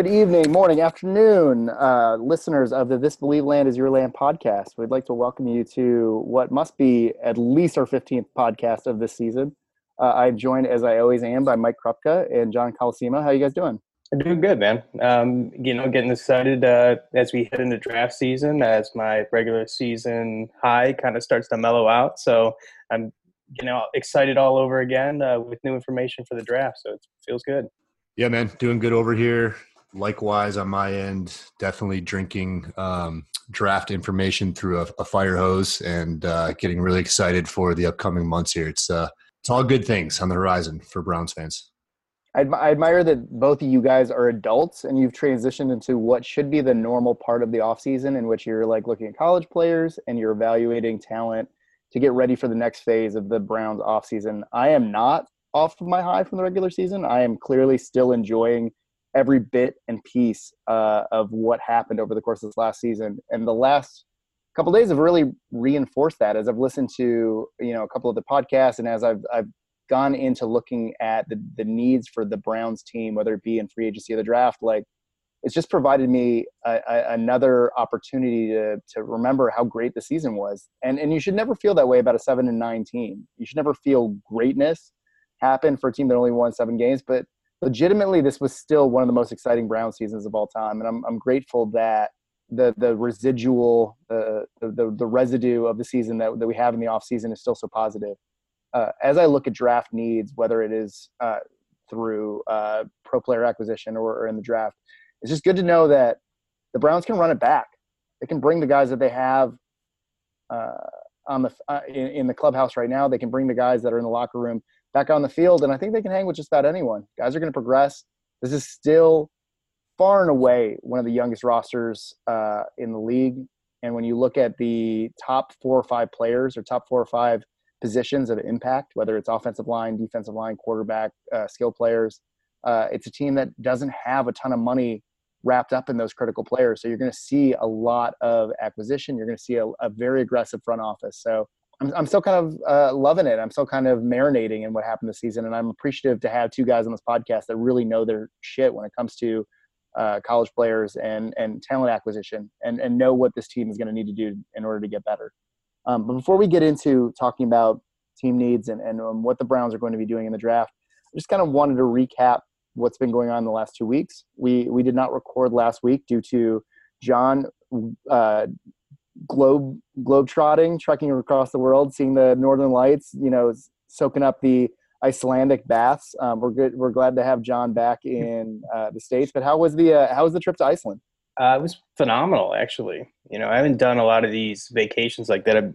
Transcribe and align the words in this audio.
Good 0.00 0.14
evening, 0.14 0.50
morning, 0.50 0.80
afternoon, 0.80 1.68
uh, 1.68 2.16
listeners 2.18 2.72
of 2.72 2.88
the 2.88 2.96
This 2.96 3.16
Believeland 3.16 3.66
is 3.66 3.76
Your 3.76 3.90
Land 3.90 4.14
podcast. 4.14 4.78
We'd 4.78 4.90
like 4.90 5.04
to 5.04 5.12
welcome 5.12 5.46
you 5.46 5.62
to 5.74 6.22
what 6.24 6.50
must 6.50 6.78
be 6.78 7.12
at 7.22 7.36
least 7.36 7.76
our 7.76 7.84
15th 7.84 8.24
podcast 8.34 8.86
of 8.86 8.98
this 8.98 9.14
season. 9.14 9.54
Uh, 10.00 10.14
I'm 10.14 10.38
joined, 10.38 10.66
as 10.68 10.84
I 10.84 11.00
always 11.00 11.22
am, 11.22 11.44
by 11.44 11.54
Mike 11.54 11.74
Krupka 11.84 12.34
and 12.34 12.50
John 12.50 12.72
Colosimo. 12.72 13.22
How 13.22 13.28
you 13.28 13.40
guys 13.40 13.52
doing? 13.52 13.78
I'm 14.10 14.20
doing 14.20 14.40
good, 14.40 14.58
man. 14.58 14.82
Um, 15.02 15.52
you 15.60 15.74
know, 15.74 15.86
getting 15.90 16.10
excited 16.10 16.64
uh, 16.64 16.96
as 17.14 17.34
we 17.34 17.50
head 17.52 17.60
into 17.60 17.76
draft 17.76 18.14
season, 18.14 18.62
as 18.62 18.90
my 18.94 19.26
regular 19.32 19.66
season 19.66 20.48
high 20.62 20.94
kind 20.94 21.14
of 21.14 21.22
starts 21.22 21.46
to 21.48 21.58
mellow 21.58 21.88
out. 21.88 22.18
So 22.18 22.54
I'm, 22.90 23.12
you 23.60 23.66
know, 23.66 23.82
excited 23.92 24.38
all 24.38 24.56
over 24.56 24.80
again 24.80 25.20
uh, 25.20 25.40
with 25.40 25.58
new 25.62 25.74
information 25.74 26.24
for 26.24 26.36
the 26.36 26.42
draft. 26.42 26.78
So 26.78 26.94
it 26.94 27.00
feels 27.28 27.42
good. 27.42 27.66
Yeah, 28.16 28.28
man, 28.28 28.50
doing 28.58 28.78
good 28.78 28.94
over 28.94 29.14
here 29.14 29.56
likewise 29.94 30.56
on 30.56 30.68
my 30.68 30.92
end 30.92 31.42
definitely 31.58 32.00
drinking 32.00 32.72
um, 32.76 33.26
draft 33.50 33.90
information 33.90 34.54
through 34.54 34.80
a, 34.80 34.86
a 34.98 35.04
fire 35.04 35.36
hose 35.36 35.80
and 35.80 36.24
uh, 36.24 36.52
getting 36.52 36.80
really 36.80 37.00
excited 37.00 37.48
for 37.48 37.74
the 37.74 37.86
upcoming 37.86 38.26
months 38.26 38.52
here. 38.52 38.68
It's 38.68 38.90
uh, 38.90 39.08
it's 39.40 39.50
all 39.50 39.64
good 39.64 39.84
things 39.84 40.20
on 40.20 40.28
the 40.28 40.34
horizon 40.34 40.80
for 40.80 41.02
browns 41.02 41.32
fans. 41.32 41.70
I, 42.34 42.42
admire 42.42 43.02
that 43.02 43.40
both 43.40 43.60
of 43.60 43.68
you 43.68 43.82
guys 43.82 44.10
are 44.10 44.28
adults 44.28 44.84
and 44.84 44.96
you've 44.96 45.12
transitioned 45.12 45.72
into 45.72 45.98
what 45.98 46.24
should 46.24 46.48
be 46.48 46.60
the 46.60 46.74
normal 46.74 47.14
part 47.14 47.42
of 47.42 47.50
the 47.50 47.58
offseason 47.58 48.16
in 48.16 48.28
which 48.28 48.46
you're 48.46 48.66
like 48.66 48.86
looking 48.86 49.08
at 49.08 49.16
college 49.16 49.48
players 49.50 49.98
and 50.06 50.16
you're 50.16 50.30
evaluating 50.30 51.00
talent 51.00 51.48
to 51.90 51.98
get 51.98 52.12
ready 52.12 52.36
for 52.36 52.46
the 52.46 52.54
next 52.54 52.80
phase 52.80 53.16
of 53.16 53.28
the 53.28 53.40
browns 53.40 53.80
offseason. 53.80 54.42
I 54.52 54.68
am 54.68 54.92
not 54.92 55.26
off 55.54 55.80
of 55.80 55.88
my 55.88 56.00
high 56.02 56.22
from 56.22 56.38
the 56.38 56.44
regular 56.44 56.70
season. 56.70 57.04
I 57.04 57.22
am 57.22 57.36
clearly 57.36 57.76
still 57.76 58.12
enjoying 58.12 58.70
every 59.14 59.40
bit 59.40 59.74
and 59.88 60.02
piece 60.04 60.52
uh, 60.68 61.04
of 61.12 61.30
what 61.30 61.60
happened 61.66 62.00
over 62.00 62.14
the 62.14 62.20
course 62.20 62.42
of 62.42 62.50
this 62.50 62.56
last 62.56 62.80
season. 62.80 63.18
And 63.30 63.46
the 63.46 63.54
last 63.54 64.04
couple 64.56 64.72
days 64.72 64.88
have 64.88 64.98
really 64.98 65.32
reinforced 65.52 66.18
that 66.18 66.36
as 66.36 66.48
I've 66.48 66.58
listened 66.58 66.90
to 66.96 67.46
you 67.60 67.72
know 67.72 67.84
a 67.84 67.88
couple 67.88 68.10
of 68.10 68.16
the 68.16 68.22
podcasts 68.22 68.78
and 68.78 68.88
as 68.88 69.04
I've 69.04 69.22
I've 69.32 69.48
gone 69.88 70.14
into 70.14 70.46
looking 70.46 70.94
at 71.00 71.28
the 71.28 71.42
the 71.56 71.64
needs 71.64 72.08
for 72.08 72.24
the 72.24 72.36
Browns 72.36 72.82
team, 72.82 73.14
whether 73.14 73.34
it 73.34 73.42
be 73.42 73.58
in 73.58 73.68
free 73.68 73.86
agency 73.86 74.14
or 74.14 74.16
the 74.16 74.22
draft, 74.22 74.58
like 74.62 74.84
it's 75.42 75.54
just 75.54 75.70
provided 75.70 76.10
me 76.10 76.44
a, 76.66 76.80
a, 76.86 77.14
another 77.14 77.70
opportunity 77.78 78.48
to 78.48 78.76
to 78.94 79.02
remember 79.02 79.52
how 79.54 79.64
great 79.64 79.94
the 79.94 80.02
season 80.02 80.36
was. 80.36 80.68
And 80.82 80.98
and 80.98 81.12
you 81.12 81.20
should 81.20 81.34
never 81.34 81.54
feel 81.54 81.74
that 81.74 81.88
way 81.88 81.98
about 81.98 82.14
a 82.14 82.20
seven 82.20 82.48
and 82.48 82.58
nine 82.58 82.84
team. 82.84 83.26
You 83.36 83.46
should 83.46 83.56
never 83.56 83.74
feel 83.74 84.16
greatness 84.28 84.92
happen 85.40 85.76
for 85.76 85.88
a 85.88 85.92
team 85.92 86.08
that 86.08 86.16
only 86.16 86.30
won 86.30 86.52
seven 86.52 86.76
games, 86.76 87.02
but 87.06 87.24
legitimately 87.62 88.20
this 88.20 88.40
was 88.40 88.54
still 88.54 88.90
one 88.90 89.02
of 89.02 89.06
the 89.06 89.12
most 89.12 89.32
exciting 89.32 89.68
Brown 89.68 89.92
seasons 89.92 90.26
of 90.26 90.34
all 90.34 90.46
time, 90.46 90.80
and 90.80 90.88
I'm 90.88 91.04
I'm 91.04 91.18
grateful 91.18 91.66
that 91.66 92.10
the 92.50 92.74
the 92.76 92.96
residual 92.96 93.98
uh, 94.10 94.44
the, 94.60 94.72
the, 94.72 94.94
the 94.96 95.06
residue 95.06 95.66
of 95.66 95.78
the 95.78 95.84
season 95.84 96.18
that 96.18 96.38
that 96.38 96.46
we 96.46 96.54
have 96.54 96.74
in 96.74 96.80
the 96.80 96.86
off 96.86 97.04
season 97.04 97.32
is 97.32 97.40
still 97.40 97.54
so 97.54 97.68
positive. 97.68 98.16
Uh, 98.72 98.92
as 99.02 99.18
I 99.18 99.26
look 99.26 99.46
at 99.46 99.52
draft 99.52 99.92
needs, 99.92 100.32
whether 100.36 100.62
it 100.62 100.72
is 100.72 101.10
uh, 101.20 101.38
through 101.88 102.42
uh, 102.46 102.84
pro 103.04 103.20
player 103.20 103.44
acquisition 103.44 103.96
or, 103.96 104.16
or 104.16 104.28
in 104.28 104.36
the 104.36 104.42
draft, 104.42 104.76
it's 105.22 105.30
just 105.30 105.42
good 105.42 105.56
to 105.56 105.62
know 105.62 105.88
that 105.88 106.18
the 106.72 106.78
Browns 106.78 107.04
can 107.04 107.16
run 107.16 107.30
it 107.30 107.40
back. 107.40 107.66
They 108.20 108.26
can 108.26 108.38
bring 108.38 108.60
the 108.60 108.66
guys 108.66 108.90
that 108.90 109.00
they 109.00 109.08
have 109.08 109.54
uh, 110.50 110.72
on 111.26 111.42
the 111.42 111.52
uh, 111.68 111.80
in, 111.88 112.06
in, 112.08 112.26
the 112.26 112.34
clubhouse 112.34 112.76
right 112.76 112.88
now. 112.88 113.08
They 113.08 113.18
can 113.18 113.30
bring 113.30 113.46
the 113.46 113.54
guys 113.54 113.82
that 113.82 113.92
are 113.92 113.98
in 113.98 114.04
the 114.04 114.10
locker 114.10 114.38
room 114.38 114.62
back 114.92 115.10
on 115.10 115.22
the 115.22 115.28
field, 115.28 115.62
and 115.62 115.72
I 115.72 115.76
think 115.76 115.92
they 115.92 116.02
can 116.02 116.10
hang 116.10 116.26
with 116.26 116.36
just 116.36 116.48
about 116.48 116.66
anyone. 116.66 117.04
Guys 117.18 117.34
are 117.36 117.40
going 117.40 117.52
to 117.52 117.56
progress. 117.56 118.04
This 118.42 118.52
is 118.52 118.66
still 118.66 119.30
far 119.98 120.22
and 120.22 120.30
away 120.30 120.78
one 120.80 120.98
of 120.98 121.04
the 121.04 121.12
youngest 121.12 121.44
rosters 121.44 122.14
uh, 122.26 122.62
in 122.78 122.92
the 122.92 122.98
league. 122.98 123.36
And 123.82 123.94
when 123.94 124.04
you 124.04 124.18
look 124.18 124.36
at 124.36 124.56
the 124.58 125.10
top 125.24 125.52
four 125.60 125.78
or 125.78 125.82
five 125.82 126.10
players 126.12 126.56
or 126.56 126.62
top 126.62 126.88
four 126.88 127.00
or 127.00 127.06
five 127.06 127.42
positions 127.80 128.30
of 128.30 128.38
impact, 128.38 128.92
whether 128.94 129.16
it's 129.16 129.28
offensive 129.28 129.66
line, 129.66 129.96
defensive 129.96 130.34
line, 130.34 130.56
quarterback, 130.56 131.12
uh, 131.34 131.46
skill 131.48 131.72
players, 131.72 132.20
uh, 132.64 132.88
it's 132.92 133.06
a 133.06 133.10
team 133.10 133.34
that 133.34 133.48
doesn't 133.62 133.92
have 134.04 134.28
a 134.28 134.32
ton 134.32 134.52
of 134.52 134.58
money 134.58 135.02
wrapped 135.44 135.72
up 135.72 135.88
in 135.88 135.96
those 135.96 136.12
critical 136.12 136.44
players. 136.44 136.82
So 136.82 136.88
you're 136.88 136.98
going 136.98 137.10
to 137.10 137.16
see 137.16 137.54
a 137.54 137.66
lot 137.66 138.14
of 138.20 138.50
acquisition. 138.60 139.16
You're 139.16 139.26
going 139.26 139.38
to 139.38 139.42
see 139.42 139.56
a, 139.56 139.66
a 139.80 139.88
very 139.88 140.20
aggressive 140.20 140.60
front 140.62 140.82
office. 140.82 141.18
So 141.22 141.48
I'm, 141.80 141.92
I'm 141.94 142.06
still 142.06 142.20
kind 142.20 142.36
of 142.36 142.56
uh, 142.68 142.94
loving 142.94 143.26
it. 143.26 143.38
I'm 143.38 143.50
still 143.50 143.66
kind 143.66 143.86
of 143.86 144.00
marinating 144.00 144.64
in 144.64 144.72
what 144.72 144.84
happened 144.84 145.08
this 145.08 145.20
season, 145.20 145.46
and 145.46 145.54
I'm 145.54 145.68
appreciative 145.68 146.20
to 146.20 146.28
have 146.28 146.50
two 146.50 146.64
guys 146.64 146.86
on 146.86 146.92
this 146.92 147.00
podcast 147.08 147.46
that 147.48 147.56
really 147.56 147.84
know 147.84 148.04
their 148.04 148.28
shit 148.40 148.72
when 148.72 148.84
it 148.84 148.92
comes 148.96 149.16
to 149.16 149.46
uh, 149.98 150.20
college 150.24 150.50
players 150.54 150.96
and 150.96 151.34
and 151.36 151.62
talent 151.62 151.90
acquisition, 151.90 152.50
and 152.62 152.80
and 152.80 152.96
know 152.96 153.14
what 153.14 153.32
this 153.34 153.48
team 153.48 153.70
is 153.70 153.76
going 153.76 153.88
to 153.88 153.94
need 153.94 154.06
to 154.06 154.12
do 154.12 154.36
in 154.54 154.64
order 154.64 154.80
to 154.80 154.88
get 154.88 155.04
better. 155.04 155.32
Um, 155.86 156.06
but 156.06 156.14
before 156.14 156.36
we 156.36 156.46
get 156.46 156.62
into 156.62 157.12
talking 157.18 157.46
about 157.46 157.80
team 158.18 158.36
needs 158.36 158.68
and 158.68 158.80
and 158.80 159.00
um, 159.00 159.22
what 159.22 159.38
the 159.38 159.44
Browns 159.44 159.74
are 159.74 159.78
going 159.78 159.92
to 159.92 159.98
be 159.98 160.06
doing 160.06 160.26
in 160.26 160.32
the 160.32 160.38
draft, 160.38 160.72
I 161.12 161.16
just 161.16 161.28
kind 161.28 161.42
of 161.42 161.48
wanted 161.48 161.76
to 161.76 161.82
recap 161.82 162.40
what's 162.74 162.98
been 162.98 163.10
going 163.10 163.30
on 163.30 163.38
in 163.38 163.44
the 163.44 163.50
last 163.50 163.74
two 163.76 163.86
weeks. 163.86 164.24
We 164.36 164.68
we 164.68 164.82
did 164.82 164.94
not 164.94 165.12
record 165.12 165.52
last 165.52 165.80
week 165.82 166.02
due 166.06 166.20
to 166.30 166.62
John 167.02 167.46
uh, 168.10 168.46
globe 169.28 169.78
globe 170.02 170.28
trotting, 170.28 170.78
trekking 170.78 171.10
across 171.10 171.50
the 171.50 171.58
world, 171.58 171.94
seeing 171.94 172.14
the 172.14 172.34
northern 172.36 172.70
lights. 172.70 173.10
You 173.14 173.30
know, 173.30 173.52
soaking 173.88 174.22
up 174.22 174.40
the 174.40 174.70
Icelandic 175.04 175.66
baths. 175.66 176.14
Um, 176.20 176.40
we're 176.40 176.50
good. 176.50 176.74
We're 176.74 176.90
glad 176.90 177.16
to 177.16 177.24
have 177.24 177.42
John 177.42 177.72
back 177.72 178.00
in 178.04 178.62
uh, 178.74 178.90
the 178.90 179.00
states. 179.00 179.32
But 179.32 179.42
how 179.42 179.58
was 179.58 179.74
the 179.76 179.94
uh, 179.94 180.14
how 180.14 180.24
was 180.24 180.32
the 180.32 180.40
trip 180.40 180.56
to 180.56 180.64
Iceland? 180.64 181.00
Uh, 181.40 181.56
it 181.58 181.62
was 181.62 181.80
phenomenal, 181.96 182.54
actually. 182.54 183.08
You 183.30 183.38
know, 183.38 183.48
I 183.48 183.56
haven't 183.56 183.78
done 183.78 183.98
a 183.98 184.04
lot 184.04 184.24
of 184.24 184.30
these 184.30 184.68
vacations 184.72 185.28
like 185.28 185.44
that. 185.46 185.72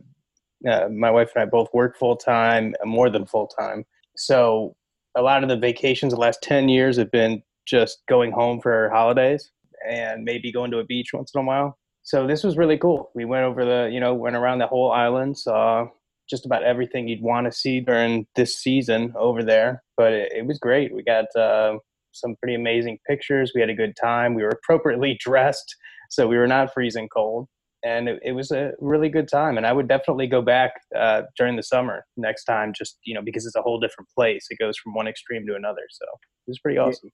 Uh, 0.69 0.90
my 0.90 1.09
wife 1.09 1.31
and 1.35 1.44
I 1.44 1.45
both 1.45 1.69
work 1.74 1.97
full 1.97 2.16
time, 2.16 2.75
more 2.84 3.09
than 3.09 3.25
full 3.25 3.47
time. 3.47 3.85
So 4.16 4.75
a 5.16 5.22
lot 5.22 5.44
of 5.44 5.50
the 5.50 5.57
vacations 5.57 6.13
the 6.13 6.19
last 6.19 6.41
ten 6.41 6.69
years 6.69 6.97
have 6.97 7.12
been 7.12 7.41
just 7.66 8.03
going 8.07 8.31
home 8.31 8.62
for 8.62 8.91
holidays 8.91 9.51
and 9.90 10.24
maybe 10.24 10.51
going 10.51 10.69
to 10.72 10.79
a 10.79 10.84
beach 10.84 11.13
once 11.13 11.31
in 11.34 11.41
a 11.41 11.44
while 11.44 11.78
so 12.06 12.28
this 12.28 12.44
was 12.44 12.56
really 12.56 12.78
cool. 12.78 13.10
We 13.16 13.26
went 13.26 13.46
over 13.46 13.66
the, 13.66 13.90
you 13.92 14.00
know, 14.00 14.14
went 14.14 14.36
around 14.36 14.60
the 14.60 14.68
whole 14.68 14.92
island, 14.92 15.38
saw 15.40 15.88
just 16.30 16.46
about 16.46 16.64
everything 16.64 17.08
you'd 17.08 17.22
want 17.22 17.46
to 17.46 17.52
see 17.52 17.80
during 17.80 18.28
this 18.36 18.58
season 18.58 19.12
over 19.18 19.44
there. 19.44 19.84
But 19.98 20.14
it, 20.14 20.32
it 20.38 20.46
was 20.46 20.60
great. 20.60 20.94
We 20.94 21.04
got 21.04 21.26
uh, 21.36 21.78
some 22.12 22.36
pretty 22.40 22.54
amazing 22.54 23.00
pictures. 23.08 23.54
We 23.56 23.62
had 23.62 23.72
a 23.72 23.76
good 23.76 23.96
time. 24.00 24.36
We 24.36 24.44
were 24.44 24.50
appropriately 24.64 25.18
dressed, 25.20 25.76
so 26.12 26.28
we 26.28 26.38
were 26.38 26.48
not 26.48 26.72
freezing 26.76 27.10
cold, 27.10 27.48
and 27.84 28.08
it, 28.08 28.20
it 28.24 28.32
was 28.34 28.52
a 28.52 28.74
really 28.80 29.10
good 29.10 29.28
time. 29.28 29.58
And 29.58 29.66
I 29.66 29.74
would 29.74 29.88
definitely 29.88 30.28
go 30.28 30.44
back 30.44 30.74
uh, 30.96 31.24
during 31.36 31.56
the 31.56 31.64
summer 31.64 32.06
next 32.18 32.44
time, 32.44 32.72
just 32.78 33.00
you 33.04 33.16
know, 33.16 33.22
because 33.24 33.48
it's 33.48 33.56
a 33.56 33.64
whole 33.64 33.80
different 33.80 34.10
place. 34.16 34.46
It 34.52 34.60
goes 34.60 34.78
from 34.78 34.94
one 34.94 35.08
extreme 35.08 35.48
to 35.48 35.56
another. 35.56 35.82
So 35.90 36.06
it 36.06 36.52
was 36.52 36.60
pretty 36.60 36.78
awesome. 36.78 37.10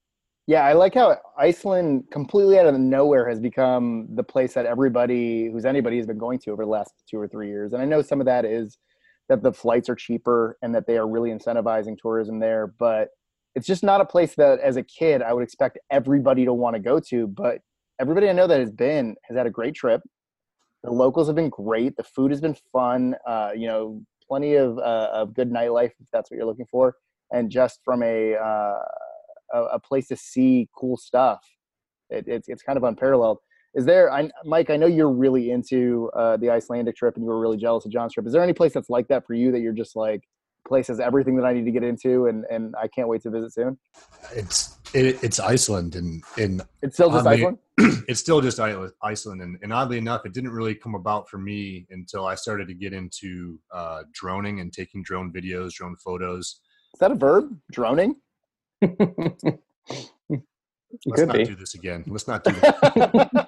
Yeah, 0.51 0.65
I 0.65 0.73
like 0.73 0.95
how 0.95 1.17
Iceland 1.37 2.11
completely 2.11 2.59
out 2.59 2.65
of 2.65 2.77
nowhere 2.77 3.25
has 3.29 3.39
become 3.39 4.09
the 4.15 4.23
place 4.23 4.53
that 4.55 4.65
everybody 4.65 5.49
who's 5.49 5.63
anybody 5.63 5.95
has 5.95 6.05
been 6.05 6.17
going 6.17 6.39
to 6.39 6.51
over 6.51 6.65
the 6.65 6.69
last 6.69 6.91
two 7.09 7.17
or 7.17 7.25
three 7.25 7.47
years. 7.47 7.71
And 7.71 7.81
I 7.81 7.85
know 7.85 8.01
some 8.01 8.19
of 8.19 8.25
that 8.25 8.43
is 8.43 8.77
that 9.29 9.43
the 9.43 9.53
flights 9.53 9.87
are 9.87 9.95
cheaper 9.95 10.57
and 10.61 10.75
that 10.75 10.87
they 10.87 10.97
are 10.97 11.07
really 11.07 11.29
incentivizing 11.29 11.97
tourism 11.97 12.37
there, 12.37 12.67
but 12.67 13.11
it's 13.55 13.65
just 13.65 13.81
not 13.81 14.01
a 14.01 14.05
place 14.05 14.35
that 14.35 14.59
as 14.59 14.75
a 14.75 14.83
kid 14.83 15.21
I 15.21 15.31
would 15.31 15.41
expect 15.41 15.79
everybody 15.89 16.43
to 16.43 16.51
want 16.51 16.75
to 16.75 16.81
go 16.81 16.99
to. 16.99 17.27
But 17.27 17.59
everybody 18.01 18.27
I 18.27 18.33
know 18.33 18.47
that 18.47 18.59
has 18.59 18.71
been 18.71 19.15
has 19.29 19.37
had 19.37 19.47
a 19.47 19.49
great 19.51 19.73
trip. 19.73 20.01
The 20.83 20.91
locals 20.91 21.27
have 21.27 21.35
been 21.37 21.47
great. 21.47 21.95
The 21.95 22.03
food 22.03 22.29
has 22.29 22.41
been 22.41 22.57
fun. 22.73 23.15
Uh, 23.25 23.51
you 23.55 23.69
know, 23.69 24.01
plenty 24.27 24.55
of 24.55 24.77
uh, 24.79 25.11
of 25.13 25.33
good 25.33 25.49
nightlife 25.49 25.91
if 26.01 26.07
that's 26.11 26.29
what 26.29 26.35
you're 26.35 26.45
looking 26.45 26.67
for. 26.69 26.97
And 27.31 27.49
just 27.49 27.79
from 27.85 28.03
a 28.03 28.35
uh, 28.35 28.79
a, 29.53 29.63
a 29.63 29.79
place 29.79 30.07
to 30.07 30.15
see 30.15 30.69
cool 30.75 30.97
stuff. 30.97 31.41
It, 32.09 32.25
it's 32.27 32.47
it's 32.49 32.63
kind 32.63 32.77
of 32.77 32.83
unparalleled. 32.83 33.39
Is 33.73 33.85
there, 33.85 34.11
I, 34.11 34.29
Mike? 34.43 34.69
I 34.69 34.75
know 34.75 34.87
you're 34.87 35.11
really 35.11 35.51
into 35.51 36.11
uh, 36.13 36.35
the 36.35 36.49
Icelandic 36.49 36.95
trip, 36.95 37.15
and 37.15 37.23
you 37.23 37.29
were 37.29 37.39
really 37.39 37.57
jealous 37.57 37.85
of 37.85 37.91
John's 37.91 38.13
trip. 38.13 38.27
Is 38.27 38.33
there 38.33 38.43
any 38.43 38.53
place 38.53 38.73
that's 38.73 38.89
like 38.89 39.07
that 39.07 39.25
for 39.25 39.33
you 39.33 39.51
that 39.53 39.61
you're 39.61 39.71
just 39.71 39.95
like, 39.95 40.23
place 40.67 40.87
has 40.87 40.99
everything 40.99 41.37
that 41.37 41.45
I 41.45 41.53
need 41.53 41.65
to 41.65 41.71
get 41.71 41.83
into, 41.83 42.27
and 42.27 42.43
and 42.51 42.75
I 42.75 42.89
can't 42.89 43.07
wait 43.07 43.21
to 43.23 43.29
visit 43.29 43.53
soon? 43.53 43.77
It's 44.35 44.77
it, 44.93 45.23
it's 45.23 45.39
Iceland, 45.39 45.95
and 45.95 46.21
and 46.37 46.61
it's 46.81 46.95
still 46.95 47.11
just 47.11 47.25
Iceland. 47.25 47.59
it's 48.09 48.19
still 48.19 48.41
just 48.41 48.59
Iceland, 48.59 49.41
and, 49.41 49.57
and 49.61 49.71
oddly 49.71 49.97
enough, 49.97 50.25
it 50.25 50.33
didn't 50.33 50.51
really 50.51 50.75
come 50.75 50.95
about 50.95 51.29
for 51.29 51.37
me 51.37 51.87
until 51.91 52.25
I 52.25 52.35
started 52.35 52.67
to 52.67 52.73
get 52.73 52.91
into 52.91 53.57
uh, 53.73 54.03
droning 54.13 54.59
and 54.59 54.73
taking 54.73 55.01
drone 55.01 55.31
videos, 55.31 55.71
drone 55.71 55.95
photos. 55.95 56.59
Is 56.93 56.99
that 56.99 57.11
a 57.11 57.15
verb? 57.15 57.57
Droning? 57.71 58.17
Let's 61.05 61.21
Could 61.21 61.27
not 61.29 61.37
be. 61.37 61.45
do 61.45 61.55
this 61.55 61.73
again. 61.73 62.03
Let's 62.05 62.27
not 62.27 62.43
do 62.43 62.51
that. 62.51 63.47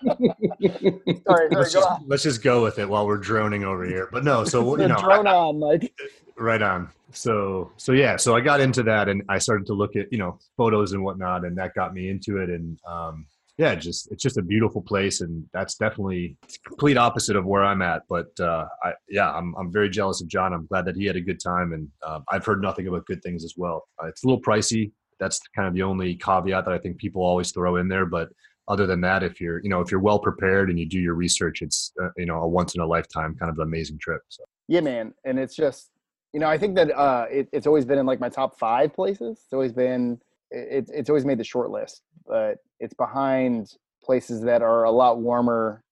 sorry, 1.27 1.49
let's, 1.51 1.73
just, 1.73 1.89
let's 2.07 2.23
just 2.23 2.41
go 2.41 2.63
with 2.63 2.79
it 2.79 2.87
while 2.87 3.05
we're 3.05 3.17
droning 3.17 3.65
over 3.65 3.83
here. 3.85 4.07
But 4.11 4.23
no, 4.23 4.45
so 4.45 4.77
you 4.77 4.87
know, 4.87 4.95
drone 4.95 5.27
I, 5.27 5.33
on, 5.33 5.59
like 5.59 5.93
right 6.37 6.61
on. 6.61 6.89
So 7.11 7.71
so 7.77 7.91
yeah, 7.91 8.15
so 8.15 8.35
I 8.35 8.41
got 8.41 8.61
into 8.61 8.81
that 8.83 9.09
and 9.09 9.23
I 9.29 9.37
started 9.39 9.67
to 9.67 9.73
look 9.73 9.95
at 9.95 10.11
you 10.11 10.17
know 10.17 10.39
photos 10.55 10.93
and 10.93 11.03
whatnot, 11.03 11.43
and 11.45 11.57
that 11.57 11.73
got 11.73 11.93
me 11.93 12.09
into 12.09 12.37
it. 12.37 12.49
And 12.49 12.79
um, 12.87 13.27
yeah, 13.57 13.75
just 13.75 14.11
it's 14.11 14.23
just 14.23 14.37
a 14.37 14.41
beautiful 14.41 14.81
place, 14.81 15.21
and 15.21 15.45
that's 15.53 15.75
definitely 15.75 16.37
complete 16.65 16.97
opposite 16.97 17.35
of 17.35 17.45
where 17.45 17.63
I'm 17.63 17.81
at. 17.81 18.03
But 18.09 18.31
uh, 18.39 18.67
I, 18.81 18.93
yeah, 19.09 19.31
I'm 19.31 19.53
I'm 19.57 19.71
very 19.71 19.89
jealous 19.89 20.21
of 20.21 20.27
John. 20.27 20.53
I'm 20.53 20.65
glad 20.65 20.85
that 20.85 20.95
he 20.95 21.05
had 21.05 21.17
a 21.17 21.21
good 21.21 21.39
time, 21.39 21.73
and 21.73 21.89
uh, 22.01 22.21
I've 22.29 22.45
heard 22.45 22.61
nothing 22.61 22.87
about 22.87 23.05
good 23.05 23.21
things 23.21 23.43
as 23.43 23.53
well. 23.57 23.87
Uh, 24.01 24.07
it's 24.07 24.23
a 24.23 24.27
little 24.27 24.41
pricey. 24.41 24.91
That's 25.19 25.39
kind 25.55 25.67
of 25.67 25.73
the 25.73 25.83
only 25.83 26.15
caveat 26.15 26.65
that 26.65 26.73
I 26.73 26.77
think 26.77 26.97
people 26.97 27.23
always 27.23 27.51
throw 27.51 27.77
in 27.77 27.87
there. 27.87 28.05
But 28.05 28.29
other 28.67 28.87
than 28.87 29.01
that, 29.01 29.23
if 29.23 29.41
you're 29.41 29.61
you 29.63 29.69
know 29.69 29.81
if 29.81 29.91
you're 29.91 29.99
well 29.99 30.19
prepared 30.19 30.69
and 30.69 30.79
you 30.79 30.87
do 30.87 30.99
your 30.99 31.15
research, 31.15 31.61
it's 31.61 31.91
uh, 32.01 32.09
you 32.17 32.25
know 32.25 32.41
a 32.41 32.47
once 32.47 32.75
in 32.75 32.81
a 32.81 32.85
lifetime 32.85 33.35
kind 33.39 33.51
of 33.51 33.59
amazing 33.59 33.99
trip. 33.99 34.21
So. 34.29 34.43
Yeah, 34.67 34.81
man, 34.81 35.13
and 35.25 35.37
it's 35.37 35.55
just 35.55 35.91
you 36.33 36.39
know 36.39 36.47
I 36.47 36.57
think 36.57 36.75
that 36.75 36.91
uh, 36.91 37.25
it, 37.29 37.49
it's 37.51 37.67
always 37.67 37.85
been 37.85 37.97
in 37.97 38.05
like 38.05 38.19
my 38.19 38.29
top 38.29 38.57
five 38.57 38.93
places. 38.93 39.39
It's 39.43 39.53
always 39.53 39.73
been 39.73 40.19
it, 40.51 40.89
it's 40.93 41.09
always 41.09 41.25
made 41.25 41.39
the 41.39 41.43
short 41.43 41.71
list, 41.71 42.03
but 42.25 42.57
it's 42.79 42.93
behind 42.93 43.73
places 44.03 44.41
that 44.41 44.61
are 44.61 44.83
a 44.83 44.91
lot 44.91 45.19
warmer 45.19 45.83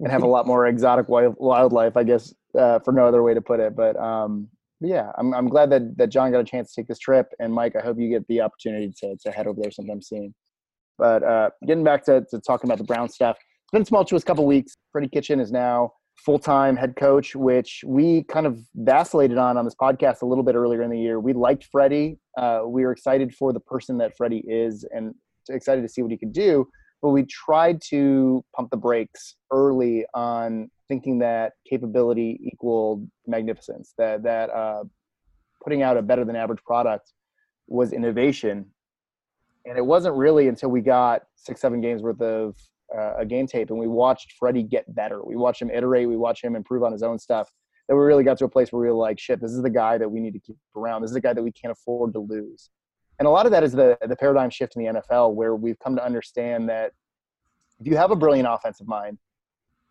and 0.00 0.10
have 0.10 0.22
a 0.22 0.26
lot 0.26 0.46
more 0.46 0.66
exotic 0.66 1.06
wildlife, 1.08 1.96
I 1.96 2.02
guess, 2.02 2.34
uh, 2.58 2.80
for 2.80 2.92
no 2.92 3.06
other 3.06 3.22
way 3.22 3.34
to 3.34 3.40
put 3.40 3.60
it. 3.60 3.76
But 3.76 3.96
um, 3.96 4.48
yeah, 4.84 5.10
I'm, 5.18 5.34
I'm 5.34 5.48
glad 5.48 5.70
that, 5.70 5.96
that 5.96 6.08
John 6.08 6.30
got 6.30 6.40
a 6.40 6.44
chance 6.44 6.72
to 6.72 6.80
take 6.80 6.88
this 6.88 6.98
trip. 6.98 7.26
And 7.38 7.52
Mike, 7.52 7.76
I 7.76 7.82
hope 7.82 7.98
you 7.98 8.08
get 8.08 8.26
the 8.28 8.40
opportunity 8.40 8.92
to, 9.00 9.16
to 9.16 9.30
head 9.30 9.46
over 9.46 9.60
there 9.60 9.70
sometime 9.70 10.02
soon. 10.02 10.34
But 10.98 11.22
uh, 11.22 11.50
getting 11.66 11.84
back 11.84 12.04
to, 12.04 12.24
to 12.30 12.40
talking 12.40 12.68
about 12.68 12.78
the 12.78 12.84
Brown 12.84 13.08
stuff, 13.08 13.36
it's 13.38 13.70
been 13.72 13.82
a 13.82 13.84
tumultuous 13.84 14.24
couple 14.24 14.46
weeks. 14.46 14.74
Freddie 14.92 15.08
Kitchen 15.08 15.40
is 15.40 15.50
now 15.50 15.92
full 16.24 16.38
time 16.38 16.76
head 16.76 16.94
coach, 16.96 17.34
which 17.34 17.82
we 17.86 18.22
kind 18.24 18.46
of 18.46 18.60
vacillated 18.76 19.38
on 19.38 19.56
on 19.56 19.64
this 19.64 19.74
podcast 19.74 20.22
a 20.22 20.26
little 20.26 20.44
bit 20.44 20.54
earlier 20.54 20.82
in 20.82 20.90
the 20.90 20.98
year. 20.98 21.18
We 21.20 21.32
liked 21.32 21.64
Freddie. 21.70 22.18
Uh, 22.38 22.62
we 22.66 22.84
were 22.84 22.92
excited 22.92 23.34
for 23.34 23.52
the 23.52 23.60
person 23.60 23.98
that 23.98 24.16
Freddie 24.16 24.44
is 24.46 24.84
and 24.92 25.14
excited 25.48 25.82
to 25.82 25.88
see 25.88 26.02
what 26.02 26.10
he 26.10 26.16
could 26.16 26.32
do. 26.32 26.66
But 27.02 27.10
we 27.10 27.24
tried 27.24 27.80
to 27.90 28.44
pump 28.56 28.70
the 28.70 28.76
brakes 28.76 29.36
early 29.50 30.06
on 30.14 30.70
thinking 30.88 31.18
that 31.20 31.52
capability 31.68 32.38
equaled 32.42 33.08
magnificence, 33.26 33.94
that, 33.98 34.22
that 34.22 34.50
uh, 34.50 34.84
putting 35.62 35.82
out 35.82 35.96
a 35.96 36.02
better 36.02 36.24
than 36.24 36.36
average 36.36 36.62
product 36.64 37.12
was 37.66 37.92
innovation. 37.92 38.66
And 39.66 39.78
it 39.78 39.84
wasn't 39.84 40.14
really 40.16 40.48
until 40.48 40.70
we 40.70 40.82
got 40.82 41.22
six, 41.36 41.60
seven 41.60 41.80
games 41.80 42.02
worth 42.02 42.20
of 42.20 42.56
uh, 42.96 43.16
a 43.18 43.24
game 43.24 43.46
tape 43.46 43.70
and 43.70 43.78
we 43.78 43.86
watched 43.86 44.34
Freddie 44.38 44.62
get 44.62 44.92
better. 44.94 45.24
We 45.24 45.36
watched 45.36 45.62
him 45.62 45.70
iterate. 45.70 46.08
We 46.08 46.16
watched 46.16 46.44
him 46.44 46.54
improve 46.54 46.82
on 46.82 46.92
his 46.92 47.02
own 47.02 47.18
stuff. 47.18 47.50
That 47.88 47.96
we 47.96 48.02
really 48.02 48.24
got 48.24 48.38
to 48.38 48.44
a 48.46 48.48
place 48.48 48.72
where 48.72 48.80
we 48.80 48.88
were 48.88 48.94
like, 48.94 49.18
shit, 49.18 49.40
this 49.40 49.52
is 49.52 49.62
the 49.62 49.70
guy 49.70 49.98
that 49.98 50.08
we 50.08 50.20
need 50.20 50.32
to 50.32 50.38
keep 50.38 50.56
around. 50.76 51.02
This 51.02 51.10
is 51.10 51.14
the 51.14 51.20
guy 51.20 51.34
that 51.34 51.42
we 51.42 51.52
can't 51.52 51.72
afford 51.72 52.14
to 52.14 52.20
lose. 52.20 52.70
And 53.18 53.28
a 53.28 53.30
lot 53.30 53.46
of 53.46 53.52
that 53.52 53.62
is 53.62 53.72
the 53.72 53.96
the 54.06 54.16
paradigm 54.16 54.50
shift 54.50 54.74
in 54.76 54.84
the 54.84 55.00
NFL, 55.00 55.34
where 55.34 55.54
we've 55.54 55.78
come 55.78 55.94
to 55.96 56.04
understand 56.04 56.68
that 56.68 56.92
if 57.78 57.86
you 57.86 57.96
have 57.96 58.10
a 58.10 58.16
brilliant 58.16 58.48
offensive 58.50 58.88
mind, 58.88 59.18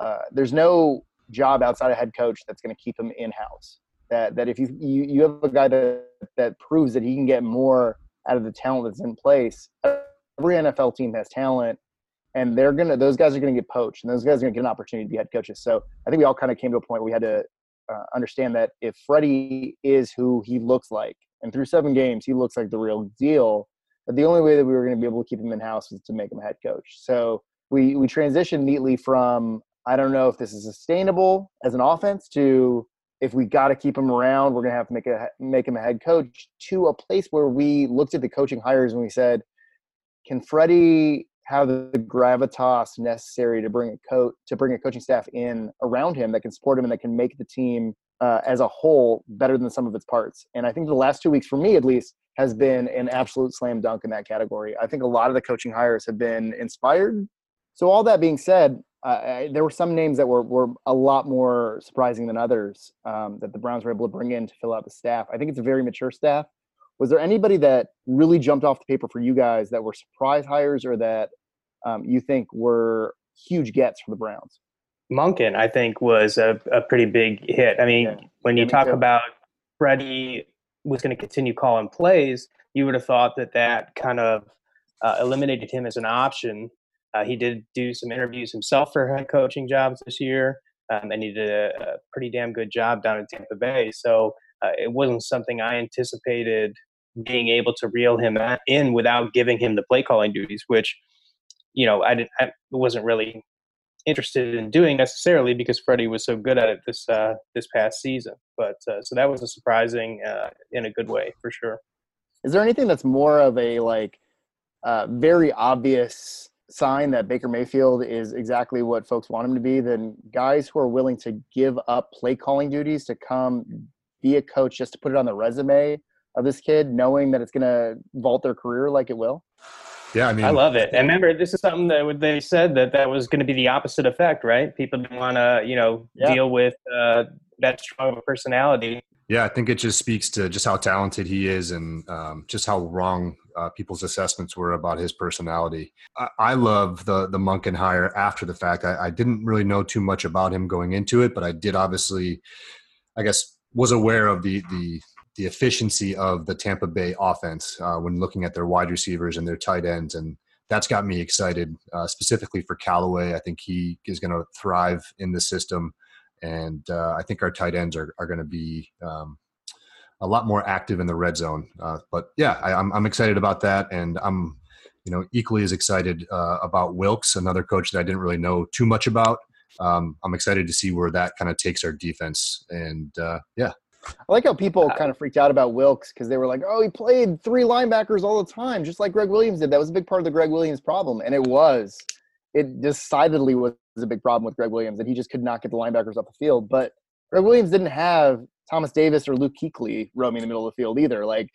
uh, 0.04 0.20
there's 0.32 0.54
no 0.54 1.04
job 1.32 1.64
outside 1.64 1.92
of 1.92 1.98
head 1.98 2.12
coach 2.18 2.42
that's 2.48 2.62
going 2.62 2.76
to 2.76 2.82
keep 2.82 3.00
him 3.00 3.12
in 3.18 3.32
house. 3.32 3.80
That 4.10 4.36
that 4.36 4.50
if 4.50 4.60
you, 4.60 4.68
you 4.80 5.04
you 5.04 5.22
have 5.22 5.44
a 5.44 5.50
guy 5.50 5.68
that 5.70 6.04
that 6.38 6.60
proves 6.60 6.94
that 6.94 7.04
he 7.04 7.16
can 7.16 7.26
get 7.26 7.44
more 7.44 7.98
out 8.30 8.38
of 8.38 8.44
the 8.44 8.52
talent 8.52 8.86
that's 8.86 9.02
in 9.02 9.16
place. 9.16 9.70
Every 9.84 10.56
NFL 10.56 10.96
team 10.96 11.14
has 11.14 11.28
talent 11.30 11.80
and 12.36 12.58
they're 12.58 12.74
gonna 12.74 12.98
those 12.98 13.16
guys 13.16 13.36
are 13.36 13.40
gonna 13.40 13.54
get 13.54 13.70
poached, 13.70 14.04
and 14.04 14.12
those 14.12 14.24
guys 14.24 14.42
are 14.42 14.48
gonna 14.48 14.54
get 14.54 14.62
an 14.62 14.66
opportunity 14.66 15.08
to 15.08 15.10
be 15.10 15.18
head 15.18 15.30
coaches. 15.32 15.62
So 15.62 15.84
I 16.06 16.10
think 16.10 16.20
we 16.20 16.26
all 16.26 16.34
kind 16.34 16.52
of 16.52 16.58
came 16.58 16.72
to 16.72 16.78
a 16.78 16.82
point 16.82 17.02
where 17.02 17.04
we 17.04 17.12
had 17.12 17.22
to 17.22 17.44
uh, 17.92 18.04
understand 18.16 18.56
that 18.56 18.72
if 18.82 18.96
Freddie 19.06 19.78
is 19.84 20.12
who 20.16 20.44
he 20.46 20.60
looks 20.60 20.92
like, 20.92 21.18
and 21.42 21.54
through 21.54 21.66
seven 21.66 21.94
games 21.94 22.26
he 22.26 22.34
looks 22.34 22.58
like 22.58 22.70
the 22.70 22.78
real 22.78 23.10
deal, 23.20 23.68
that 24.08 24.16
the 24.16 24.26
only 24.26 24.42
way 24.42 24.56
that 24.56 24.66
we 24.66 24.74
were 24.74 24.84
going 24.84 24.96
to 24.96 25.02
be 25.02 25.08
able 25.08 25.24
to 25.24 25.28
keep 25.28 25.40
him 25.40 25.52
in 25.52 25.60
house 25.60 25.92
was 25.92 26.02
to 26.02 26.14
make 26.14 26.32
him 26.32 26.40
a 26.40 26.44
head 26.44 26.56
coach. 26.66 26.98
So 27.00 27.42
we 27.70 27.96
we 27.96 28.08
transitioned 28.08 28.64
neatly 28.64 28.98
from 28.98 29.62
I 29.86 29.96
don't 29.96 30.12
know 30.12 30.30
if 30.30 30.38
this 30.38 30.54
is 30.54 30.66
sustainable 30.66 31.52
as 31.64 31.74
an 31.74 31.82
offense 31.82 32.28
to 32.30 32.88
if 33.22 33.34
we 33.34 33.46
got 33.46 33.70
to 33.70 33.76
keep 33.76 33.98
him 33.98 34.12
around, 34.12 34.54
we're 34.54 34.62
going 34.62 34.72
to 34.74 34.78
have 34.78 34.88
to 34.88 34.94
make 34.94 35.08
a 35.08 35.28
make 35.40 35.68
him 35.68 35.78
a 35.78 35.82
head 35.82 36.02
coach 36.04 36.50
to 36.70 36.88
a 36.88 36.94
place 36.94 37.28
where 37.32 37.48
we 37.48 37.88
looked 37.88 38.14
at 38.14 38.22
the 38.22 38.30
coaching 38.30 38.60
hires 38.60 38.94
and 38.94 39.02
we 39.02 39.10
said, 39.10 39.42
can 40.28 40.42
Freddie 40.42 41.28
have 41.46 41.68
the 41.68 41.92
gravitas 42.08 42.98
necessary 42.98 43.62
to 43.62 43.70
bring 43.70 43.92
a 43.92 44.10
coach 44.10 44.34
to 44.48 44.56
bring 44.56 44.74
a 44.74 44.80
coaching 44.80 45.02
staff 45.02 45.28
in 45.34 45.72
around 45.82 46.16
him 46.16 46.32
that 46.32 46.42
can 46.42 46.52
support 46.52 46.78
him 46.78 46.86
and 46.86 46.92
that 46.92 47.00
can 47.00 47.16
make 47.16 47.38
the 47.38 47.46
team 47.46 47.94
uh, 48.22 48.40
as 48.46 48.60
a 48.62 48.68
whole 48.68 49.24
better 49.28 49.58
than 49.58 49.70
some 49.70 49.86
of 49.86 49.94
its 49.96 50.06
parts. 50.06 50.46
And 50.54 50.66
I 50.66 50.72
think 50.72 50.88
the 50.88 50.94
last 50.94 51.22
two 51.22 51.30
weeks, 51.30 51.48
for 51.48 51.58
me 51.58 51.76
at 51.76 51.84
least, 51.84 52.16
has 52.38 52.54
been 52.54 52.88
an 52.90 53.10
absolute 53.10 53.54
slam 53.54 53.82
dunk 53.82 54.04
in 54.04 54.10
that 54.12 54.28
category. 54.28 54.76
I 54.82 54.88
think 54.88 55.04
a 55.04 55.08
lot 55.08 55.30
of 55.30 55.34
the 55.34 55.42
coaching 55.42 55.72
hires 55.72 56.06
have 56.06 56.18
been 56.18 56.54
inspired. 56.54 57.28
So 57.76 57.90
all 57.90 58.04
that 58.04 58.20
being 58.20 58.38
said, 58.38 58.84
uh, 59.04 59.48
there 59.52 59.64
were 59.64 59.70
some 59.70 59.96
names 59.96 60.18
that 60.18 60.28
were, 60.28 60.42
were 60.42 60.68
a 60.86 60.94
lot 60.94 61.28
more 61.28 61.82
surprising 61.84 62.28
than 62.28 62.38
others 62.38 62.94
um, 63.04 63.40
that 63.42 63.52
the 63.52 63.60
Browns 63.60 63.84
were 63.84 63.92
able 63.92 64.08
to 64.08 64.12
bring 64.12 64.32
in 64.32 64.48
to 64.48 64.54
fill 64.62 64.74
out 64.74 64.86
the 64.86 64.92
staff. 64.92 65.28
I 65.34 65.38
think 65.38 65.50
it's 65.50 65.60
a 65.60 65.64
very 65.64 65.84
mature 65.84 66.12
staff 66.12 66.46
was 67.00 67.10
there 67.10 67.20
anybody 67.20 67.58
that 67.58 67.88
really 68.06 68.40
jumped 68.40 68.66
off 68.66 68.80
the 68.80 68.86
paper 68.86 69.08
for 69.12 69.20
you 69.20 69.34
guys 69.34 69.70
that 69.72 69.84
were 69.84 69.94
surprise 69.94 70.46
hires 70.46 70.86
or 70.86 70.98
that 70.98 71.30
um, 71.86 72.06
you 72.06 72.22
think 72.22 72.48
were 72.54 73.16
huge 73.48 73.74
gets 73.74 74.02
for 74.02 74.12
the 74.12 74.18
Browns? 74.18 74.60
Monken, 75.12 75.56
I 75.56 75.68
think, 75.68 76.02
was 76.02 76.38
a, 76.38 76.62
a 76.72 76.82
pretty 76.82 77.06
big 77.06 77.40
hit. 77.50 77.78
I 77.80 77.86
mean, 77.86 78.06
yeah. 78.06 78.16
when 78.42 78.58
you 78.58 78.64
yeah, 78.64 78.70
talk 78.70 78.88
about 78.88 79.22
Freddie 79.78 80.46
was 80.84 81.02
going 81.02 81.16
to 81.16 81.20
continue 81.20 81.54
calling 81.54 81.90
plays, 81.90 82.48
you 82.74 82.86
would 82.86 82.94
have 82.94 83.06
thought 83.06 83.36
that 83.36 83.54
that 83.54 83.96
kind 83.96 84.20
of 84.20 84.48
uh, 85.02 85.18
eliminated 85.20 85.70
him 85.70 85.86
as 85.86 85.98
an 85.98 86.06
option. 86.06 86.70
Uh, 87.14 87.24
he 87.24 87.36
did 87.36 87.64
do 87.76 87.94
some 87.94 88.12
interviews 88.12 88.52
himself 88.52 88.92
for 88.92 89.16
head 89.16 89.28
coaching 89.30 89.68
jobs 89.68 90.02
this 90.06 90.20
year, 90.20 90.58
um, 90.92 91.12
and 91.12 91.22
he 91.22 91.32
did 91.32 91.50
a, 91.50 91.72
a, 91.80 91.86
pretty 92.12 92.30
damn 92.30 92.52
good 92.52 92.72
job 92.72 93.04
down 93.04 93.20
in 93.20 93.28
Tampa 93.32 93.56
Bay. 93.56 93.92
So 93.94 94.34
uh, 94.64 94.72
it 94.78 94.92
wasn't 94.92 95.24
something 95.24 95.62
I 95.62 95.76
anticipated 95.76 96.74
being 97.24 97.50
able 97.50 97.74
to 97.76 97.88
reel 97.90 98.18
him 98.18 98.38
in 98.66 98.94
without 98.94 99.34
giving 99.34 99.60
him 99.60 99.76
the 99.76 99.84
play 99.84 100.02
calling 100.02 100.34
duties, 100.34 100.64
which 100.68 100.96
you 101.74 101.86
know 101.86 102.02
I, 102.02 102.16
didn't, 102.16 102.32
I 102.40 102.52
wasn't 102.72 103.06
really 103.06 103.44
interested 104.06 104.56
in 104.56 104.70
doing 104.70 104.98
necessarily 104.98 105.54
because 105.54 105.80
Freddie 105.80 106.08
was 106.08 106.26
so 106.26 106.36
good 106.36 106.58
at 106.58 106.70
it 106.70 106.80
this 106.86 107.08
uh, 107.10 107.36
this 107.56 107.68
past 107.76 108.02
season. 108.02 108.34
But 108.58 108.76
uh, 108.90 109.02
so 109.02 109.16
that 109.16 109.30
was 109.30 109.44
a 109.44 109.48
surprising 109.48 110.22
uh, 110.26 110.50
in 110.72 110.86
a 110.86 110.92
good 110.92 111.10
way 111.10 111.34
for 111.42 111.52
sure. 111.52 111.80
Is 112.44 112.52
there 112.52 112.62
anything 112.62 112.88
that's 112.88 113.06
more 113.06 113.40
of 113.40 113.58
a 113.58 113.80
like 113.80 114.18
uh, 114.84 115.08
very 115.10 115.52
obvious 115.52 116.50
sign 116.70 117.12
that 117.12 117.28
Baker 117.28 117.48
Mayfield 117.48 118.04
is 118.04 118.34
exactly 118.34 118.82
what 118.82 119.08
folks 119.08 119.30
want 119.30 119.48
him 119.48 119.54
to 119.54 119.62
be 119.62 119.80
than 119.80 120.16
guys 120.32 120.68
who 120.68 120.80
are 120.80 120.88
willing 120.88 121.18
to 121.18 121.42
give 121.54 121.78
up 121.88 122.12
play 122.14 122.36
calling 122.36 122.70
duties 122.70 123.06
to 123.06 123.16
come 123.16 123.88
be 124.22 124.38
a 124.38 124.42
coach 124.42 124.78
just 124.78 124.94
to 124.94 125.00
put 125.00 125.12
it 125.12 125.18
on 125.18 125.26
the 125.26 125.34
resume 125.34 126.00
of 126.36 126.46
this 126.46 126.60
kid, 126.60 126.92
knowing 126.92 127.32
that 127.32 127.42
it's 127.42 127.52
going 127.52 127.62
to 127.62 127.96
vault 128.16 128.42
their 128.42 128.56
career 128.56 128.90
like 128.90 129.10
it 129.10 129.18
will? 129.18 129.44
Yeah, 130.16 130.28
I 130.28 130.34
mean, 130.34 130.46
I 130.46 130.52
love 130.52 130.76
it. 130.76 130.90
And 130.94 131.08
remember, 131.08 131.36
this 131.36 131.54
is 131.54 131.60
something 131.62 131.88
that 131.88 132.20
they 132.20 132.40
said 132.40 132.76
that 132.76 132.92
that 132.94 133.10
was 133.10 133.28
going 133.28 133.40
to 133.40 133.46
be 133.46 133.54
the 133.54 133.68
opposite 133.68 134.06
effect, 134.06 134.44
right? 134.44 134.76
People 134.76 135.02
didn't 135.02 135.18
want 135.18 135.38
to, 135.38 135.64
you 135.66 135.76
know, 135.76 136.08
yeah. 136.14 136.34
deal 136.34 136.50
with 136.52 136.76
uh, 136.96 137.26
that 137.60 137.82
strong 137.82 138.12
of 138.12 138.18
a 138.18 138.22
personality. 138.22 139.02
Yeah, 139.28 139.44
I 139.44 139.48
think 139.48 139.70
it 139.70 139.76
just 139.76 139.98
speaks 139.98 140.30
to 140.32 140.50
just 140.50 140.66
how 140.66 140.78
talented 140.78 141.26
he 141.26 141.48
is 141.48 141.72
and 141.72 142.08
um, 142.10 142.46
just 142.48 142.66
how 142.66 142.80
wrong 142.80 143.36
uh, 143.58 143.70
people's 143.70 144.04
assessments 144.04 144.56
were 144.58 144.74
about 144.74 144.98
his 144.98 145.12
personality. 145.12 145.94
I, 146.18 146.28
I, 146.40 146.54
love 146.54 147.06
the 147.06 147.28
the 147.28 147.38
Monken 147.38 147.76
hire 147.76 148.16
after 148.18 148.46
the 148.46 148.54
fact. 148.54 148.84
I, 148.84 148.98
I 149.06 149.10
didn't 149.10 149.46
really 149.46 149.64
know 149.64 149.84
too 149.84 150.02
much 150.02 150.26
about 150.26 150.54
him 150.54 150.68
going 150.68 150.94
into 150.94 151.22
it, 151.22 151.34
but 151.34 151.44
I 151.44 151.52
did 151.52 151.76
obviously, 151.76 152.42
I 153.18 153.24
guess, 153.24 153.58
was 153.74 153.92
aware 153.92 154.28
of 154.28 154.44
the 154.44 154.64
the 154.70 155.02
the 155.36 155.46
efficiency 155.46 156.16
of 156.16 156.46
the 156.46 156.56
Tampa 156.56 156.88
Bay 156.88 157.16
offense 157.20 157.78
uh, 157.82 157.96
when 157.98 158.20
looking 158.20 158.44
at 158.44 158.54
their 158.54 158.68
wide 158.68 158.92
receivers 158.92 159.38
and 159.38 159.48
their 159.48 159.58
tight 159.58 159.86
ends, 159.86 160.16
and 160.16 160.38
that's 160.70 160.88
got 160.88 161.06
me 161.06 161.20
excited 161.20 161.76
uh, 161.94 162.08
specifically 162.08 162.62
for 162.62 162.76
Callaway. 162.76 163.34
I 163.34 163.40
think 163.40 163.60
he 163.62 164.00
is 164.06 164.20
going 164.20 164.32
to 164.32 164.44
thrive 164.60 165.04
in 165.20 165.32
the 165.32 165.42
system, 165.42 165.94
and 166.42 166.86
uh, 166.90 167.14
I 167.14 167.24
think 167.24 167.42
our 167.42 167.52
tight 167.52 167.76
ends 167.76 167.96
are 167.96 168.14
are 168.20 168.28
going 168.28 168.40
to 168.40 168.46
be. 168.46 168.90
Um, 169.02 169.38
a 170.24 170.28
lot 170.28 170.48
more 170.48 170.68
active 170.68 171.00
in 171.00 171.06
the 171.06 171.16
red 171.16 171.36
zone, 171.36 171.68
uh, 171.82 171.98
but 172.12 172.30
yeah, 172.38 172.54
I, 172.64 172.74
I'm 172.74 172.92
I'm 172.94 173.06
excited 173.06 173.38
about 173.38 173.60
that, 173.62 173.88
and 173.92 174.18
I'm 174.24 174.58
you 175.06 175.12
know 175.12 175.26
equally 175.34 175.64
as 175.64 175.74
excited 175.74 176.26
uh, 176.32 176.58
about 176.64 176.96
Wilks, 176.96 177.36
another 177.36 177.62
coach 177.62 177.92
that 177.92 178.00
I 178.00 178.04
didn't 178.04 178.22
really 178.22 178.38
know 178.38 178.66
too 178.72 178.86
much 178.86 179.06
about. 179.06 179.38
Um, 179.80 180.16
I'm 180.24 180.34
excited 180.34 180.66
to 180.68 180.74
see 180.74 180.92
where 180.92 181.12
that 181.12 181.34
kind 181.38 181.52
of 181.52 181.58
takes 181.58 181.84
our 181.84 181.92
defense, 181.92 182.66
and 182.70 183.16
uh, 183.20 183.40
yeah, 183.58 183.74
I 184.08 184.32
like 184.32 184.46
how 184.46 184.54
people 184.54 184.90
kind 184.98 185.12
of 185.12 185.18
freaked 185.18 185.38
out 185.38 185.52
about 185.52 185.74
Wilks 185.74 186.14
because 186.14 186.30
they 186.30 186.38
were 186.38 186.48
like, 186.48 186.62
"Oh, 186.68 186.82
he 186.82 186.90
played 186.90 187.42
three 187.44 187.64
linebackers 187.64 188.24
all 188.24 188.42
the 188.44 188.52
time, 188.52 188.86
just 188.86 189.02
like 189.02 189.12
Gregg 189.12 189.30
Williams 189.30 189.60
did." 189.60 189.72
That 189.72 189.80
was 189.80 189.90
a 189.90 189.94
big 189.94 190.08
part 190.08 190.22
of 190.22 190.26
the 190.26 190.32
Gregg 190.32 190.50
Williams 190.52 190.80
problem, 190.80 191.22
and 191.22 191.36
it 191.36 191.44
was. 191.44 191.98
It 192.54 192.82
decidedly 192.82 193.56
was 193.56 193.74
a 193.98 194.06
big 194.06 194.22
problem 194.22 194.46
with 194.46 194.56
Gregg 194.56 194.70
Williams, 194.70 195.00
that 195.00 195.08
he 195.08 195.16
just 195.16 195.32
could 195.32 195.42
not 195.44 195.62
get 195.64 195.72
the 195.72 195.78
linebackers 195.78 196.18
off 196.18 196.26
the 196.26 196.38
field. 196.38 196.70
But 196.70 196.94
Gregg 197.32 197.44
Williams 197.44 197.72
didn't 197.72 197.88
have 197.88 198.46
Thomas 198.74 198.92
Davis 198.92 199.28
or 199.28 199.36
Luke 199.36 199.54
Kuechly 199.62 200.10
roaming 200.16 200.42
the 200.42 200.48
middle 200.48 200.68
of 200.68 200.74
the 200.74 200.82
field 200.82 200.98
either. 200.98 201.28
Like 201.28 201.48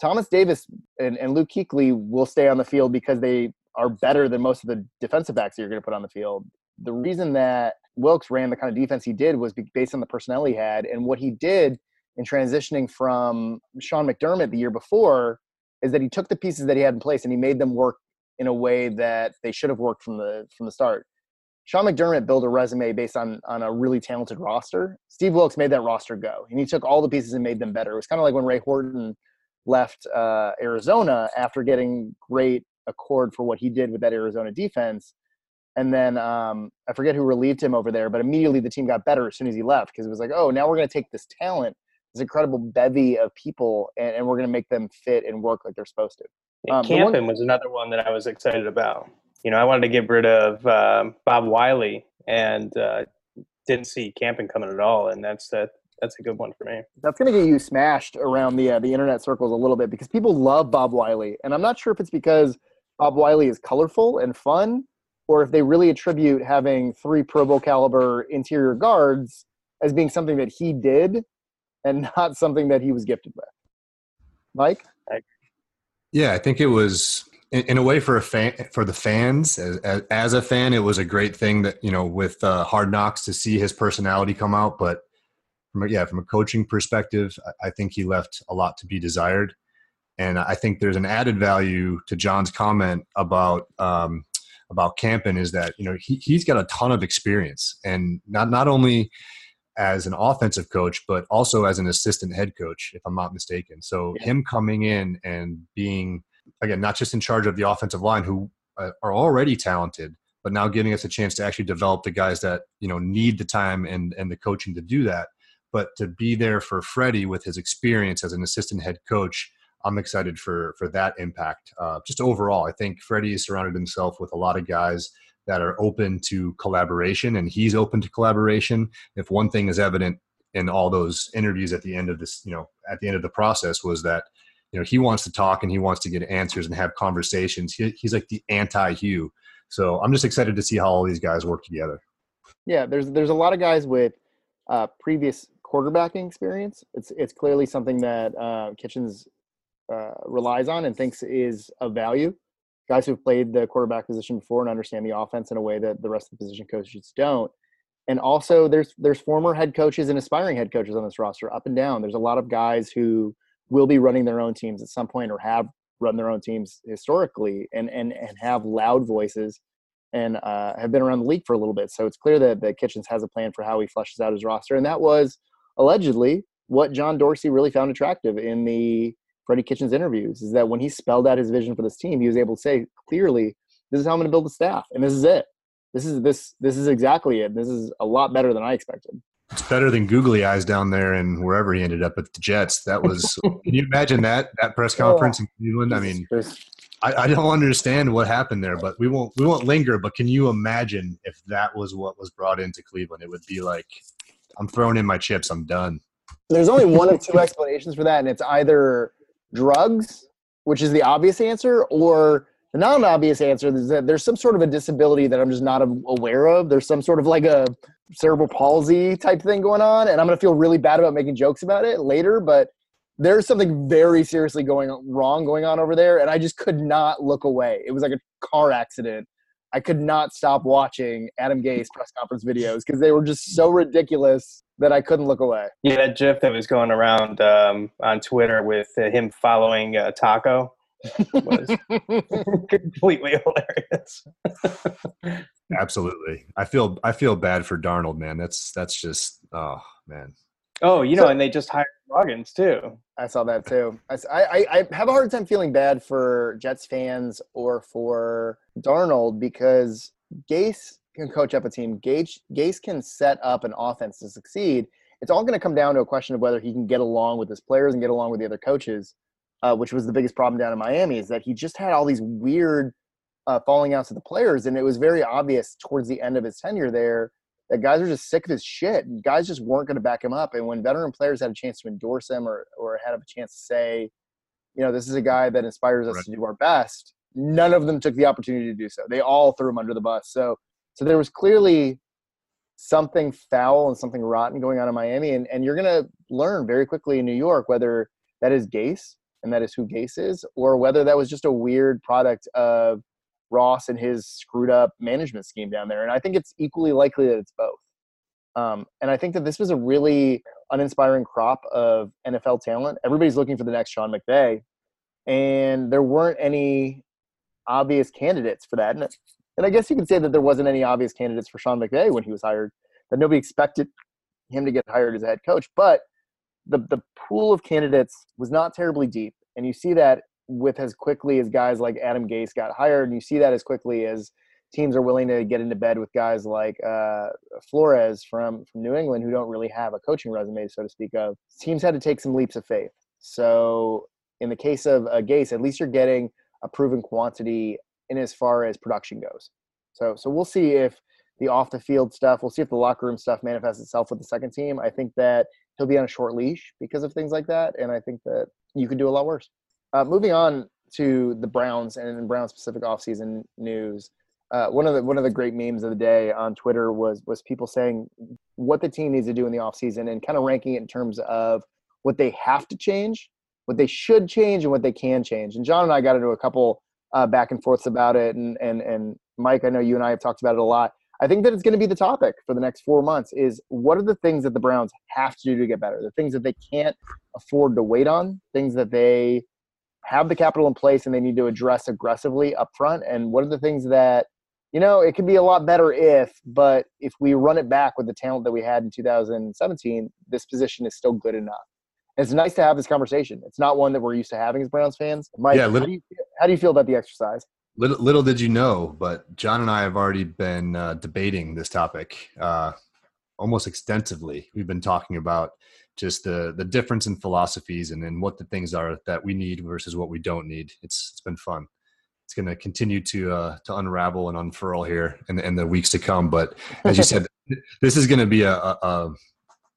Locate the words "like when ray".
28.24-28.58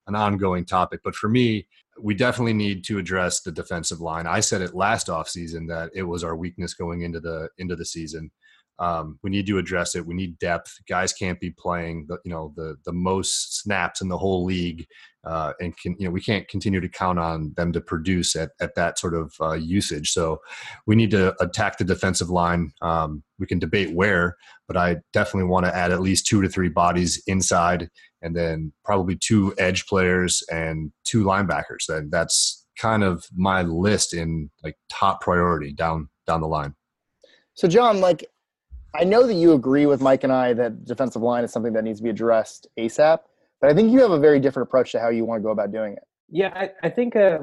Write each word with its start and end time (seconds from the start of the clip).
an 0.08 0.16
ongoing 0.16 0.64
topic. 0.64 1.02
But 1.04 1.14
for 1.14 1.28
me, 1.28 1.68
we 2.02 2.14
definitely 2.14 2.54
need 2.54 2.84
to 2.86 2.98
address 2.98 3.42
the 3.42 3.52
defensive 3.52 4.02
line. 4.02 4.28
I 4.28 4.40
said 4.40 4.62
it 4.62 4.74
last 4.74 5.08
offseason 5.08 5.68
that 5.70 5.92
it 5.94 6.04
was 6.04 6.24
our 6.24 6.36
weakness 6.36 6.74
going 6.74 7.02
into 7.02 7.20
the 7.20 7.50
into 7.58 7.76
the 7.76 7.86
season. 7.86 8.32
Um, 8.80 9.20
we 9.22 9.30
need 9.30 9.46
to 9.48 9.60
address 9.60 9.96
it. 9.96 10.06
We 10.06 10.16
need 10.16 10.40
depth. 10.40 10.76
Guys 10.90 11.14
can't 11.14 11.40
be 11.40 11.52
playing 11.52 12.06
the 12.08 12.18
you 12.24 12.32
know 12.32 12.54
the 12.56 12.78
the 12.86 12.94
most 12.94 13.62
snaps 13.62 14.02
in 14.02 14.08
the 14.08 14.18
whole 14.18 14.44
league, 14.44 14.86
uh, 15.26 15.54
and 15.60 15.76
can 15.78 15.96
you 15.98 16.06
know 16.06 16.12
we 16.12 16.22
can't 16.22 16.48
continue 16.48 16.82
to 16.82 16.90
count 16.90 17.20
on 17.20 17.54
them 17.56 17.72
to 17.72 17.82
produce 17.82 18.36
at 18.36 18.52
at 18.60 18.76
that 18.76 19.00
sort 19.00 19.14
of 19.14 19.34
uh, 19.40 19.54
usage. 19.54 20.12
So 20.12 20.40
we 20.86 20.96
need 20.96 21.12
to 21.12 21.34
attack 21.42 21.78
the 21.78 21.84
defensive 21.84 22.30
line. 22.30 22.72
Um, 22.82 23.24
we 23.40 23.48
can 23.48 23.60
debate 23.60 23.94
where, 23.94 24.36
but 24.68 24.78
I 24.78 24.98
definitely 25.14 25.50
want 25.50 25.66
to 25.66 25.76
add 25.76 25.92
at 25.92 26.02
least 26.02 26.28
two 26.28 26.42
to 26.42 26.50
three 26.50 26.70
bodies 26.70 27.22
inside, 27.28 27.90
and 28.22 28.36
then 28.36 28.74
probably 28.84 29.16
two 29.16 29.54
edge 29.58 29.86
players 29.86 30.44
and 30.52 30.92
two 31.06 31.24
linebackers. 31.24 31.86
Then 31.88 32.10
that's 32.12 32.66
kind 32.78 33.04
of 33.04 33.26
my 33.36 33.62
list 33.62 34.14
in 34.14 34.50
like 34.64 34.76
top 34.90 35.22
priority 35.22 35.74
down 35.74 36.10
down 36.28 36.42
the 36.42 36.48
line. 36.48 36.76
So 37.54 37.68
John, 37.68 38.02
like 38.02 38.26
I 38.96 39.04
know 39.04 39.26
that 39.26 39.34
you 39.34 39.54
agree 39.54 39.86
with 39.86 40.02
Mike 40.02 40.24
and 40.24 40.34
I 40.34 40.54
that 40.54 40.86
defensive 40.86 41.22
line 41.22 41.44
is 41.44 41.52
something 41.52 41.74
that 41.74 41.84
needs 41.84 42.00
to 42.00 42.04
be 42.04 42.10
addressed 42.10 42.68
ASAP, 42.78 43.20
but 43.64 43.72
I 43.72 43.74
think 43.76 43.94
you 43.94 44.02
have 44.02 44.12
a 44.12 44.20
very 44.20 44.42
different 44.42 44.68
approach 44.68 44.92
to 44.92 45.00
how 45.00 45.08
you 45.08 45.24
want 45.24 45.40
to 45.40 45.44
go 45.44 45.52
about 45.52 45.72
doing 45.72 45.94
it. 45.94 46.04
Yeah, 46.28 46.52
I, 46.54 46.72
I 46.86 46.90
think 46.90 47.16
uh, 47.16 47.40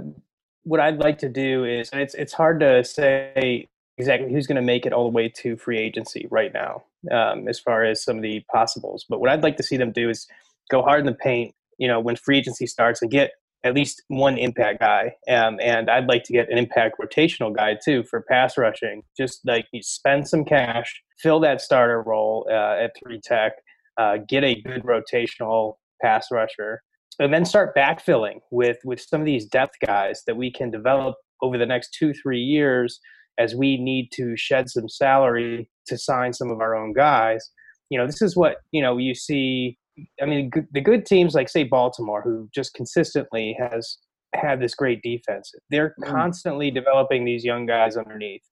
what 0.64 0.78
I'd 0.78 0.98
like 0.98 1.16
to 1.20 1.30
do 1.30 1.64
is, 1.64 1.88
it's 1.94 2.12
it's 2.12 2.34
hard 2.34 2.60
to 2.60 2.84
say 2.84 3.66
exactly 3.96 4.30
who's 4.30 4.46
going 4.46 4.56
to 4.56 4.62
make 4.62 4.84
it 4.84 4.92
all 4.92 5.04
the 5.04 5.16
way 5.16 5.30
to 5.36 5.56
free 5.56 5.78
agency 5.78 6.28
right 6.30 6.52
now, 6.52 6.82
um, 7.10 7.48
as 7.48 7.58
far 7.58 7.84
as 7.84 8.04
some 8.04 8.18
of 8.18 8.22
the 8.22 8.44
possibles. 8.52 9.06
But 9.08 9.18
what 9.20 9.30
I'd 9.30 9.42
like 9.42 9.56
to 9.56 9.62
see 9.62 9.78
them 9.78 9.92
do 9.92 10.10
is 10.10 10.26
go 10.70 10.82
hard 10.82 11.00
in 11.00 11.06
the 11.06 11.14
paint. 11.14 11.54
You 11.78 11.88
know, 11.88 12.00
when 12.00 12.16
free 12.16 12.36
agency 12.36 12.66
starts, 12.66 13.00
and 13.00 13.10
get 13.10 13.30
at 13.64 13.74
least 13.74 14.02
one 14.08 14.36
impact 14.36 14.80
guy. 14.80 15.14
Um, 15.26 15.58
and 15.62 15.88
I'd 15.88 16.06
like 16.06 16.24
to 16.24 16.34
get 16.34 16.50
an 16.50 16.58
impact 16.58 16.96
rotational 17.00 17.56
guy 17.56 17.78
too 17.82 18.02
for 18.02 18.20
pass 18.20 18.58
rushing. 18.58 19.04
Just 19.16 19.40
like 19.46 19.68
you 19.72 19.82
spend 19.82 20.28
some 20.28 20.44
cash, 20.44 21.02
fill 21.18 21.40
that 21.40 21.62
starter 21.62 22.02
role 22.02 22.46
uh, 22.50 22.76
at 22.84 22.92
three 23.02 23.22
tech, 23.22 23.52
uh, 23.96 24.18
get 24.28 24.44
a 24.44 24.60
good 24.60 24.82
rotational 24.82 25.76
pass 26.02 26.28
rusher, 26.30 26.82
and 27.18 27.32
then 27.32 27.44
start 27.44 27.76
backfilling 27.76 28.40
with 28.50 28.78
with 28.84 29.00
some 29.00 29.20
of 29.20 29.26
these 29.26 29.46
depth 29.46 29.74
guys 29.84 30.22
that 30.26 30.36
we 30.36 30.52
can 30.52 30.70
develop 30.70 31.16
over 31.42 31.58
the 31.58 31.66
next 31.66 31.96
two 31.98 32.12
three 32.14 32.40
years 32.40 33.00
as 33.38 33.54
we 33.54 33.78
need 33.78 34.10
to 34.12 34.36
shed 34.36 34.68
some 34.68 34.88
salary 34.88 35.68
to 35.86 35.96
sign 35.96 36.32
some 36.32 36.50
of 36.50 36.60
our 36.60 36.76
own 36.76 36.92
guys. 36.92 37.50
You 37.88 37.98
know, 37.98 38.06
this 38.06 38.22
is 38.22 38.36
what 38.36 38.56
you 38.72 38.82
know 38.82 38.98
you 38.98 39.14
see 39.14 39.78
I 40.22 40.26
mean, 40.26 40.50
the 40.72 40.80
good 40.80 41.06
teams 41.06 41.34
like 41.34 41.48
say 41.48 41.64
Baltimore, 41.64 42.22
who 42.22 42.48
just 42.54 42.74
consistently 42.74 43.56
has 43.58 43.98
had 44.34 44.60
this 44.60 44.74
great 44.74 45.02
defense, 45.02 45.52
they're 45.70 45.94
mm. 46.00 46.06
constantly 46.06 46.70
developing 46.70 47.24
these 47.24 47.44
young 47.44 47.66
guys 47.66 47.96
underneath. 47.96 48.42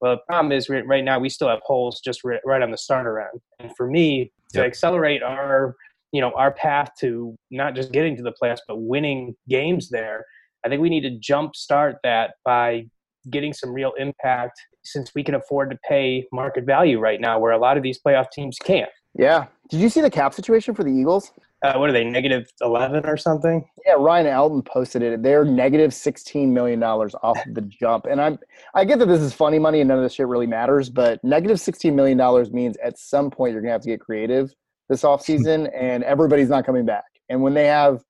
Well, 0.00 0.16
the 0.16 0.22
problem 0.26 0.52
is 0.52 0.68
right 0.68 1.04
now 1.04 1.18
we 1.18 1.30
still 1.30 1.48
have 1.48 1.60
holes 1.64 2.00
just 2.04 2.20
right 2.22 2.62
on 2.62 2.70
the 2.70 2.76
starter 2.76 3.18
end. 3.20 3.40
And 3.58 3.70
for 3.76 3.88
me, 3.88 4.30
to 4.52 4.58
yep. 4.58 4.66
accelerate 4.66 5.22
our, 5.22 5.74
you 6.12 6.20
know, 6.20 6.32
our 6.32 6.52
path 6.52 6.90
to 7.00 7.36
not 7.50 7.74
just 7.74 7.92
getting 7.92 8.16
to 8.16 8.22
the 8.22 8.32
playoffs 8.32 8.60
but 8.66 8.76
winning 8.76 9.34
games 9.48 9.88
there, 9.88 10.24
I 10.64 10.68
think 10.68 10.80
we 10.80 10.88
need 10.88 11.02
to 11.02 11.18
jump 11.18 11.54
start 11.54 11.96
that 12.02 12.34
by 12.44 12.86
getting 13.30 13.52
some 13.52 13.72
real 13.72 13.92
impact 13.98 14.60
since 14.84 15.12
we 15.14 15.24
can 15.24 15.34
afford 15.34 15.70
to 15.70 15.78
pay 15.88 16.26
market 16.32 16.64
value 16.64 16.98
right 16.98 17.20
now 17.20 17.38
where 17.38 17.52
a 17.52 17.58
lot 17.58 17.76
of 17.76 17.82
these 17.82 18.00
playoff 18.00 18.30
teams 18.32 18.56
can't. 18.58 18.90
Yeah. 19.14 19.46
Did 19.70 19.80
you 19.80 19.88
see 19.88 20.00
the 20.00 20.10
cap 20.10 20.34
situation 20.34 20.74
for 20.74 20.84
the 20.84 20.90
Eagles? 20.90 21.32
Uh, 21.62 21.74
what 21.78 21.88
are 21.88 21.92
they, 21.92 22.04
negative 22.04 22.48
11 22.60 23.06
or 23.06 23.16
something? 23.16 23.66
Yeah, 23.84 23.94
Ryan 23.94 24.32
Alton 24.32 24.62
posted 24.62 25.02
it. 25.02 25.22
They're 25.22 25.44
$16 25.90 26.48
million 26.48 26.82
off 26.82 27.38
the 27.52 27.62
jump. 27.80 28.06
And 28.06 28.20
I'm, 28.20 28.38
I 28.74 28.84
get 28.84 28.98
that 28.98 29.06
this 29.06 29.20
is 29.20 29.32
funny 29.32 29.58
money 29.58 29.80
and 29.80 29.88
none 29.88 29.98
of 29.98 30.04
this 30.04 30.12
shit 30.12 30.26
really 30.26 30.46
matters, 30.46 30.90
but 30.90 31.20
$16 31.66 31.94
million 31.94 32.52
means 32.52 32.76
at 32.76 32.98
some 32.98 33.30
point 33.30 33.52
you're 33.52 33.62
going 33.62 33.70
to 33.70 33.72
have 33.72 33.82
to 33.82 33.88
get 33.88 34.00
creative 34.00 34.54
this 34.88 35.02
offseason 35.02 35.70
and 35.74 36.04
everybody's 36.04 36.48
not 36.48 36.64
coming 36.64 36.84
back. 36.84 37.04
And 37.28 37.42
when 37.42 37.54
they 37.54 37.66
have 37.66 38.02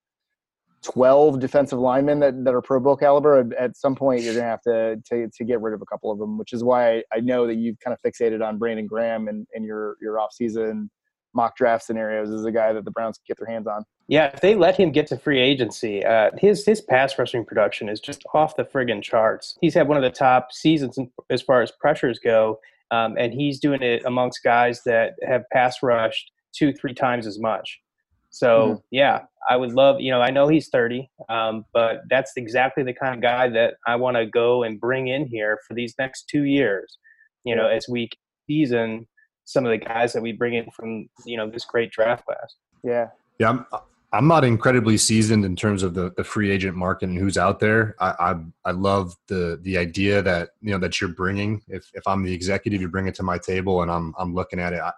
12 0.83 1.41
defensive 1.41 1.79
linemen 1.79 2.21
that, 2.21 2.45
that 2.45 2.55
are 2.55 2.63
Pro 2.63 2.79
Bowl 2.81 2.97
caliber, 2.97 3.49
at 3.59 3.77
some 3.77 3.95
point 3.95 4.23
you're 4.23 4.35
going 4.35 4.45
to 4.45 4.51
have 4.51 4.63
to, 4.63 5.03
to, 5.07 5.29
to 5.37 5.45
get 5.45 5.61
rid 5.61 5.75
of 5.75 5.83
a 5.83 5.87
couple 5.87 6.11
of 6.11 6.19
them, 6.19 6.39
which 6.39 6.53
is 6.53 6.63
why 6.63 6.97
I, 6.97 7.03
I 7.15 7.21
know 7.21 7.47
that 7.47 7.57
you've 7.57 7.79
kind 7.81 7.97
of 7.97 8.01
fixated 8.03 8.47
on 8.47 8.59
Brandon 8.59 8.87
Graham 8.87 9.29
and, 9.29 9.47
and 9.55 9.65
your, 9.65 9.97
your 10.01 10.19
offseason 10.19 10.89
mock 11.37 11.57
draft 11.57 11.85
scenarios 11.85 12.31
is 12.31 12.45
a 12.45 12.51
guy 12.51 12.73
that 12.73 12.85
the 12.85 12.91
Browns 12.91 13.19
can 13.19 13.25
get 13.29 13.39
their 13.39 13.53
hands 13.53 13.69
on. 13.69 13.85
Yeah, 14.09 14.31
if 14.33 14.41
they 14.41 14.55
let 14.55 14.77
him 14.77 14.91
get 14.91 15.07
to 15.09 15.17
free 15.17 15.39
agency, 15.39 16.05
uh, 16.05 16.31
his 16.39 16.65
his 16.65 16.81
pass 16.81 17.17
rushing 17.19 17.45
production 17.45 17.89
is 17.89 18.01
just 18.01 18.25
off 18.35 18.57
the 18.57 18.65
friggin' 18.65 19.03
charts. 19.03 19.57
He's 19.61 19.75
had 19.75 19.87
one 19.87 19.97
of 19.97 20.03
the 20.03 20.11
top 20.11 20.53
seasons 20.53 20.99
as 21.29 21.43
far 21.43 21.61
as 21.61 21.71
pressures 21.73 22.19
go, 22.19 22.59
um, 22.91 23.17
and 23.19 23.33
he's 23.35 23.61
doing 23.61 23.83
it 23.83 24.03
amongst 24.07 24.43
guys 24.43 24.83
that 24.85 25.15
have 25.27 25.45
pass 25.53 25.83
rushed 25.83 26.33
two, 26.57 26.73
three 26.73 26.95
times 26.95 27.27
as 27.27 27.39
much. 27.39 27.81
So 28.31 28.49
mm-hmm. 28.49 28.81
yeah, 28.91 29.23
I 29.49 29.57
would 29.57 29.73
love. 29.73 30.01
You 30.01 30.11
know, 30.11 30.21
I 30.21 30.31
know 30.31 30.49
he's 30.49 30.69
thirty, 30.69 31.11
um, 31.29 31.65
but 31.73 32.03
that's 32.11 32.33
exactly 32.37 32.83
the 32.83 32.93
kind 32.93 33.15
of 33.15 33.23
guy 33.23 33.49
that 33.49 33.75
I 33.87 33.97
want 33.97 34.17
to 34.17 34.27
go 34.27 34.63
and 34.63 34.81
bring 34.81 35.09
in 35.09 35.27
here 35.27 35.59
for 35.67 35.75
these 35.75 35.95
next 35.99 36.29
two 36.29 36.43
years. 36.43 36.99
You 37.45 37.57
know, 37.57 37.69
as 37.69 37.87
we 37.89 38.11
season 38.47 39.07
some 39.45 39.65
of 39.65 39.71
the 39.71 39.79
guys 39.79 40.13
that 40.13 40.23
we 40.23 40.33
bring 40.33 40.55
in 40.55 40.69
from 40.71 41.09
you 41.25 41.37
know 41.37 41.49
this 41.49 41.65
great 41.65 41.91
draft 41.91 42.27
class. 42.27 42.55
Yeah, 42.83 43.09
yeah. 43.39 43.51
I'm, 43.51 43.67
I'm 44.13 44.29
not 44.29 44.45
incredibly 44.45 44.97
seasoned 44.97 45.45
in 45.45 45.57
terms 45.57 45.83
of 45.83 45.95
the, 45.95 46.13
the 46.17 46.25
free 46.25 46.51
agent 46.51 46.77
market 46.77 47.09
and 47.09 47.19
who's 47.19 47.37
out 47.37 47.61
there. 47.61 47.97
I, 48.01 48.15
I, 48.19 48.35
I 48.67 48.71
love 48.73 49.15
the 49.29 49.59
the 49.63 49.79
idea 49.79 50.23
that 50.23 50.51
you 50.61 50.73
know 50.73 50.79
that 50.79 51.01
you're 51.01 51.11
bringing. 51.11 51.63
If 51.69 51.91
if 51.95 52.07
I'm 52.07 52.23
the 52.23 52.33
executive, 52.33 52.81
you 52.81 52.89
bring 52.89 53.09
it 53.09 53.15
to 53.17 53.23
my 53.23 53.39
table, 53.39 53.83
and 53.83 53.91
I'm 53.91 54.15
I'm 54.19 54.35
looking 54.35 54.61
at 54.61 54.73
it. 54.73 54.81
I, 54.81 54.93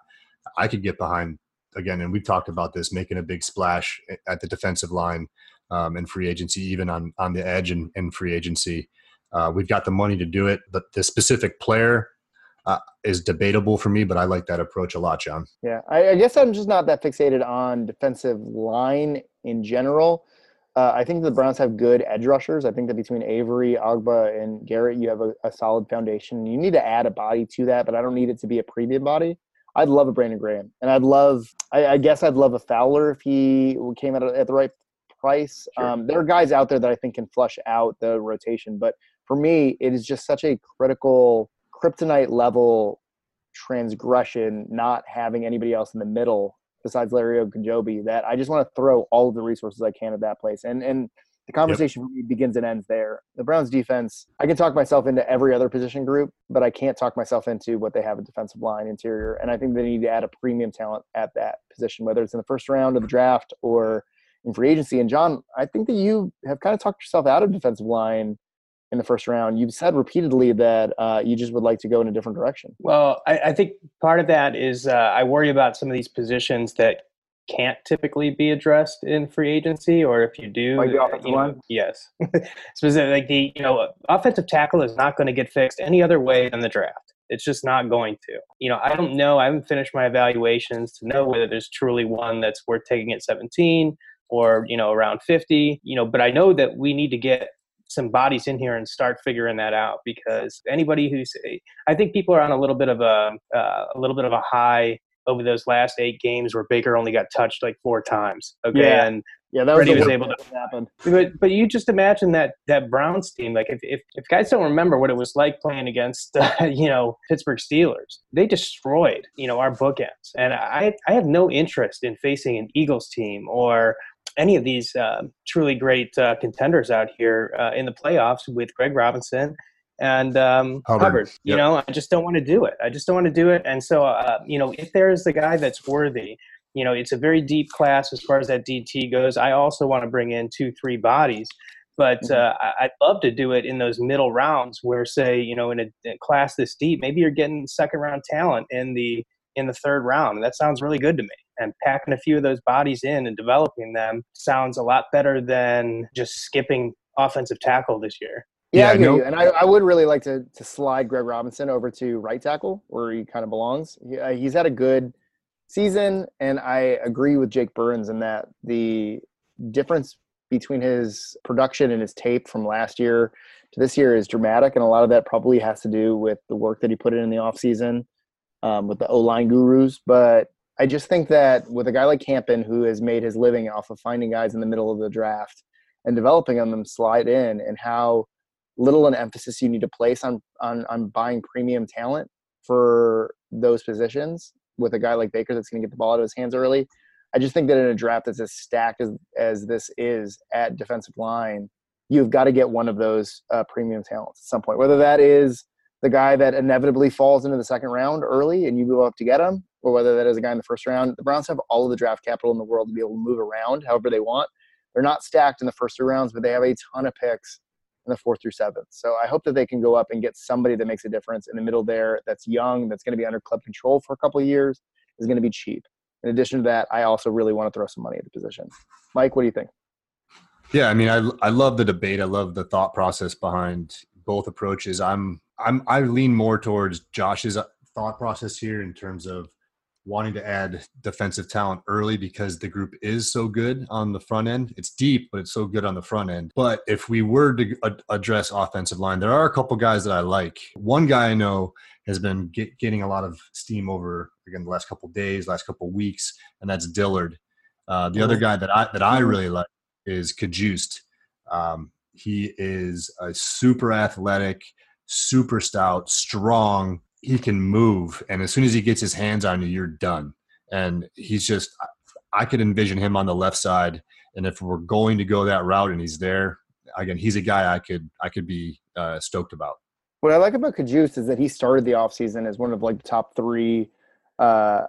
I 0.57 0.67
could 0.67 0.83
get 0.83 0.97
behind 0.97 1.39
again, 1.75 2.01
and 2.01 2.11
we've 2.11 2.25
talked 2.25 2.49
about 2.49 2.73
this, 2.73 2.91
making 2.93 3.17
a 3.17 3.23
big 3.23 3.43
splash 3.43 4.01
at 4.27 4.41
the 4.41 4.47
defensive 4.47 4.91
line 4.91 5.27
um, 5.71 5.97
and 5.97 6.09
free 6.09 6.27
agency, 6.27 6.61
even 6.61 6.89
on 6.89 7.13
on 7.17 7.33
the 7.33 7.45
edge 7.45 7.71
and, 7.71 7.91
and 7.95 8.13
free 8.13 8.33
agency. 8.33 8.89
Uh, 9.31 9.51
we've 9.53 9.67
got 9.67 9.85
the 9.85 9.91
money 9.91 10.17
to 10.17 10.25
do 10.25 10.47
it, 10.47 10.61
but 10.71 10.83
the 10.93 11.03
specific 11.03 11.59
player 11.59 12.09
uh, 12.65 12.79
is 13.03 13.21
debatable 13.21 13.77
for 13.77 13.89
me. 13.89 14.03
But 14.03 14.17
I 14.17 14.25
like 14.25 14.45
that 14.47 14.59
approach 14.59 14.95
a 14.95 14.99
lot, 14.99 15.21
John. 15.21 15.45
Yeah, 15.61 15.81
I, 15.89 16.09
I 16.09 16.15
guess 16.15 16.37
I'm 16.37 16.53
just 16.53 16.67
not 16.67 16.85
that 16.87 17.03
fixated 17.03 17.45
on 17.45 17.85
defensive 17.85 18.39
line 18.39 19.21
in 19.43 19.63
general. 19.63 20.25
Uh, 20.75 20.93
I 20.95 21.03
think 21.03 21.23
the 21.23 21.31
Browns 21.31 21.57
have 21.57 21.77
good 21.77 22.03
edge 22.07 22.25
rushers. 22.25 22.63
I 22.63 22.71
think 22.71 22.87
that 22.87 22.93
between 22.93 23.23
Avery, 23.23 23.75
Ogbah, 23.75 24.41
and 24.41 24.65
Garrett, 24.67 24.97
you 24.97 25.09
have 25.09 25.19
a, 25.19 25.33
a, 25.43 25.51
solid 25.51 25.89
foundation. 25.89 26.45
You 26.45 26.57
need 26.57 26.73
to 26.73 26.85
add 26.85 27.05
a 27.05 27.11
body 27.11 27.45
to 27.55 27.65
that, 27.65 27.85
but 27.85 27.95
I 27.95 28.01
don't 28.01 28.13
need 28.13 28.29
it 28.29 28.39
to 28.39 28.47
be 28.47 28.59
a 28.59 28.63
premium 28.63 29.03
body. 29.03 29.37
I'd 29.75 29.89
love 29.89 30.07
a 30.07 30.11
Brandon 30.11 30.39
Graham, 30.39 30.71
and 30.81 30.89
I'd 30.89 31.03
love, 31.03 31.53
I, 31.71 31.85
I 31.87 31.97
guess, 31.97 32.23
I'd 32.23 32.35
love 32.35 32.53
a 32.53 32.59
Fowler 32.59 33.11
if 33.11 33.21
he 33.21 33.77
came 33.97 34.15
at, 34.15 34.23
at 34.23 34.47
the 34.47 34.53
right 34.53 34.71
price. 35.19 35.67
Sure. 35.77 35.87
Um, 35.87 36.07
there 36.07 36.19
are 36.19 36.23
guys 36.23 36.51
out 36.51 36.69
there 36.69 36.79
that 36.79 36.89
I 36.89 36.95
think 36.95 37.15
can 37.15 37.27
flush 37.27 37.57
out 37.65 37.95
the 37.99 38.19
rotation, 38.19 38.77
but 38.77 38.95
for 39.25 39.35
me, 39.35 39.77
it 39.79 39.93
is 39.93 40.05
just 40.05 40.25
such 40.25 40.43
a 40.43 40.59
critical 40.77 41.49
kryptonite 41.73 42.29
level 42.29 42.99
transgression 43.53 44.65
not 44.69 45.03
having 45.07 45.45
anybody 45.45 45.73
else 45.73 45.93
in 45.93 45.99
the 45.99 46.05
middle 46.05 46.57
besides 46.83 47.11
Larry 47.11 47.43
Ogunjobi 47.43 48.05
that 48.05 48.25
I 48.25 48.35
just 48.35 48.49
want 48.49 48.65
to 48.65 48.71
throw 48.75 49.01
all 49.11 49.29
of 49.29 49.35
the 49.35 49.41
resources 49.41 49.81
I 49.81 49.91
can 49.91 50.13
at 50.13 50.21
that 50.21 50.39
place. 50.39 50.63
And 50.63 50.81
and 50.81 51.09
the 51.49 51.53
conversation 51.53 52.07
yep. 52.13 52.27
begins 52.27 52.57
and 52.57 52.65
ends 52.65 52.85
there. 52.85 53.21
The 53.35 53.43
Browns 53.43 53.71
defense, 53.71 54.27
I 54.39 54.45
can 54.45 54.55
talk 54.55 54.75
myself 54.75 55.07
into 55.07 55.27
every 55.27 55.51
other 55.51 55.67
position 55.67 56.05
group, 56.05 56.31
but 56.47 56.61
I 56.61 56.69
can't 56.69 56.95
talk 56.95 57.17
myself 57.17 57.47
into 57.47 57.79
what 57.79 57.91
they 57.91 58.03
have 58.03 58.19
a 58.19 58.21
defensive 58.21 58.61
line 58.61 58.85
interior. 58.85 59.33
And 59.33 59.49
I 59.49 59.57
think 59.57 59.73
they 59.73 59.81
need 59.81 60.03
to 60.03 60.09
add 60.09 60.23
a 60.23 60.27
premium 60.27 60.71
talent 60.71 61.05
at 61.15 61.33
that 61.33 61.55
position, 61.73 62.05
whether 62.05 62.21
it's 62.21 62.35
in 62.35 62.37
the 62.37 62.43
first 62.43 62.69
round 62.69 62.97
of 62.97 63.01
the 63.01 63.07
draft 63.07 63.51
or 63.63 64.03
in 64.45 64.53
free 64.53 64.69
agency. 64.69 64.99
And 64.99 65.09
John, 65.09 65.41
I 65.57 65.65
think 65.65 65.87
that 65.87 65.93
you 65.93 66.31
have 66.45 66.59
kind 66.59 66.75
of 66.75 66.79
talked 66.79 67.01
yourself 67.01 67.25
out 67.25 67.41
of 67.41 67.51
defensive 67.51 67.87
line 67.87 68.37
in 68.91 68.99
the 68.99 69.03
first 69.03 69.27
round. 69.27 69.59
You've 69.59 69.73
said 69.73 69.95
repeatedly 69.95 70.51
that 70.51 70.93
uh, 70.99 71.23
you 71.25 71.35
just 71.35 71.51
would 71.51 71.63
like 71.63 71.79
to 71.79 71.87
go 71.87 71.99
in 71.99 72.07
a 72.07 72.11
different 72.11 72.37
direction. 72.37 72.75
Well, 72.77 73.23
I, 73.25 73.39
I 73.45 73.53
think 73.53 73.71
part 74.01 74.19
of 74.19 74.27
that 74.27 74.55
is 74.55 74.85
uh, 74.85 74.91
I 74.91 75.23
worry 75.23 75.49
about 75.49 75.77
some 75.77 75.89
of 75.89 75.95
these 75.95 76.07
positions 76.07 76.75
that 76.75 77.05
can't 77.55 77.77
typically 77.85 78.29
be 78.31 78.51
addressed 78.51 79.03
in 79.03 79.27
free 79.27 79.51
agency, 79.51 80.03
or 80.03 80.23
if 80.23 80.37
you 80.37 80.47
do, 80.47 80.77
like 80.77 80.91
the 80.91 81.01
offensive 81.01 81.25
you 81.25 81.31
know, 81.31 81.37
line. 81.37 81.61
Yes, 81.69 82.09
specifically, 82.75 83.11
like 83.11 83.27
the 83.27 83.51
you 83.55 83.61
know 83.61 83.89
offensive 84.07 84.47
tackle 84.47 84.81
is 84.81 84.95
not 84.95 85.17
going 85.17 85.27
to 85.27 85.33
get 85.33 85.51
fixed 85.51 85.79
any 85.79 86.01
other 86.01 86.19
way 86.19 86.49
than 86.49 86.59
the 86.59 86.69
draft. 86.69 87.13
It's 87.29 87.43
just 87.43 87.63
not 87.63 87.89
going 87.89 88.17
to. 88.27 88.39
You 88.59 88.69
know, 88.69 88.79
I 88.83 88.95
don't 88.95 89.15
know. 89.15 89.39
I 89.39 89.45
haven't 89.45 89.67
finished 89.67 89.91
my 89.93 90.05
evaluations 90.05 90.93
to 90.93 91.07
know 91.07 91.25
whether 91.27 91.47
there's 91.47 91.69
truly 91.69 92.05
one 92.05 92.41
that's 92.41 92.63
worth 92.67 92.83
taking 92.87 93.13
at 93.13 93.23
17 93.23 93.95
or 94.29 94.65
you 94.67 94.77
know 94.77 94.91
around 94.91 95.21
50. 95.23 95.79
You 95.83 95.95
know, 95.95 96.05
but 96.05 96.21
I 96.21 96.31
know 96.31 96.53
that 96.53 96.77
we 96.77 96.93
need 96.93 97.09
to 97.11 97.17
get 97.17 97.49
some 97.87 98.09
bodies 98.09 98.45
in 98.45 98.59
here 98.59 98.75
and 98.75 98.87
start 98.87 99.17
figuring 99.23 99.57
that 99.57 99.73
out 99.73 99.99
because 100.05 100.61
anybody 100.69 101.09
who's 101.09 101.33
I 101.87 101.95
think 101.95 102.13
people 102.13 102.35
are 102.35 102.41
on 102.41 102.51
a 102.51 102.59
little 102.59 102.75
bit 102.75 102.87
of 102.87 103.01
a 103.01 103.31
uh, 103.55 103.85
a 103.95 103.99
little 103.99 104.15
bit 104.15 104.25
of 104.25 104.31
a 104.31 104.41
high 104.41 104.99
over 105.29 105.43
those 105.43 105.67
last 105.67 105.99
eight 105.99 106.19
games 106.19 106.55
where 106.55 106.65
Baker 106.69 106.97
only 106.97 107.11
got 107.11 107.27
touched 107.35 107.63
like 107.63 107.77
four 107.83 108.01
times. 108.01 108.55
Okay, 108.65 108.81
yeah. 108.81 109.05
and 109.05 109.23
yeah, 109.51 109.63
that 109.63 109.75
was, 109.75 109.87
was 109.87 110.07
able 110.07 110.27
to 110.27 110.35
happen. 110.53 110.87
But 111.03 111.39
but 111.39 111.51
you 111.51 111.67
just 111.67 111.89
imagine 111.89 112.31
that 112.33 112.53
that 112.67 112.89
Browns 112.89 113.31
team. 113.31 113.53
Like 113.53 113.67
if 113.69 113.79
if, 113.81 114.01
if 114.13 114.25
guys 114.29 114.49
don't 114.49 114.63
remember 114.63 114.97
what 114.97 115.09
it 115.09 115.15
was 115.15 115.33
like 115.35 115.59
playing 115.59 115.87
against 115.87 116.37
uh, 116.37 116.51
you 116.71 116.87
know 116.87 117.17
Pittsburgh 117.29 117.59
Steelers, 117.59 118.19
they 118.33 118.45
destroyed 118.45 119.27
you 119.37 119.47
know 119.47 119.59
our 119.59 119.71
bookends, 119.71 120.31
and 120.37 120.53
I 120.53 120.93
I 121.07 121.13
have 121.13 121.25
no 121.25 121.49
interest 121.49 122.03
in 122.03 122.15
facing 122.17 122.57
an 122.57 122.67
Eagles 122.75 123.09
team 123.09 123.47
or 123.49 123.95
any 124.37 124.55
of 124.55 124.63
these 124.63 124.95
uh, 124.95 125.23
truly 125.47 125.75
great 125.75 126.17
uh, 126.17 126.35
contenders 126.39 126.91
out 126.91 127.09
here 127.17 127.53
uh, 127.59 127.71
in 127.75 127.85
the 127.85 127.91
playoffs 127.91 128.47
with 128.47 128.73
Greg 128.75 128.95
Robinson 128.95 129.55
and 129.99 130.37
um, 130.37 130.81
Hubbard. 130.87 131.03
Hubbard. 131.03 131.27
You 131.43 131.55
yep. 131.55 131.57
know, 131.57 131.83
I 131.87 131.91
just 131.91 132.09
don't 132.09 132.23
want 132.23 132.35
to 132.35 132.43
do 132.43 132.65
it. 132.65 132.75
I 132.83 132.89
just 132.89 133.07
don't 133.07 133.15
want 133.15 133.27
to 133.27 133.33
do 133.33 133.49
it. 133.49 133.61
And 133.65 133.83
so, 133.83 134.03
uh, 134.03 134.39
you 134.45 134.57
know, 134.57 134.73
if 134.77 134.91
there 134.93 135.09
is 135.11 135.23
the 135.23 135.33
guy 135.33 135.57
that's 135.57 135.87
worthy, 135.87 136.37
you 136.73 136.83
know, 136.83 136.93
it's 136.93 137.11
a 137.11 137.17
very 137.17 137.41
deep 137.41 137.69
class 137.69 138.13
as 138.13 138.21
far 138.21 138.39
as 138.39 138.47
that 138.47 138.65
DT 138.65 139.11
goes. 139.11 139.37
I 139.37 139.51
also 139.51 139.87
want 139.87 140.03
to 140.03 140.09
bring 140.09 140.31
in 140.31 140.49
two, 140.55 140.71
three 140.79 140.97
bodies. 140.97 141.47
But 141.97 142.21
mm-hmm. 142.23 142.33
uh, 142.33 142.71
I'd 142.79 142.91
love 143.01 143.19
to 143.21 143.31
do 143.31 143.51
it 143.51 143.65
in 143.65 143.77
those 143.77 143.99
middle 143.99 144.31
rounds 144.31 144.79
where, 144.83 145.05
say, 145.05 145.41
you 145.41 145.55
know, 145.55 145.71
in 145.71 145.81
a, 145.81 145.91
a 146.07 146.17
class 146.21 146.55
this 146.55 146.75
deep, 146.75 147.01
maybe 147.01 147.19
you're 147.19 147.29
getting 147.29 147.67
second 147.67 147.99
round 147.99 148.23
talent 148.29 148.67
in 148.69 148.93
the 148.93 149.25
in 149.55 149.67
the 149.67 149.73
third 149.73 150.05
round. 150.05 150.37
And 150.37 150.43
that 150.45 150.55
sounds 150.55 150.81
really 150.81 150.99
good 150.99 151.17
to 151.17 151.23
me 151.23 151.29
and 151.59 151.73
packing 151.83 152.13
a 152.13 152.17
few 152.17 152.37
of 152.37 152.43
those 152.43 152.61
bodies 152.65 153.01
in 153.03 153.27
and 153.27 153.35
developing 153.35 153.93
them 153.93 154.23
sounds 154.33 154.77
a 154.77 154.83
lot 154.83 155.05
better 155.11 155.41
than 155.41 156.07
just 156.15 156.35
skipping 156.35 156.93
offensive 157.17 157.59
tackle 157.59 157.99
this 157.99 158.17
year. 158.21 158.45
Yeah, 158.71 158.93
yeah 158.93 159.09
I. 159.09 159.15
And 159.25 159.35
I, 159.35 159.45
I, 159.45 159.65
would 159.65 159.81
really 159.81 160.05
like 160.05 160.21
to, 160.23 160.45
to 160.53 160.63
slide 160.63 161.07
Greg 161.07 161.25
Robinson 161.25 161.69
over 161.69 161.89
to 161.91 162.19
right 162.19 162.41
tackle 162.41 162.83
where 162.87 163.11
he 163.11 163.25
kind 163.25 163.43
of 163.43 163.49
belongs. 163.49 163.97
He, 164.07 164.19
uh, 164.19 164.29
he's 164.29 164.53
had 164.53 164.65
a 164.67 164.71
good 164.71 165.13
season, 165.67 166.27
and 166.39 166.59
I 166.59 166.99
agree 167.03 167.37
with 167.37 167.49
Jake 167.49 167.73
Burns 167.73 168.09
in 168.09 168.19
that 168.19 168.49
the 168.63 169.19
difference 169.71 170.17
between 170.49 170.81
his 170.81 171.37
production 171.43 171.91
and 171.91 172.01
his 172.01 172.13
tape 172.13 172.47
from 172.47 172.65
last 172.65 172.99
year 172.99 173.31
to 173.71 173.79
this 173.79 173.97
year 173.97 174.15
is 174.15 174.27
dramatic, 174.27 174.75
and 174.75 174.83
a 174.83 174.87
lot 174.87 175.03
of 175.03 175.09
that 175.09 175.25
probably 175.25 175.59
has 175.59 175.81
to 175.81 175.87
do 175.87 176.15
with 176.15 176.39
the 176.47 176.55
work 176.55 176.81
that 176.81 176.89
he 176.89 176.95
put 176.95 177.13
in 177.13 177.19
in 177.19 177.29
the 177.29 177.37
offseason 177.37 178.05
um, 178.63 178.87
with 178.87 178.99
the 178.99 179.07
O 179.07 179.19
line 179.19 179.47
gurus. 179.47 179.99
But 180.05 180.47
I 180.79 180.85
just 180.85 181.07
think 181.07 181.27
that 181.29 181.69
with 181.69 181.87
a 181.87 181.91
guy 181.91 182.05
like 182.05 182.21
Campen, 182.21 182.63
who 182.63 182.83
has 182.83 183.01
made 183.01 183.23
his 183.23 183.35
living 183.35 183.69
off 183.69 183.89
of 183.89 183.99
finding 183.99 184.31
guys 184.31 184.53
in 184.53 184.59
the 184.59 184.65
middle 184.65 184.91
of 184.91 184.99
the 184.99 185.09
draft 185.09 185.63
and 186.05 186.15
developing 186.15 186.57
them 186.57 186.85
slide 186.85 187.27
in, 187.27 187.61
and 187.61 187.77
how 187.79 188.25
little 188.79 189.05
an 189.07 189.13
emphasis 189.13 189.61
you 189.61 189.69
need 189.69 189.81
to 189.81 189.87
place 189.87 190.23
on 190.23 190.41
on, 190.61 190.85
on 190.89 191.07
buying 191.09 191.41
premium 191.41 191.85
talent 191.85 192.29
for 192.65 193.33
those 193.51 193.83
positions 193.83 194.53
with 194.77 194.93
a 194.93 194.99
guy 194.99 195.13
like 195.13 195.31
Baker 195.31 195.53
that's 195.53 195.69
going 195.69 195.81
to 195.81 195.87
get 195.87 195.91
the 195.91 195.97
ball 195.97 196.13
out 196.13 196.19
of 196.19 196.23
his 196.23 196.33
hands 196.35 196.55
early. 196.55 196.87
I 197.35 197.39
just 197.39 197.53
think 197.53 197.67
that 197.67 197.77
in 197.77 197.85
a 197.85 197.93
draft 197.93 198.25
that's 198.25 198.39
as 198.39 198.53
stacked 198.53 199.01
as, 199.01 199.11
as 199.37 199.67
this 199.67 199.89
is 199.97 200.39
at 200.53 200.77
defensive 200.77 201.13
line, 201.17 201.69
you've 202.07 202.29
got 202.31 202.45
to 202.45 202.51
get 202.51 202.69
one 202.69 202.87
of 202.87 202.97
those 202.97 203.43
uh, 203.53 203.63
premium 203.69 204.03
talents 204.03 204.41
at 204.41 204.49
some 204.49 204.61
point. 204.61 204.79
Whether 204.79 204.97
that 204.97 205.19
is 205.19 205.65
the 206.01 206.09
guy 206.09 206.35
that 206.37 206.53
inevitably 206.53 207.09
falls 207.09 207.45
into 207.45 207.57
the 207.57 207.63
second 207.63 207.89
round 207.89 208.23
early 208.23 208.65
and 208.65 208.79
you 208.79 208.87
go 208.87 209.01
up 209.01 209.15
to 209.17 209.25
get 209.25 209.41
him, 209.41 209.63
or 209.81 209.91
whether 209.91 210.15
that 210.15 210.27
is 210.27 210.37
a 210.37 210.41
guy 210.41 210.51
in 210.51 210.57
the 210.57 210.63
first 210.63 210.85
round. 210.87 211.13
The 211.17 211.23
Browns 211.23 211.47
have 211.47 211.59
all 211.69 211.85
of 211.85 211.89
the 211.89 211.95
draft 211.95 212.23
capital 212.23 212.51
in 212.51 212.57
the 212.57 212.63
world 212.63 212.87
to 212.87 212.93
be 212.93 213.01
able 213.01 213.11
to 213.11 213.17
move 213.17 213.39
around 213.39 213.83
however 213.85 214.09
they 214.09 214.19
want. 214.19 214.49
They're 214.93 215.03
not 215.03 215.23
stacked 215.23 215.61
in 215.61 215.65
the 215.65 215.71
first 215.71 215.97
two 215.97 216.03
rounds, 216.03 216.33
but 216.33 216.41
they 216.41 216.51
have 216.51 216.63
a 216.63 216.75
ton 216.93 217.05
of 217.05 217.13
picks 217.15 217.59
the 218.09 218.17
fourth 218.17 218.41
through 218.41 218.51
seventh. 218.51 218.87
So 218.89 219.15
I 219.23 219.27
hope 219.27 219.43
that 219.45 219.53
they 219.55 219.65
can 219.65 219.81
go 219.81 219.95
up 219.95 220.07
and 220.11 220.21
get 220.21 220.35
somebody 220.35 220.75
that 220.75 220.85
makes 220.85 221.05
a 221.05 221.09
difference 221.09 221.47
in 221.47 221.55
the 221.55 221.61
middle 221.61 221.83
there 221.83 222.21
that's 222.25 222.47
young, 222.47 222.89
that's 222.89 223.03
going 223.03 223.13
to 223.13 223.17
be 223.17 223.25
under 223.25 223.39
club 223.39 223.63
control 223.63 223.99
for 223.99 224.13
a 224.13 224.17
couple 224.17 224.39
of 224.39 224.47
years, 224.47 224.81
is 225.19 225.27
going 225.27 225.37
to 225.37 225.41
be 225.41 225.49
cheap. 225.49 225.83
In 226.23 226.29
addition 226.29 226.59
to 226.59 226.63
that, 226.63 226.87
I 226.91 227.03
also 227.03 227.29
really 227.29 227.53
want 227.53 227.71
to 227.71 227.77
throw 227.77 227.87
some 227.87 228.03
money 228.03 228.17
at 228.17 228.25
the 228.25 228.29
position. 228.29 228.67
Mike, 229.15 229.35
what 229.35 229.43
do 229.43 229.45
you 229.45 229.51
think? 229.51 229.69
Yeah, 230.71 230.89
I 230.89 230.93
mean, 230.93 231.09
I 231.09 231.29
I 231.41 231.49
love 231.49 231.77
the 231.77 231.85
debate. 231.85 232.21
I 232.21 232.25
love 232.25 232.53
the 232.53 232.63
thought 232.63 232.93
process 232.93 233.33
behind 233.33 233.97
both 234.25 234.47
approaches. 234.47 235.01
I'm 235.01 235.41
I'm 235.57 235.83
I 235.87 236.01
lean 236.01 236.35
more 236.35 236.59
towards 236.59 237.01
Josh's 237.11 237.57
uh, 237.57 237.63
thought 237.95 238.17
process 238.17 238.57
here 238.57 238.81
in 238.81 238.93
terms 238.93 239.25
of 239.25 239.49
wanting 240.05 240.33
to 240.33 240.47
add 240.47 240.83
defensive 241.01 241.49
talent 241.49 241.81
early 241.87 242.17
because 242.17 242.57
the 242.57 242.67
group 242.67 242.93
is 243.01 243.31
so 243.31 243.47
good 243.47 243.85
on 243.89 244.11
the 244.11 244.19
front 244.19 244.47
end. 244.47 244.73
It's 244.77 244.91
deep, 244.91 245.29
but 245.31 245.39
it's 245.39 245.53
so 245.53 245.65
good 245.65 245.85
on 245.85 245.95
the 245.95 246.01
front 246.01 246.29
end. 246.29 246.51
But 246.55 246.81
if 246.87 247.09
we 247.09 247.21
were 247.21 247.53
to 247.53 247.75
ad- 247.83 248.01
address 248.09 248.51
offensive 248.51 248.99
line, 248.99 249.19
there 249.19 249.33
are 249.33 249.45
a 249.45 249.53
couple 249.53 249.77
guys 249.77 250.03
that 250.05 250.13
I 250.13 250.21
like. 250.21 250.59
One 250.75 251.05
guy 251.05 251.29
I 251.29 251.33
know 251.33 251.73
has 252.07 252.19
been 252.19 252.47
get, 252.47 252.77
getting 252.79 253.03
a 253.03 253.07
lot 253.07 253.23
of 253.23 253.39
steam 253.53 253.89
over 253.89 254.31
again 254.47 254.63
the 254.63 254.69
last 254.69 254.89
couple 254.89 255.09
days, 255.09 255.47
last 255.47 255.65
couple 255.65 255.91
weeks, 255.91 256.33
and 256.61 256.69
that's 256.69 256.87
Dillard. 256.87 257.37
Uh, 257.87 258.09
the 258.09 258.21
other 258.21 258.37
guy 258.37 258.55
that 258.55 258.75
I 258.75 258.87
that 258.93 259.03
I 259.03 259.19
really 259.19 259.49
like 259.49 259.67
is 260.05 260.33
Cajuste. 260.33 261.01
Um, 261.51 261.91
he 262.13 262.53
is 262.57 263.09
a 263.19 263.33
super 263.33 263.93
athletic, 263.93 264.61
super 265.05 265.59
stout, 265.59 266.09
strong, 266.09 267.01
he 267.21 267.37
can 267.37 267.59
move, 267.59 268.23
and 268.29 268.41
as 268.41 268.53
soon 268.53 268.63
as 268.63 268.73
he 268.73 268.81
gets 268.81 269.01
his 269.01 269.13
hands 269.13 269.45
on 269.45 269.61
you, 269.61 269.67
you're 269.67 269.87
done. 269.87 270.33
And 270.71 271.09
he's 271.15 271.45
just, 271.45 271.71
I 272.33 272.45
could 272.45 272.61
envision 272.61 272.97
him 272.97 273.17
on 273.17 273.25
the 273.25 273.35
left 273.35 273.57
side, 273.57 274.01
and 274.35 274.45
if 274.45 274.61
we're 274.61 274.77
going 274.77 275.17
to 275.17 275.25
go 275.25 275.45
that 275.45 275.65
route, 275.65 275.91
and 275.91 275.99
he's 275.99 276.19
there 276.19 276.59
again, 276.97 277.17
he's 277.17 277.35
a 277.35 277.41
guy 277.41 277.73
I 277.73 277.79
could 277.79 278.09
I 278.21 278.29
could 278.29 278.47
be 278.47 278.79
uh, 278.95 279.19
stoked 279.19 279.53
about. 279.53 279.75
What 280.21 280.33
I 280.33 280.37
like 280.37 280.53
about 280.53 280.75
Cajuste 280.75 281.17
is 281.17 281.27
that 281.27 281.39
he 281.39 281.47
started 281.47 281.85
the 281.85 281.93
offseason 281.93 282.47
as 282.47 282.57
one 282.57 282.73
of 282.73 282.81
like 282.83 282.97
the 282.97 283.07
top 283.07 283.35
three 283.35 283.89
uh, 284.37 284.81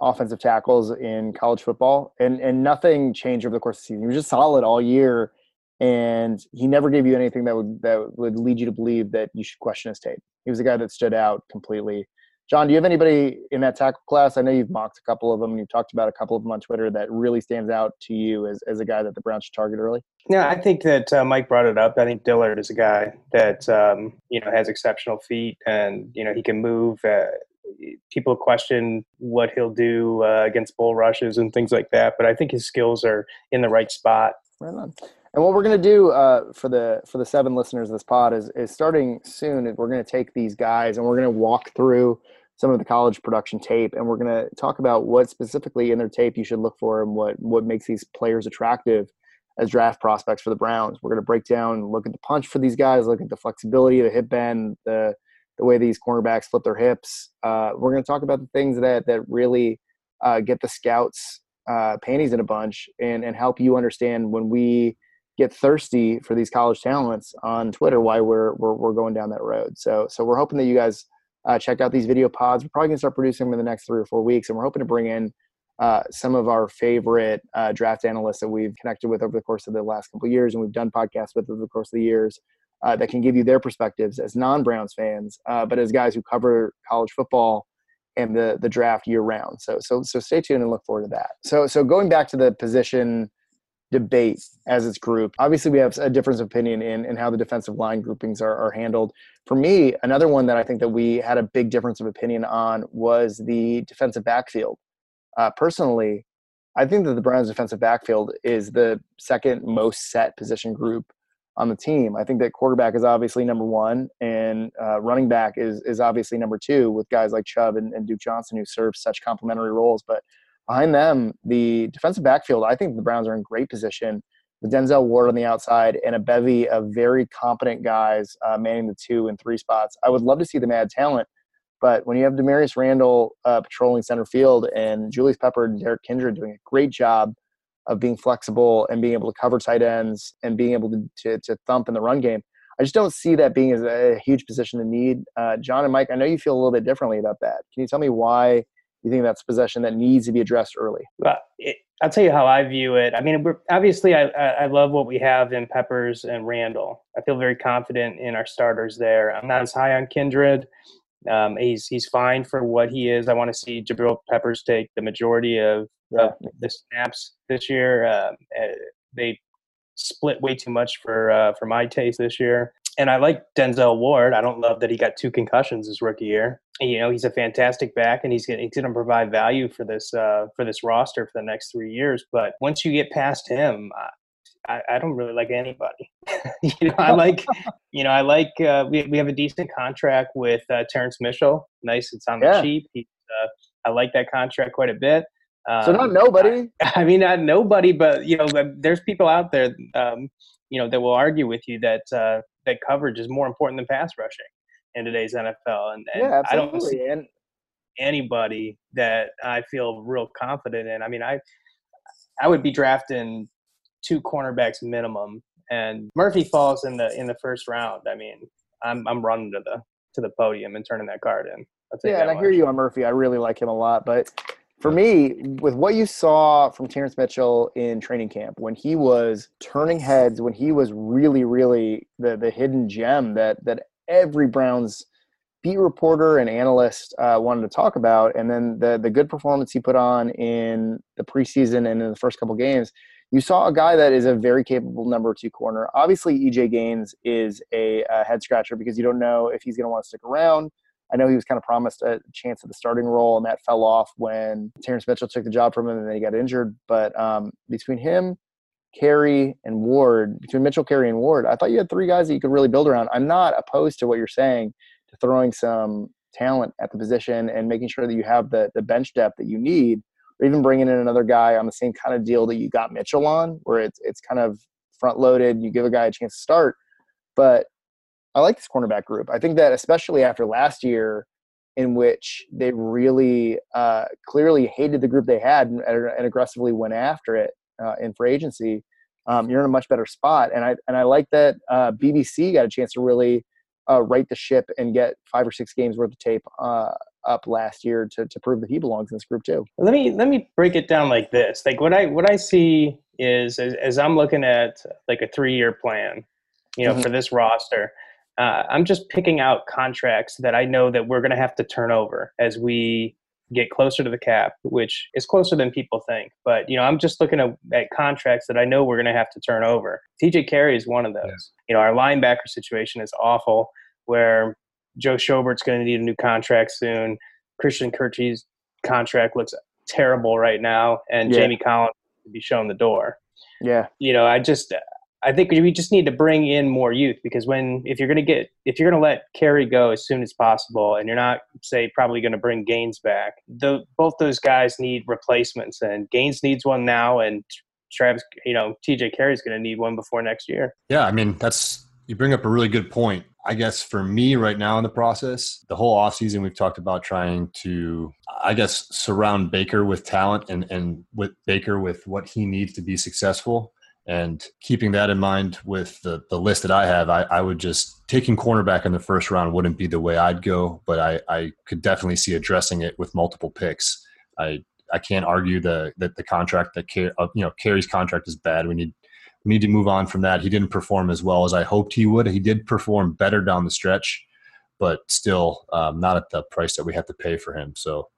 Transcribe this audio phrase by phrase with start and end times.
[0.00, 4.00] offensive tackles in college football, and and nothing changed over the course of the season.
[4.02, 5.32] He was just solid all year,
[5.80, 9.30] and he never gave you anything that would that would lead you to believe that
[9.34, 10.22] you should question his tape.
[10.46, 12.08] He was a guy that stood out completely.
[12.48, 14.36] John, do you have anybody in that tackle class?
[14.36, 16.44] I know you've mocked a couple of them and you've talked about a couple of
[16.44, 19.20] them on Twitter that really stands out to you as, as a guy that the
[19.20, 20.00] Browns should target early.
[20.30, 21.94] Yeah, I think that uh, Mike brought it up.
[21.98, 26.22] I think Dillard is a guy that um, you know has exceptional feet and you
[26.22, 27.00] know he can move.
[27.04, 27.24] Uh,
[28.12, 32.34] people question what he'll do uh, against bull rushes and things like that, but I
[32.34, 34.34] think his skills are in the right spot.
[34.60, 34.94] Right on.
[35.36, 38.02] And what we're going to do uh, for the for the seven listeners of this
[38.02, 39.64] pod is is starting soon.
[39.76, 42.18] We're going to take these guys and we're going to walk through
[42.56, 45.98] some of the college production tape, and we're going to talk about what specifically in
[45.98, 49.10] their tape you should look for and what what makes these players attractive
[49.58, 51.00] as draft prospects for the Browns.
[51.02, 53.36] We're going to break down, look at the punch for these guys, look at the
[53.36, 55.14] flexibility, the hip bend, the
[55.58, 57.30] the way these cornerbacks flip their hips.
[57.42, 59.80] Uh, we're going to talk about the things that that really
[60.24, 64.48] uh, get the scouts uh, panties in a bunch and and help you understand when
[64.48, 64.96] we
[65.36, 69.42] get thirsty for these college talents on Twitter why we're we're, we're going down that
[69.42, 69.76] road.
[69.76, 71.06] So so we're hoping that you guys
[71.46, 72.64] uh, check out these video pods.
[72.64, 74.64] We're probably to start producing them in the next three or four weeks, and we're
[74.64, 75.32] hoping to bring in
[75.78, 79.66] uh, some of our favorite uh, draft analysts that we've connected with over the course
[79.66, 81.98] of the last couple of years, and we've done podcasts with over the course of
[81.98, 82.40] the years
[82.84, 86.22] uh, that can give you their perspectives as non-Browns fans, uh, but as guys who
[86.22, 87.66] cover college football
[88.16, 89.60] and the the draft year round.
[89.60, 91.32] So so so stay tuned and look forward to that.
[91.44, 93.30] So so going back to the position
[93.92, 95.34] debate as its group.
[95.38, 98.56] Obviously, we have a difference of opinion in, in how the defensive line groupings are,
[98.56, 99.12] are handled.
[99.46, 102.44] For me, another one that I think that we had a big difference of opinion
[102.44, 104.78] on was the defensive backfield.
[105.36, 106.26] Uh, personally,
[106.76, 111.06] I think that the Browns' defensive backfield is the second most set position group
[111.56, 112.16] on the team.
[112.16, 116.36] I think that quarterback is obviously number one, and uh, running back is is obviously
[116.36, 120.02] number two with guys like Chubb and, and Duke Johnson who serve such complementary roles.
[120.02, 120.22] But
[120.68, 124.22] behind them, the defensive backfield, I think the Browns are in great position
[124.62, 128.86] with Denzel Ward on the outside and a bevy of very competent guys uh, manning
[128.86, 129.96] the two and three spots.
[130.04, 131.28] I would love to see them add talent,
[131.80, 136.02] but when you have Damarious Randall uh, patrolling center field and Jabril Peppers and Derrick
[136.02, 137.34] Kindred doing a great job
[137.86, 141.38] of being flexible and being able to cover tight ends and being able to, to,
[141.40, 142.42] to thump in the run game,
[142.80, 145.22] I just don't see that being a, huge position to need.
[145.36, 147.62] Uh, John and Mike, I know you feel a little bit differently about that.
[147.72, 148.64] Can you tell me why
[149.02, 151.04] you think that's possession that needs to be addressed early?
[151.18, 153.14] Well, it, I'll tell you how I view it.
[153.14, 157.04] I mean, we're, obviously, I, I love what we have in Peppers and Randall.
[157.16, 159.34] I feel very confident in our starters there.
[159.34, 160.66] I'm not as high on Kindred.
[161.30, 163.28] Um, he's he's fine for what he is.
[163.28, 166.26] I want to see Jabril Peppers take the majority of, yeah.
[166.26, 168.06] of the snaps this year.
[168.06, 168.74] Um, eh,
[169.14, 169.40] they
[169.96, 172.72] split way too much for uh, for my taste this year.
[172.98, 174.32] And I like Denzel Ward.
[174.32, 177.30] I don't love that he got two concussions his rookie year you know he's a
[177.30, 180.82] fantastic back and he's gonna, he's going to provide value for this uh, for this
[180.82, 182.24] roster for the next three years.
[182.32, 183.90] But once you get past him,
[184.68, 186.10] I, I don't really like anybody.
[186.62, 187.44] you know, I like
[187.92, 191.68] you know I like uh, we we have a decent contract with uh, Terrance Mitchell.
[191.82, 192.62] Nice, it's on the yeah.
[192.62, 192.86] cheap.
[192.92, 193.06] He,
[193.42, 193.48] uh,
[193.88, 195.24] I like that contract quite a bit.
[195.68, 196.68] Um, so not nobody.
[196.82, 198.46] I, I, mean, not nobody, but you know,
[198.78, 200.28] there's people out there, um,
[200.70, 203.86] you know, that will argue with you that uh, that coverage is more important than
[203.86, 204.46] pass rushing
[204.94, 205.94] in today's NFL.
[205.94, 207.06] And, and yeah, I don't see
[207.98, 211.02] anybody that I feel real confident in.
[211.02, 211.40] I mean, I
[212.40, 213.48] I would be drafting
[214.04, 218.02] two cornerbacks minimum, and Murphy falls in the in the first round.
[218.10, 218.40] I mean,
[218.82, 219.82] I'm I'm running to the
[220.14, 221.64] to the podium and turning that card in.
[222.04, 223.04] Yeah, and I hear you on Murphy.
[223.04, 224.28] I really like him a lot, but
[224.86, 229.48] for me, with what you saw from Terrance Mitchell in training camp, when he was
[229.58, 235.04] turning heads, when he was really, really the the hidden gem that that every Browns
[235.64, 239.72] beat reporter and analyst uh, wanted to talk about, and then the the good performance
[239.72, 242.92] he put on in the preseason and in the first couple games,
[243.32, 245.88] you saw a guy that is a very capable number two corner.
[245.94, 249.84] Obviously, EJ Gaines is a, a head scratcher because you don't know if he's going
[249.84, 250.70] to want to stick around.
[251.12, 253.60] I know he was kind of promised a chance at the starting role, and that
[253.64, 256.76] fell off when Terrance Mitchell took the job from him, and then he got injured.
[256.88, 258.36] But um, between him
[258.98, 262.34] Carrie and Ward, between Mitchell, Carrie, and Ward, I thought you had three guys that
[262.34, 263.08] you could really build around.
[263.12, 264.72] I'm not opposed to what you're saying
[265.08, 268.82] to throwing some talent at the position and making sure that you have the the
[268.82, 270.02] bench depth that you need,
[270.40, 272.92] or even bringing in another guy on the same kind of deal that you got
[272.92, 274.58] Mitchell on, where it's it's kind of
[274.98, 275.62] front loaded.
[275.62, 276.76] You give a guy a chance to start,
[277.34, 277.66] but
[278.36, 279.30] I like this cornerback group.
[279.30, 281.26] I think that especially after last year,
[281.76, 286.94] in which they really uh, clearly hated the group they had and, and aggressively went
[286.94, 287.50] after it
[287.82, 288.84] uh, in free agency,
[289.26, 290.50] um, you're in a much better spot.
[290.54, 293.44] And I and I like that uh, BBC got a chance to really
[293.90, 296.90] uh, right the ship and get five or six games worth of tape uh,
[297.26, 299.64] up last year to, to prove that he belongs in this group too.
[299.78, 301.62] Let me let me break it down like this.
[301.64, 304.76] Like what I what I see is as, as I'm looking at
[305.08, 306.24] like a three year plan,
[306.76, 307.02] you know, mm-hmm.
[307.02, 307.92] for this roster.
[308.38, 311.64] Uh, I'm just picking out contracts that I know that we're going to have to
[311.64, 313.16] turn over as we
[313.54, 316.32] get closer to the cap, which is closer than people think.
[316.44, 319.18] But you know, I'm just looking at, at contracts that I know we're going to
[319.18, 320.02] have to turn over.
[320.22, 321.22] TJ Carrie is one of those.
[321.24, 321.62] Yeah.
[321.68, 323.70] You know, our linebacker situation is awful,
[324.06, 324.56] where
[324.98, 327.18] Joe Schobert's going to need a new contract soon.
[327.60, 328.44] Christian Kirksey's
[328.84, 329.54] contract looks
[329.88, 331.40] terrible right now, and yeah.
[331.40, 331.94] Jamie Collins
[332.24, 333.18] to be shown the door.
[333.60, 334.74] Yeah, you know, I just
[335.26, 338.14] I think we just need to bring in more youth because when if you're going
[338.14, 341.16] to get if you're going to let Carrie go as soon as possible and you're
[341.16, 346.08] not say probably going to bring Gaines back, the, both those guys need replacements and
[346.10, 347.42] Gaines needs one now and
[347.90, 350.74] Travis, you know, TJ Carrie's going to need one before next year.
[350.88, 353.24] Yeah, I mean that's you bring up a really good point.
[353.44, 357.02] I guess for me right now in the process, the whole offseason we've talked about
[357.02, 358.12] trying to
[358.44, 362.80] I guess surround Baker with talent and and with Baker with what he needs to
[362.80, 363.72] be successful.
[364.08, 367.58] And keeping that in mind with the, the list that I have, I, I would
[367.58, 371.20] just taking cornerback in the first round wouldn't be the way I'd go, but I,
[371.28, 374.06] I could definitely see addressing it with multiple picks.
[374.38, 378.36] I I can't argue the that the contract that uh, you know Carrie's contract is
[378.36, 378.68] bad.
[378.68, 378.94] We need
[379.44, 380.40] we need to move on from that.
[380.40, 382.26] He didn't perform as well as I hoped he would.
[382.26, 384.24] He did perform better down the stretch,
[384.78, 387.72] but still um, not at the price that we have to pay for him.
[387.76, 388.08] So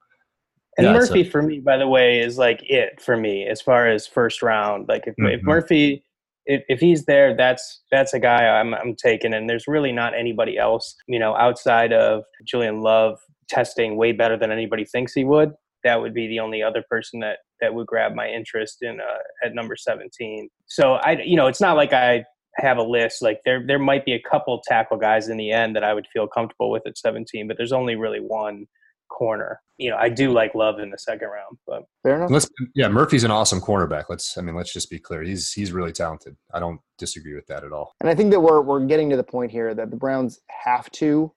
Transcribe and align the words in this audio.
and 0.79 0.87
yeah, 0.87 0.93
Murphy 0.93 1.25
for 1.25 1.43
me, 1.43 1.59
by 1.59 1.77
the 1.77 1.89
way, 1.89 2.21
is 2.21 2.39
like 2.39 2.63
it 2.63 3.01
for 3.01 3.17
me 3.17 3.47
as 3.47 3.61
far 3.61 3.89
as 3.89 4.07
first 4.07 4.43
round. 4.43 4.89
Like 4.89 5.09
if, 5.09 5.17
mm-hmm. 5.17 5.27
if 5.27 5.43
Murphy, 5.43 6.05
if, 6.47 6.63
if 6.69 6.79
he's 6.79 7.05
there, 7.05 7.37
that's 7.37 7.83
that's 7.91 8.15
a 8.15 8.21
guy 8.21 8.47
I'm 8.47 8.75
I'm 8.75 8.95
taking. 8.95 9.35
And 9.35 9.51
there's 9.51 9.67
really 9.67 9.91
not 9.91 10.15
anybody 10.15 10.57
else, 10.57 10.95
you 11.09 11.19
know, 11.19 11.35
outside 11.35 11.93
of 11.93 12.23
Julian 12.47 12.81
Love 12.81 13.19
testing 13.49 13.97
way 13.97 14.13
better 14.13 14.39
than 14.39 14.53
anybody 14.53 14.85
thinks 14.85 15.13
he 15.13 15.25
would. 15.25 15.51
That 15.83 16.01
would 16.01 16.15
be 16.15 16.29
the 16.29 16.39
only 16.39 16.63
other 16.63 16.85
person 16.89 17.19
that 17.21 17.39
that 17.61 17.75
would 17.75 17.89
grab 17.89 18.15
my 18.15 18.29
interest 18.29 18.79
in 18.83 19.01
uh, 19.01 19.47
at 19.47 19.57
number 19.57 19.75
17. 19.75 20.49
So 20.67 20.95
I, 20.95 21.21
you 21.25 21.35
know, 21.35 21.49
it's 21.49 21.61
not 21.61 21.77
like 21.77 21.93
I 21.93 22.25
have 22.59 22.79
a 22.79 22.83
list. 22.85 23.21
Like 23.21 23.41
there 23.45 23.67
there 23.67 23.81
might 23.81 24.05
be 24.05 24.13
a 24.13 24.23
couple 24.23 24.63
tackle 24.65 24.97
guys 24.97 25.29
in 25.29 25.39
the 25.39 25.51
end 25.51 25.75
that 25.75 25.83
I 25.83 25.93
would 25.93 26.07
feel 26.13 26.29
comfortable 26.29 26.71
with 26.71 26.87
at 26.87 26.97
17, 26.97 27.49
but 27.49 27.57
there's 27.57 27.73
only 27.73 27.97
really 27.97 28.21
one 28.21 28.67
corner. 29.09 29.61
You 29.79 29.91
know, 29.91 29.97
I 29.97 30.09
do 30.09 30.33
like 30.33 30.55
Love 30.55 30.81
in 30.81 30.91
the 30.91 30.99
second 30.99 31.29
round, 31.29 31.57
but 31.67 31.85
fair 32.03 32.17
enough. 32.17 32.31
Let's, 32.31 32.49
yeah, 32.75 32.89
Murphy's 32.89 33.25
an 33.25 33.31
awesome 33.31 33.61
cornerback. 33.61 34.05
Let's, 34.09 34.37
I 34.37 34.41
mean, 34.41 34.55
let's 34.55 34.73
just 34.73 34.91
be 34.91 34.99
clear. 34.99 35.23
He's 35.23 35.53
he's 35.53 35.73
really 35.73 35.93
talented. 35.93 36.37
I 36.53 36.59
don't 36.59 36.81
disagree 36.99 37.35
with 37.35 37.47
that 37.47 37.65
at 37.65 37.73
all. 37.73 37.95
And 38.01 38.11
I 38.11 38.15
think 38.15 38.31
that 38.33 38.41
we're 38.41 38.61
we're 38.61 38.85
getting 38.87 39.11
to 39.11 39.17
the 39.17 39.23
point 39.23 39.51
here 39.53 39.75
that 39.75 39.91
the 39.91 39.97
Browns 39.97 40.41
have 40.65 40.91
to 40.93 41.33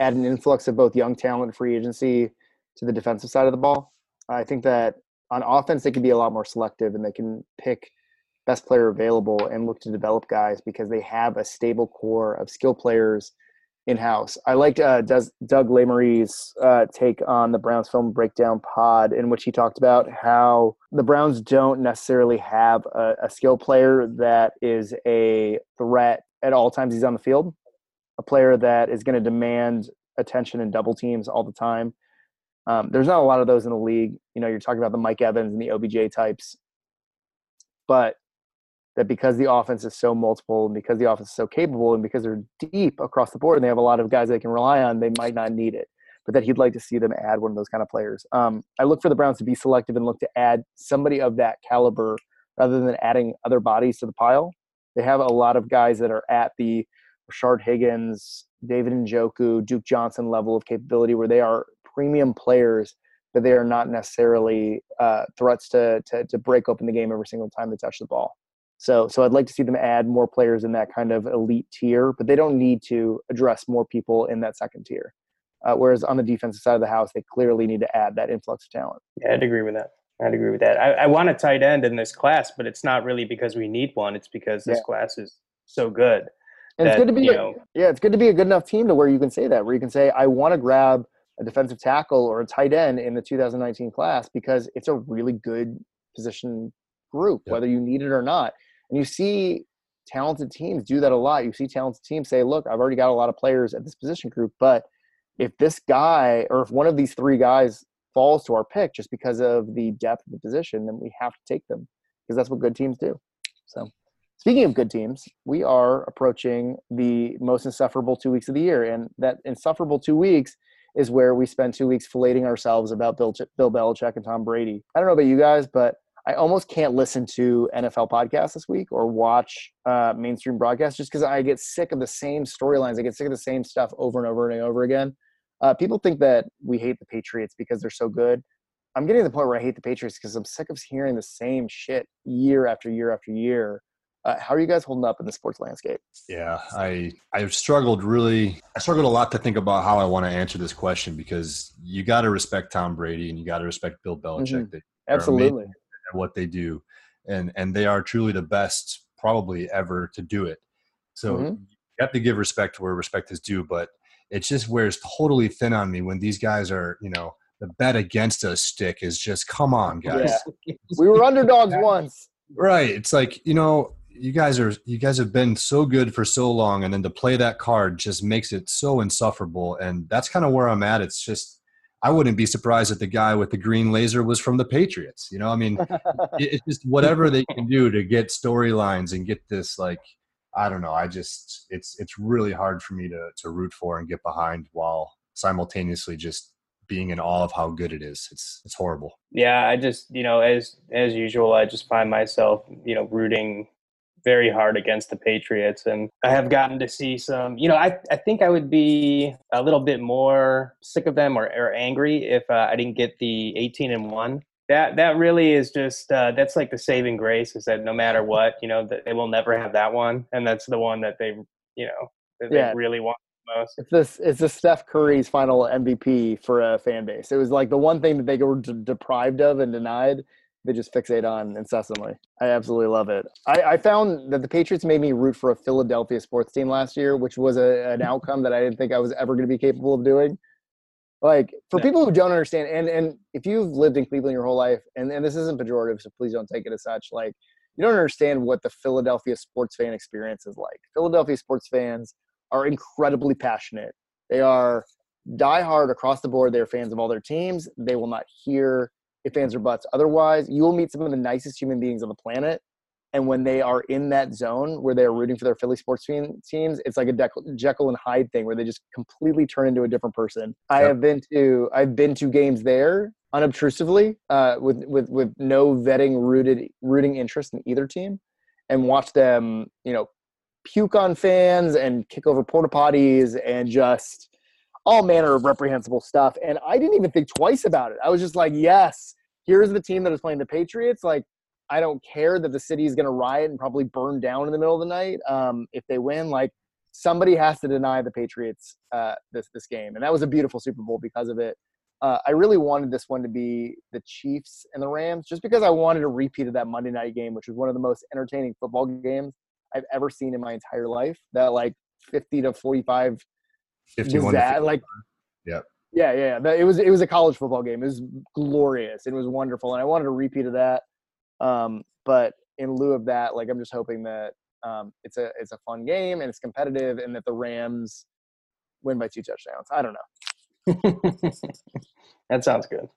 add 0.00 0.14
an 0.14 0.24
influx 0.24 0.68
of 0.68 0.76
both 0.76 0.96
young 0.96 1.14
talent, 1.14 1.56
free 1.56 1.76
agency 1.76 2.30
to 2.76 2.84
the 2.84 2.92
defensive 2.92 3.30
side 3.30 3.46
of 3.46 3.52
the 3.52 3.58
ball. 3.58 3.92
I 4.28 4.44
think 4.44 4.64
that 4.64 4.96
on 5.30 5.42
offense 5.42 5.82
they 5.82 5.90
can 5.90 6.02
be 6.02 6.10
a 6.10 6.16
lot 6.16 6.32
more 6.32 6.44
selective 6.44 6.94
and 6.94 7.04
they 7.04 7.12
can 7.12 7.44
pick 7.58 7.90
best 8.46 8.64
player 8.64 8.88
available 8.88 9.48
and 9.48 9.66
look 9.66 9.80
to 9.80 9.90
develop 9.90 10.28
guys 10.28 10.60
because 10.60 10.88
they 10.88 11.00
have 11.00 11.36
a 11.36 11.44
stable 11.44 11.86
core 11.86 12.34
of 12.34 12.48
skill 12.48 12.74
players 12.74 13.32
in 13.86 13.96
house. 13.96 14.36
I 14.46 14.54
liked 14.54 14.80
uh, 14.80 15.00
Doug 15.02 15.68
Lesmerises' 15.68 16.52
uh, 16.60 16.86
take 16.92 17.20
on 17.26 17.52
the 17.52 17.58
Browns 17.58 17.88
film 17.88 18.10
breakdown 18.10 18.60
pod, 18.60 19.12
in 19.12 19.30
which 19.30 19.44
he 19.44 19.52
talked 19.52 19.78
about 19.78 20.08
how 20.10 20.76
the 20.90 21.04
Browns 21.04 21.40
don't 21.40 21.80
necessarily 21.80 22.36
have 22.38 22.84
a, 22.86 23.14
a 23.22 23.30
skill 23.30 23.56
player 23.56 24.08
that 24.16 24.54
is 24.60 24.92
a 25.06 25.58
threat 25.78 26.24
at 26.42 26.52
all 26.52 26.70
times 26.70 26.94
he's 26.94 27.04
on 27.04 27.12
the 27.12 27.20
field, 27.20 27.54
a 28.18 28.22
player 28.22 28.56
that 28.56 28.90
is 28.90 29.04
going 29.04 29.14
to 29.14 29.20
demand 29.20 29.88
attention 30.18 30.60
and 30.60 30.72
double 30.72 30.94
teams 30.94 31.28
all 31.28 31.44
the 31.44 31.52
time. 31.52 31.94
Um, 32.66 32.88
there's 32.90 33.06
not 33.06 33.20
a 33.20 33.22
lot 33.22 33.40
of 33.40 33.46
those 33.46 33.66
in 33.66 33.70
the 33.70 33.78
league. 33.78 34.14
You 34.34 34.40
know, 34.40 34.48
you're 34.48 34.58
talking 34.58 34.78
about 34.78 34.90
the 34.90 34.98
Mike 34.98 35.22
Evans 35.22 35.52
and 35.52 35.62
the 35.62 35.70
OBJ 35.70 36.12
types, 36.12 36.56
but 37.86 38.16
that 38.96 39.06
because 39.06 39.36
the 39.36 39.50
offense 39.50 39.84
is 39.84 39.94
so 39.94 40.14
multiple 40.14 40.66
and 40.66 40.74
because 40.74 40.98
the 40.98 41.10
offense 41.10 41.28
is 41.28 41.36
so 41.36 41.46
capable 41.46 41.94
and 41.94 42.02
because 42.02 42.22
they're 42.22 42.42
deep 42.58 42.98
across 42.98 43.30
the 43.30 43.38
board 43.38 43.56
and 43.56 43.64
they 43.64 43.68
have 43.68 43.76
a 43.76 43.82
lot 43.82 44.00
of 44.00 44.10
guys 44.10 44.28
they 44.28 44.38
can 44.38 44.50
rely 44.50 44.82
on, 44.82 45.00
they 45.00 45.12
might 45.18 45.34
not 45.34 45.52
need 45.52 45.74
it. 45.74 45.88
But 46.24 46.34
that 46.34 46.42
he'd 46.42 46.58
like 46.58 46.72
to 46.72 46.80
see 46.80 46.98
them 46.98 47.12
add 47.12 47.40
one 47.40 47.52
of 47.52 47.56
those 47.56 47.68
kind 47.68 47.82
of 47.82 47.88
players. 47.88 48.26
Um, 48.32 48.64
I 48.80 48.84
look 48.84 49.02
for 49.02 49.08
the 49.08 49.14
Browns 49.14 49.38
to 49.38 49.44
be 49.44 49.54
selective 49.54 49.96
and 49.96 50.04
look 50.04 50.18
to 50.20 50.28
add 50.34 50.62
somebody 50.74 51.20
of 51.20 51.36
that 51.36 51.58
caliber 51.68 52.16
rather 52.58 52.80
than 52.80 52.96
adding 53.00 53.34
other 53.44 53.60
bodies 53.60 53.98
to 53.98 54.06
the 54.06 54.12
pile. 54.12 54.50
They 54.96 55.02
have 55.02 55.20
a 55.20 55.26
lot 55.26 55.56
of 55.56 55.68
guys 55.68 55.98
that 55.98 56.10
are 56.10 56.24
at 56.30 56.52
the 56.56 56.86
Rashard 57.30 57.60
Higgins, 57.62 58.46
David 58.64 58.94
Njoku, 58.94 59.64
Duke 59.64 59.84
Johnson 59.84 60.30
level 60.30 60.56
of 60.56 60.64
capability 60.64 61.14
where 61.14 61.28
they 61.28 61.40
are 61.40 61.66
premium 61.84 62.32
players, 62.32 62.96
but 63.34 63.42
they 63.42 63.52
are 63.52 63.64
not 63.64 63.88
necessarily 63.88 64.82
uh, 64.98 65.24
threats 65.36 65.68
to, 65.68 66.02
to, 66.06 66.24
to 66.24 66.38
break 66.38 66.68
open 66.68 66.86
the 66.86 66.92
game 66.92 67.12
every 67.12 67.26
single 67.26 67.50
time 67.50 67.70
they 67.70 67.76
touch 67.76 67.98
the 67.98 68.06
ball. 68.06 68.34
So, 68.78 69.08
so 69.08 69.22
I'd 69.22 69.32
like 69.32 69.46
to 69.46 69.52
see 69.52 69.62
them 69.62 69.76
add 69.76 70.06
more 70.06 70.28
players 70.28 70.64
in 70.64 70.72
that 70.72 70.94
kind 70.94 71.12
of 71.12 71.26
elite 71.26 71.66
tier, 71.72 72.12
but 72.12 72.26
they 72.26 72.36
don't 72.36 72.58
need 72.58 72.82
to 72.88 73.20
address 73.30 73.66
more 73.68 73.86
people 73.86 74.26
in 74.26 74.40
that 74.40 74.56
second 74.56 74.84
tier. 74.86 75.14
Uh, 75.64 75.74
whereas 75.74 76.04
on 76.04 76.16
the 76.16 76.22
defensive 76.22 76.60
side 76.60 76.74
of 76.74 76.80
the 76.80 76.86
house, 76.86 77.10
they 77.14 77.24
clearly 77.32 77.66
need 77.66 77.80
to 77.80 77.96
add 77.96 78.14
that 78.16 78.30
influx 78.30 78.66
of 78.66 78.70
talent. 78.70 79.02
Yeah, 79.20 79.32
I'd 79.32 79.42
agree 79.42 79.62
with 79.62 79.74
that. 79.74 79.90
I'd 80.22 80.34
agree 80.34 80.50
with 80.50 80.60
that. 80.60 80.78
I, 80.78 80.92
I 80.92 81.06
want 81.06 81.28
a 81.28 81.34
tight 81.34 81.62
end 81.62 81.84
in 81.84 81.96
this 81.96 82.14
class, 82.14 82.52
but 82.56 82.66
it's 82.66 82.84
not 82.84 83.04
really 83.04 83.24
because 83.24 83.56
we 83.56 83.68
need 83.68 83.90
one. 83.94 84.14
It's 84.14 84.28
because 84.28 84.64
this 84.64 84.78
yeah. 84.78 84.82
class 84.84 85.18
is 85.18 85.36
so 85.64 85.90
good. 85.90 86.24
And 86.78 86.86
that, 86.86 86.92
it's 86.92 86.98
good 86.98 87.08
to 87.08 87.12
be, 87.12 87.28
a, 87.28 87.32
know, 87.32 87.54
yeah, 87.74 87.88
it's 87.88 88.00
good 88.00 88.12
to 88.12 88.18
be 88.18 88.28
a 88.28 88.32
good 88.32 88.46
enough 88.46 88.64
team 88.64 88.86
to 88.88 88.94
where 88.94 89.08
you 89.08 89.18
can 89.18 89.30
say 89.30 89.48
that, 89.48 89.64
where 89.64 89.74
you 89.74 89.80
can 89.80 89.90
say, 89.90 90.10
I 90.10 90.26
want 90.26 90.52
to 90.52 90.58
grab 90.58 91.04
a 91.40 91.44
defensive 91.44 91.78
tackle 91.78 92.24
or 92.24 92.40
a 92.40 92.46
tight 92.46 92.72
end 92.72 92.98
in 92.98 93.14
the 93.14 93.22
2019 93.22 93.90
class 93.90 94.28
because 94.32 94.70
it's 94.74 94.88
a 94.88 94.94
really 94.94 95.32
good 95.32 95.78
position 96.14 96.72
group, 97.12 97.42
yeah. 97.46 97.54
whether 97.54 97.66
you 97.66 97.80
need 97.80 98.02
it 98.02 98.10
or 98.10 98.22
not. 98.22 98.52
And 98.90 98.98
you 98.98 99.04
see 99.04 99.64
talented 100.06 100.50
teams 100.50 100.84
do 100.84 101.00
that 101.00 101.12
a 101.12 101.16
lot. 101.16 101.44
You 101.44 101.52
see 101.52 101.66
talented 101.66 102.02
teams 102.04 102.28
say, 102.28 102.42
look, 102.42 102.66
I've 102.66 102.78
already 102.78 102.96
got 102.96 103.10
a 103.10 103.12
lot 103.12 103.28
of 103.28 103.36
players 103.36 103.74
at 103.74 103.84
this 103.84 103.94
position 103.94 104.30
group, 104.30 104.52
but 104.60 104.84
if 105.38 105.56
this 105.58 105.80
guy 105.80 106.46
or 106.50 106.62
if 106.62 106.70
one 106.70 106.86
of 106.86 106.96
these 106.96 107.14
three 107.14 107.36
guys 107.36 107.84
falls 108.14 108.44
to 108.44 108.54
our 108.54 108.64
pick 108.64 108.94
just 108.94 109.10
because 109.10 109.40
of 109.40 109.74
the 109.74 109.90
depth 109.92 110.26
of 110.26 110.32
the 110.32 110.38
position, 110.38 110.86
then 110.86 110.98
we 110.98 111.12
have 111.20 111.32
to 111.32 111.40
take 111.46 111.66
them 111.68 111.86
because 112.26 112.36
that's 112.36 112.48
what 112.48 112.60
good 112.60 112.74
teams 112.74 112.96
do. 112.96 113.20
So, 113.66 113.90
speaking 114.38 114.64
of 114.64 114.74
good 114.74 114.90
teams, 114.90 115.24
we 115.44 115.62
are 115.62 116.04
approaching 116.04 116.76
the 116.90 117.36
most 117.40 117.66
insufferable 117.66 118.16
two 118.16 118.30
weeks 118.30 118.48
of 118.48 118.54
the 118.54 118.60
year. 118.62 118.84
And 118.84 119.10
that 119.18 119.38
insufferable 119.44 119.98
two 119.98 120.16
weeks 120.16 120.56
is 120.96 121.10
where 121.10 121.34
we 121.34 121.44
spend 121.44 121.74
two 121.74 121.86
weeks 121.86 122.08
filleting 122.08 122.44
ourselves 122.44 122.90
about 122.90 123.18
Bill, 123.18 123.34
Bill 123.58 123.70
Belichick 123.70 124.16
and 124.16 124.24
Tom 124.24 124.44
Brady. 124.44 124.82
I 124.94 125.00
don't 125.00 125.06
know 125.06 125.12
about 125.12 125.26
you 125.26 125.38
guys, 125.38 125.66
but 125.66 125.96
I 126.26 126.34
almost 126.34 126.68
can't 126.68 126.94
listen 126.94 127.24
to 127.34 127.70
NFL 127.74 128.10
podcasts 128.10 128.54
this 128.54 128.68
week 128.68 128.90
or 128.90 129.06
watch 129.06 129.70
uh, 129.84 130.12
mainstream 130.16 130.58
broadcasts 130.58 130.96
just 130.96 131.10
because 131.10 131.22
I 131.22 131.40
get 131.42 131.60
sick 131.60 131.92
of 131.92 132.00
the 132.00 132.06
same 132.06 132.44
storylines. 132.44 132.98
I 132.98 133.02
get 133.02 133.14
sick 133.14 133.26
of 133.26 133.30
the 133.30 133.38
same 133.38 133.62
stuff 133.62 133.92
over 133.96 134.18
and 134.18 134.28
over 134.28 134.50
and 134.50 134.60
over 134.60 134.82
again. 134.82 135.16
Uh, 135.60 135.72
people 135.72 135.98
think 135.98 136.18
that 136.20 136.46
we 136.64 136.78
hate 136.78 136.98
the 136.98 137.06
Patriots 137.06 137.54
because 137.56 137.80
they're 137.80 137.90
so 137.90 138.08
good. 138.08 138.42
I'm 138.96 139.06
getting 139.06 139.20
to 139.20 139.28
the 139.28 139.32
point 139.32 139.46
where 139.46 139.58
I 139.58 139.62
hate 139.62 139.76
the 139.76 139.82
Patriots 139.82 140.18
because 140.18 140.34
I'm 140.34 140.44
sick 140.44 140.68
of 140.68 140.80
hearing 140.82 141.14
the 141.14 141.22
same 141.22 141.68
shit 141.68 142.08
year 142.24 142.66
after 142.66 142.90
year 142.90 143.12
after 143.12 143.30
year. 143.30 143.82
Uh, 144.24 144.34
how 144.40 144.56
are 144.56 144.58
you 144.58 144.66
guys 144.66 144.82
holding 144.82 145.04
up 145.04 145.20
in 145.20 145.26
the 145.26 145.32
sports 145.32 145.60
landscape? 145.60 146.00
Yeah, 146.28 146.58
I 146.72 147.12
I've 147.32 147.54
struggled 147.54 148.02
really. 148.02 148.60
I 148.74 148.80
struggled 148.80 149.06
a 149.06 149.08
lot 149.08 149.30
to 149.32 149.38
think 149.38 149.56
about 149.56 149.84
how 149.84 149.98
I 149.98 150.04
want 150.04 150.26
to 150.26 150.30
answer 150.30 150.58
this 150.58 150.72
question 150.72 151.14
because 151.14 151.72
you 151.84 152.02
got 152.02 152.22
to 152.22 152.30
respect 152.30 152.72
Tom 152.72 152.96
Brady 152.96 153.30
and 153.30 153.38
you 153.38 153.46
got 153.46 153.58
to 153.58 153.64
respect 153.64 154.02
Bill 154.02 154.18
Belichick. 154.18 154.66
Mm-hmm. 154.66 154.78
Absolutely 155.08 155.66
at 156.08 156.16
what 156.16 156.34
they 156.34 156.46
do, 156.46 156.82
and 157.28 157.52
and 157.56 157.74
they 157.74 157.86
are 157.86 158.02
truly 158.02 158.32
the 158.32 158.42
best 158.42 159.04
probably 159.18 159.70
ever 159.70 160.10
to 160.14 160.22
do 160.22 160.44
it. 160.44 160.58
So 161.14 161.36
mm-hmm. 161.36 161.46
you 161.46 162.00
have 162.00 162.12
to 162.12 162.20
give 162.20 162.36
respect 162.36 162.78
where 162.78 162.94
respect 162.94 163.30
is 163.30 163.40
due, 163.40 163.64
but 163.64 163.88
it 164.30 164.40
just 164.40 164.68
wears 164.68 164.98
totally 165.16 165.48
thin 165.48 165.72
on 165.72 165.90
me 165.90 166.02
when 166.02 166.18
these 166.18 166.38
guys 166.38 166.70
are, 166.70 166.98
you 167.00 167.10
know, 167.10 167.34
the 167.60 167.68
bet 167.78 167.96
against 167.96 168.44
us 168.44 168.60
stick 168.60 168.98
is 169.02 169.18
just 169.18 169.48
come 169.48 169.72
on, 169.72 170.00
guys. 170.00 170.32
Yeah. 170.66 170.74
we 170.98 171.08
were 171.08 171.24
underdogs 171.24 171.74
once. 171.78 172.28
Right. 172.54 172.90
It's 172.90 173.12
like, 173.12 173.44
you 173.46 173.54
know, 173.54 173.94
you 174.08 174.32
guys 174.32 174.58
are 174.58 174.74
you 174.84 174.98
guys 174.98 175.18
have 175.18 175.32
been 175.32 175.56
so 175.56 175.84
good 175.84 176.14
for 176.14 176.24
so 176.24 176.50
long 176.50 176.84
and 176.84 176.92
then 176.92 177.02
to 177.02 177.10
play 177.10 177.36
that 177.36 177.58
card 177.58 177.98
just 177.98 178.22
makes 178.22 178.50
it 178.50 178.68
so 178.68 179.00
insufferable 179.00 179.76
and 179.76 180.08
that's 180.08 180.28
kind 180.28 180.44
of 180.44 180.52
where 180.52 180.68
I'm 180.68 180.82
at. 180.82 181.00
It's 181.00 181.22
just 181.22 181.60
I 182.02 182.10
wouldn't 182.10 182.36
be 182.36 182.46
surprised 182.46 182.92
if 182.92 182.98
the 182.98 183.06
guy 183.06 183.34
with 183.34 183.50
the 183.50 183.56
green 183.56 183.90
laser 183.90 184.22
was 184.22 184.38
from 184.38 184.58
the 184.58 184.64
Patriots. 184.64 185.28
You 185.32 185.38
know, 185.38 185.48
I 185.48 185.56
mean, 185.56 185.78
it's 186.38 186.64
just 186.66 186.86
whatever 186.86 187.30
they 187.30 187.44
can 187.46 187.66
do 187.66 187.90
to 187.90 188.04
get 188.04 188.28
storylines 188.28 189.12
and 189.12 189.26
get 189.26 189.40
this 189.48 189.78
like 189.78 190.00
I 190.56 190.70
don't 190.70 190.80
know. 190.80 190.92
I 190.92 191.06
just 191.06 191.66
it's 191.70 191.96
it's 191.98 192.18
really 192.18 192.52
hard 192.52 192.82
for 192.82 192.94
me 192.94 193.08
to 193.08 193.30
to 193.38 193.50
root 193.50 193.72
for 193.72 193.98
and 193.98 194.08
get 194.08 194.22
behind 194.22 194.66
while 194.72 195.12
simultaneously 195.34 196.16
just 196.16 196.52
being 196.88 197.10
in 197.10 197.18
awe 197.18 197.44
of 197.44 197.52
how 197.52 197.70
good 197.70 197.92
it 197.92 198.02
is. 198.02 198.28
It's 198.32 198.62
it's 198.64 198.74
horrible. 198.74 199.18
Yeah, 199.30 199.68
I 199.68 199.76
just 199.76 200.06
you 200.14 200.22
know 200.22 200.40
as 200.40 200.76
as 200.92 201.14
usual, 201.14 201.52
I 201.52 201.66
just 201.66 201.88
find 201.88 202.08
myself 202.08 202.64
you 202.84 202.94
know 202.94 203.04
rooting 203.04 203.68
very 204.26 204.50
hard 204.50 204.76
against 204.76 205.08
the 205.08 205.16
Patriots, 205.16 205.86
and 205.86 206.10
I 206.22 206.30
have 206.30 206.50
gotten 206.50 206.78
to 206.80 206.88
see 206.88 207.16
some. 207.16 207.56
You 207.56 207.68
know, 207.68 207.76
I 207.76 207.96
I 208.10 208.16
think 208.16 208.42
I 208.42 208.50
would 208.50 208.68
be 208.68 209.34
a 209.54 209.62
little 209.62 209.80
bit 209.80 210.00
more 210.00 210.74
sick 210.82 211.06
of 211.06 211.14
them 211.14 211.38
or, 211.38 211.46
or 211.56 211.72
angry 211.72 212.28
if 212.28 212.42
uh, 212.50 212.68
I 212.70 212.76
didn't 212.76 212.98
get 212.98 213.18
the 213.20 213.56
eighteen 213.56 213.92
and 213.92 214.10
one. 214.10 214.42
That 214.68 214.96
that 214.96 215.16
really 215.16 215.52
is 215.52 215.70
just 215.70 216.10
uh, 216.12 216.32
that's 216.32 216.56
like 216.56 216.70
the 216.70 216.78
saving 216.78 217.16
grace 217.16 217.54
is 217.56 217.64
that 217.66 217.84
no 217.84 217.94
matter 217.94 218.22
what, 218.24 218.56
you 218.60 218.68
know, 218.68 218.86
they 219.06 219.12
will 219.12 219.28
never 219.28 219.56
have 219.56 219.72
that 219.72 219.92
one, 219.92 220.26
and 220.32 220.44
that's 220.44 220.66
the 220.66 220.78
one 220.78 221.00
that 221.02 221.16
they 221.18 221.36
you 221.76 221.86
know 221.86 222.10
that 222.40 222.52
yeah. 222.52 222.68
they 222.68 222.74
really 222.74 223.00
want 223.00 223.16
most. 223.56 223.74
It's 223.78 223.90
this. 223.90 224.20
It's 224.22 224.40
a 224.42 224.48
Steph 224.48 224.86
Curry's 224.86 225.28
final 225.28 225.62
MVP 225.62 226.44
for 226.44 226.74
a 226.74 226.78
fan 226.78 227.04
base. 227.04 227.32
It 227.32 227.36
was 227.36 227.50
like 227.50 227.70
the 227.70 227.78
one 227.78 228.00
thing 228.00 228.16
that 228.16 228.26
they 228.26 228.36
were 228.38 228.56
d- 228.56 228.74
deprived 228.82 229.40
of 229.40 229.60
and 229.60 229.72
denied. 229.72 230.24
They 230.66 230.72
just 230.72 230.92
fixate 230.92 231.24
on 231.24 231.56
incessantly. 231.56 232.14
I 232.40 232.46
absolutely 232.46 232.88
love 232.88 233.08
it. 233.08 233.24
I, 233.46 233.62
I, 233.62 233.76
found 233.76 234.32
that 234.32 234.42
the 234.42 234.48
Patriots 234.48 234.84
made 234.84 235.00
me 235.00 235.12
root 235.12 235.36
for 235.36 235.52
a 235.52 235.56
Philadelphia 235.56 236.20
sports 236.20 236.52
team 236.52 236.68
last 236.68 236.96
year, 236.96 237.16
which 237.16 237.38
was 237.38 237.56
a, 237.56 237.92
an 237.92 238.00
mm-hmm. 238.00 238.08
outcome 238.08 238.42
that 238.42 238.52
I 238.52 238.60
didn't 238.60 238.76
think 238.76 238.92
I 238.92 238.98
was 238.98 239.12
ever 239.12 239.36
going 239.36 239.48
to 239.48 239.52
be 239.52 239.58
capable 239.58 239.94
of 239.94 240.04
doing. 240.04 240.36
Like 241.22 241.54
for 241.70 241.78
people 241.78 242.04
who 242.04 242.10
don't 242.10 242.32
understand, 242.32 242.68
and 242.68 242.88
and 242.88 243.16
if 243.32 243.46
you've 243.46 243.70
lived 243.70 243.96
in 243.96 244.04
Cleveland 244.04 244.32
your 244.34 244.44
whole 244.44 244.56
life, 244.56 244.80
and, 244.96 245.10
and 245.10 245.24
this 245.24 245.36
isn't 245.36 245.58
pejorative, 245.58 246.02
so 246.02 246.10
please 246.18 246.32
don't 246.32 246.48
take 246.52 246.66
it 246.66 246.72
as 246.72 246.82
such. 246.82 247.08
Like 247.12 247.32
you 247.76 247.82
don't 247.82 247.92
understand 247.92 248.42
what 248.42 248.62
the 248.62 248.70
Philadelphia 248.70 249.36
sports 249.36 249.76
fan 249.76 249.94
experience 249.94 250.46
is 250.46 250.56
like. 250.56 250.80
Philadelphia 250.94 251.36
sports 251.36 251.68
fans 251.68 252.14
are 252.50 252.66
incredibly 252.66 253.34
passionate. 253.34 253.94
They 254.30 254.40
are 254.40 254.84
diehard 255.36 255.90
across 255.90 256.20
the 256.20 256.28
board. 256.28 256.52
They're 256.52 256.66
fans 256.66 256.92
of 256.92 256.98
all 256.98 257.08
their 257.08 257.20
teams. 257.20 257.68
They 257.78 257.96
will 257.96 258.06
not 258.08 258.24
hear 258.44 258.90
if 259.26 259.34
fans 259.34 259.54
are 259.56 259.58
butts. 259.58 259.84
Otherwise, 259.92 260.48
you 260.48 260.62
will 260.62 260.72
meet 260.72 260.92
some 260.92 261.02
of 261.02 261.10
the 261.10 261.16
nicest 261.16 261.60
human 261.60 261.80
beings 261.80 262.02
on 262.02 262.08
the 262.08 262.14
planet. 262.14 262.62
And 263.12 263.26
when 263.26 263.42
they 263.42 263.60
are 263.60 263.80
in 263.88 264.08
that 264.10 264.34
zone 264.34 264.82
where 264.82 264.94
they're 264.94 265.12
rooting 265.12 265.36
for 265.36 265.44
their 265.44 265.56
Philly 265.56 265.76
sports 265.76 266.06
teams, 266.06 266.80
it's 266.84 266.96
like 266.96 267.08
a 267.08 267.54
Jekyll 267.56 267.88
and 267.88 267.98
Hyde 267.98 268.30
thing 268.30 268.44
where 268.44 268.54
they 268.54 268.62
just 268.62 268.82
completely 268.94 269.46
turn 269.46 269.68
into 269.68 269.82
a 269.82 269.88
different 269.88 270.14
person. 270.14 270.54
Yep. 270.70 270.78
I 270.78 270.82
have 270.82 271.00
been 271.00 271.20
to 271.32 271.68
I've 271.74 271.96
been 271.96 272.14
to 272.16 272.28
games 272.28 272.62
there 272.62 273.12
unobtrusively 273.34 274.16
uh, 274.30 274.56
with 274.60 274.84
with 274.86 275.08
with 275.08 275.32
no 275.38 275.74
vetting 275.74 276.20
rooted 276.20 276.68
rooting 276.82 277.16
interest 277.16 277.52
in 277.52 277.62
either 277.66 277.86
team, 277.86 278.20
and 278.68 278.84
watch 278.84 279.12
them 279.12 279.66
you 279.84 279.92
know 279.92 280.08
puke 280.64 280.94
on 280.94 281.14
fans 281.14 281.74
and 281.74 282.08
kick 282.08 282.26
over 282.26 282.44
porta 282.44 282.68
potties 282.68 283.38
and 283.46 283.68
just 283.68 284.35
all 284.86 285.02
manner 285.02 285.34
of 285.34 285.44
reprehensible 285.44 286.00
stuff. 286.00 286.36
And 286.44 286.58
I 286.66 286.78
didn't 286.78 286.94
even 286.94 287.10
think 287.10 287.28
twice 287.36 287.64
about 287.64 287.92
it. 287.92 287.98
I 288.02 288.08
was 288.08 288.20
just 288.20 288.36
like, 288.36 288.52
yes, 288.54 289.14
here's 289.44 289.70
the 289.70 289.80
team 289.80 290.04
that 290.04 290.12
is 290.12 290.20
playing 290.20 290.38
the 290.38 290.46
Patriots. 290.46 291.02
Like, 291.02 291.24
I 291.68 291.80
don't 291.80 292.02
care 292.04 292.38
that 292.38 292.52
the 292.52 292.60
city 292.60 292.86
is 292.86 292.94
going 292.94 293.06
to 293.06 293.10
riot 293.10 293.50
and 293.50 293.58
probably 293.58 293.84
burn 293.84 294.20
down 294.20 294.46
in 294.46 294.52
the 294.52 294.58
middle 294.58 294.74
of 294.74 294.80
the 294.80 294.86
night 294.86 295.18
um, 295.28 295.66
if 295.72 295.84
they 295.88 295.98
win. 295.98 296.30
Like, 296.30 296.52
somebody 296.92 297.34
has 297.34 297.58
to 297.60 297.68
deny 297.68 298.00
the 298.00 298.10
Patriots 298.10 298.76
uh, 298.92 299.14
this 299.32 299.48
this 299.52 299.66
game, 299.66 299.96
and 299.96 300.02
that 300.02 300.12
was 300.12 300.22
a 300.22 300.26
beautiful 300.26 300.60
Super 300.60 300.82
Bowl 300.82 300.98
because 301.02 301.28
of 301.28 301.38
it. 301.38 301.56
Uh, 302.02 302.18
I 302.26 302.32
really 302.32 302.58
wanted 302.58 302.90
this 302.90 303.06
one 303.08 303.22
to 303.22 303.28
be 303.28 303.74
the 303.92 304.02
Chiefs 304.06 304.66
and 304.74 304.82
the 304.82 304.88
Rams, 304.88 305.26
just 305.26 305.42
because 305.42 305.62
I 305.62 305.70
wanted 305.70 306.02
a 306.02 306.08
repeat 306.08 306.46
of 306.46 306.52
that 306.52 306.68
Monday 306.68 306.90
night 306.90 307.14
game, 307.14 307.34
which 307.34 307.48
was 307.48 307.56
one 307.56 307.68
of 307.68 307.74
the 307.74 307.80
most 307.80 308.04
entertaining 308.14 308.54
football 308.60 308.86
games 308.86 309.34
I've 309.74 309.84
ever 309.92 310.10
seen 310.10 310.34
in 310.34 310.40
my 310.40 310.52
entire 310.52 310.86
life. 310.86 311.18
That 311.32 311.52
like 311.52 311.74
50 312.10 312.42
to 312.42 312.52
45 312.52 313.18
51 313.86 314.34
that, 314.34 314.62
like 314.62 314.82
yep. 315.46 315.64
Yeah, 315.92 316.12
yeah. 316.12 316.52
It 316.52 316.64
was 316.64 316.78
it 316.78 316.90
was 316.90 317.00
a 317.00 317.06
college 317.06 317.36
football 317.36 317.62
game. 317.62 317.82
It 317.82 317.86
was 317.86 318.02
glorious. 318.34 319.06
It 319.06 319.14
was 319.14 319.26
wonderful, 319.26 319.74
and 319.74 319.80
I 319.80 319.84
wanted 319.84 320.06
a 320.06 320.10
repeat 320.10 320.44
of 320.44 320.52
that. 320.52 320.82
Um, 321.40 321.82
but 322.04 322.34
in 322.58 322.74
lieu 322.74 322.92
of 322.92 323.06
that, 323.06 323.34
like 323.34 323.48
I'm 323.48 323.58
just 323.58 323.72
hoping 323.72 324.02
that 324.02 324.32
um, 324.62 324.92
it's 325.04 325.16
a 325.16 325.30
it's 325.40 325.52
a 325.52 325.58
fun 325.64 325.86
game 325.86 326.20
and 326.20 326.28
it's 326.28 326.38
competitive, 326.38 326.98
and 326.98 327.14
that 327.16 327.24
the 327.24 327.32
Rams 327.32 328.04
win 328.82 328.98
by 328.98 329.08
two 329.08 329.22
touchdowns. 329.22 329.68
I 329.70 329.80
don't 329.80 329.94
know. 329.94 331.00
that 332.30 332.44
sounds 332.44 332.66
good. 332.66 332.88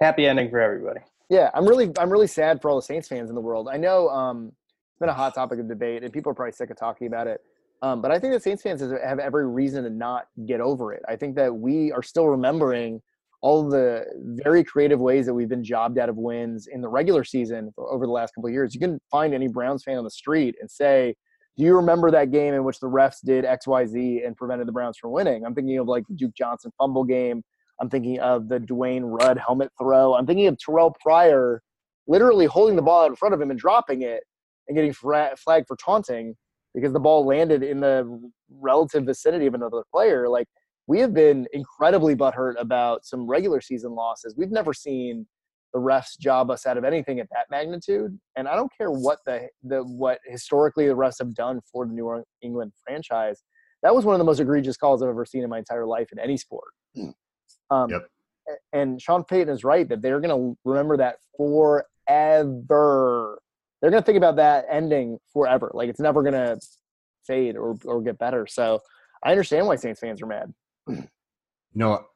Happy 0.00 0.26
ending 0.26 0.48
for 0.48 0.60
everybody. 0.60 1.00
Yeah, 1.28 1.50
I'm 1.52 1.66
really 1.66 1.92
I'm 1.98 2.10
really 2.10 2.26
sad 2.26 2.62
for 2.62 2.70
all 2.70 2.76
the 2.76 2.82
Saints 2.82 3.08
fans 3.08 3.28
in 3.28 3.34
the 3.34 3.40
world. 3.40 3.68
I 3.70 3.76
know 3.76 4.08
um, 4.08 4.46
it's 4.46 4.98
been 4.98 5.08
a 5.08 5.14
hot 5.14 5.34
topic 5.34 5.58
of 5.58 5.68
debate, 5.68 6.04
and 6.04 6.12
people 6.12 6.30
are 6.30 6.34
probably 6.34 6.52
sick 6.52 6.70
of 6.70 6.78
talking 6.78 7.06
about 7.06 7.26
it. 7.26 7.40
Um, 7.82 8.00
but 8.00 8.10
I 8.10 8.18
think 8.18 8.32
that 8.32 8.42
Saints 8.42 8.62
fans 8.62 8.80
have 8.80 9.18
every 9.18 9.46
reason 9.46 9.84
to 9.84 9.90
not 9.90 10.26
get 10.46 10.60
over 10.60 10.92
it. 10.92 11.02
I 11.08 11.16
think 11.16 11.36
that 11.36 11.54
we 11.54 11.92
are 11.92 12.02
still 12.02 12.26
remembering 12.26 13.02
all 13.42 13.68
the 13.68 14.04
very 14.42 14.64
creative 14.64 14.98
ways 14.98 15.26
that 15.26 15.34
we've 15.34 15.48
been 15.48 15.62
jobbed 15.62 15.98
out 15.98 16.08
of 16.08 16.16
wins 16.16 16.68
in 16.68 16.80
the 16.80 16.88
regular 16.88 17.22
season 17.22 17.72
over 17.76 18.06
the 18.06 18.12
last 18.12 18.34
couple 18.34 18.48
of 18.48 18.52
years. 18.52 18.74
You 18.74 18.80
can 18.80 18.98
find 19.10 19.34
any 19.34 19.46
Browns 19.46 19.84
fan 19.84 19.98
on 19.98 20.04
the 20.04 20.10
street 20.10 20.56
and 20.60 20.70
say, 20.70 21.14
"Do 21.56 21.64
you 21.64 21.76
remember 21.76 22.10
that 22.10 22.30
game 22.30 22.54
in 22.54 22.64
which 22.64 22.80
the 22.80 22.88
refs 22.88 23.18
did 23.22 23.44
X, 23.44 23.66
Y, 23.66 23.86
Z 23.86 24.22
and 24.24 24.36
prevented 24.36 24.66
the 24.66 24.72
Browns 24.72 24.96
from 24.96 25.12
winning?" 25.12 25.44
I'm 25.44 25.54
thinking 25.54 25.78
of 25.78 25.86
like 25.86 26.06
the 26.08 26.14
Duke 26.14 26.34
Johnson 26.34 26.72
fumble 26.78 27.04
game. 27.04 27.42
I'm 27.78 27.90
thinking 27.90 28.18
of 28.20 28.48
the 28.48 28.58
Dwayne 28.58 29.02
Rudd 29.04 29.38
helmet 29.38 29.70
throw. 29.78 30.14
I'm 30.14 30.26
thinking 30.26 30.46
of 30.46 30.56
Terrelle 30.56 30.94
Pryor 30.98 31.62
literally 32.08 32.46
holding 32.46 32.74
the 32.74 32.82
ball 32.82 33.04
out 33.04 33.10
in 33.10 33.16
front 33.16 33.34
of 33.34 33.40
him 33.40 33.50
and 33.50 33.58
dropping 33.58 34.02
it 34.02 34.22
and 34.66 34.76
getting 34.76 34.94
flagged 34.94 35.66
for 35.68 35.76
taunting 35.76 36.34
because 36.76 36.92
the 36.92 37.00
ball 37.00 37.26
landed 37.26 37.64
in 37.64 37.80
the 37.80 38.30
relative 38.60 39.04
vicinity 39.04 39.46
of 39.46 39.54
another 39.54 39.82
player. 39.90 40.28
Like 40.28 40.46
we 40.86 41.00
have 41.00 41.14
been 41.14 41.46
incredibly 41.54 42.14
butthurt 42.14 42.52
about 42.58 43.06
some 43.06 43.26
regular 43.26 43.62
season 43.62 43.92
losses. 43.92 44.34
We've 44.36 44.50
never 44.50 44.74
seen 44.74 45.26
the 45.72 45.80
refs 45.80 46.18
job 46.18 46.50
us 46.50 46.66
out 46.66 46.76
of 46.76 46.84
anything 46.84 47.18
at 47.18 47.28
that 47.30 47.46
magnitude. 47.50 48.18
And 48.36 48.46
I 48.46 48.54
don't 48.54 48.70
care 48.76 48.90
what 48.90 49.20
the 49.24 49.48
the 49.64 49.84
what 49.84 50.18
historically 50.26 50.86
the 50.86 50.94
refs 50.94 51.18
have 51.18 51.34
done 51.34 51.60
for 51.72 51.86
the 51.86 51.94
New 51.94 52.22
England 52.42 52.72
franchise. 52.84 53.42
That 53.82 53.94
was 53.94 54.04
one 54.04 54.14
of 54.14 54.18
the 54.18 54.24
most 54.24 54.40
egregious 54.40 54.76
calls 54.76 55.02
I've 55.02 55.08
ever 55.08 55.24
seen 55.24 55.44
in 55.44 55.48
my 55.48 55.58
entire 55.58 55.86
life 55.86 56.12
in 56.12 56.18
any 56.18 56.36
sport. 56.36 56.68
Hmm. 56.94 57.10
Um, 57.70 57.90
yep. 57.90 58.02
And 58.74 59.00
Sean 59.00 59.24
Payton 59.24 59.48
is 59.48 59.64
right 59.64 59.88
that 59.88 60.02
they're 60.02 60.20
going 60.20 60.36
to 60.36 60.58
remember 60.64 60.98
that 60.98 61.16
forever 61.36 63.40
they're 63.80 63.90
going 63.90 64.02
to 64.02 64.06
think 64.06 64.18
about 64.18 64.36
that 64.36 64.66
ending 64.70 65.18
forever. 65.32 65.70
Like 65.74 65.88
it's 65.88 66.00
never 66.00 66.22
going 66.22 66.34
to 66.34 66.58
fade 67.26 67.56
or, 67.56 67.76
or 67.84 68.02
get 68.02 68.18
better. 68.18 68.46
So 68.46 68.80
I 69.22 69.30
understand 69.30 69.66
why 69.66 69.76
Saints 69.76 70.00
fans 70.00 70.22
are 70.22 70.26
mad. 70.26 70.54
You 70.88 71.06
know, 71.74 72.06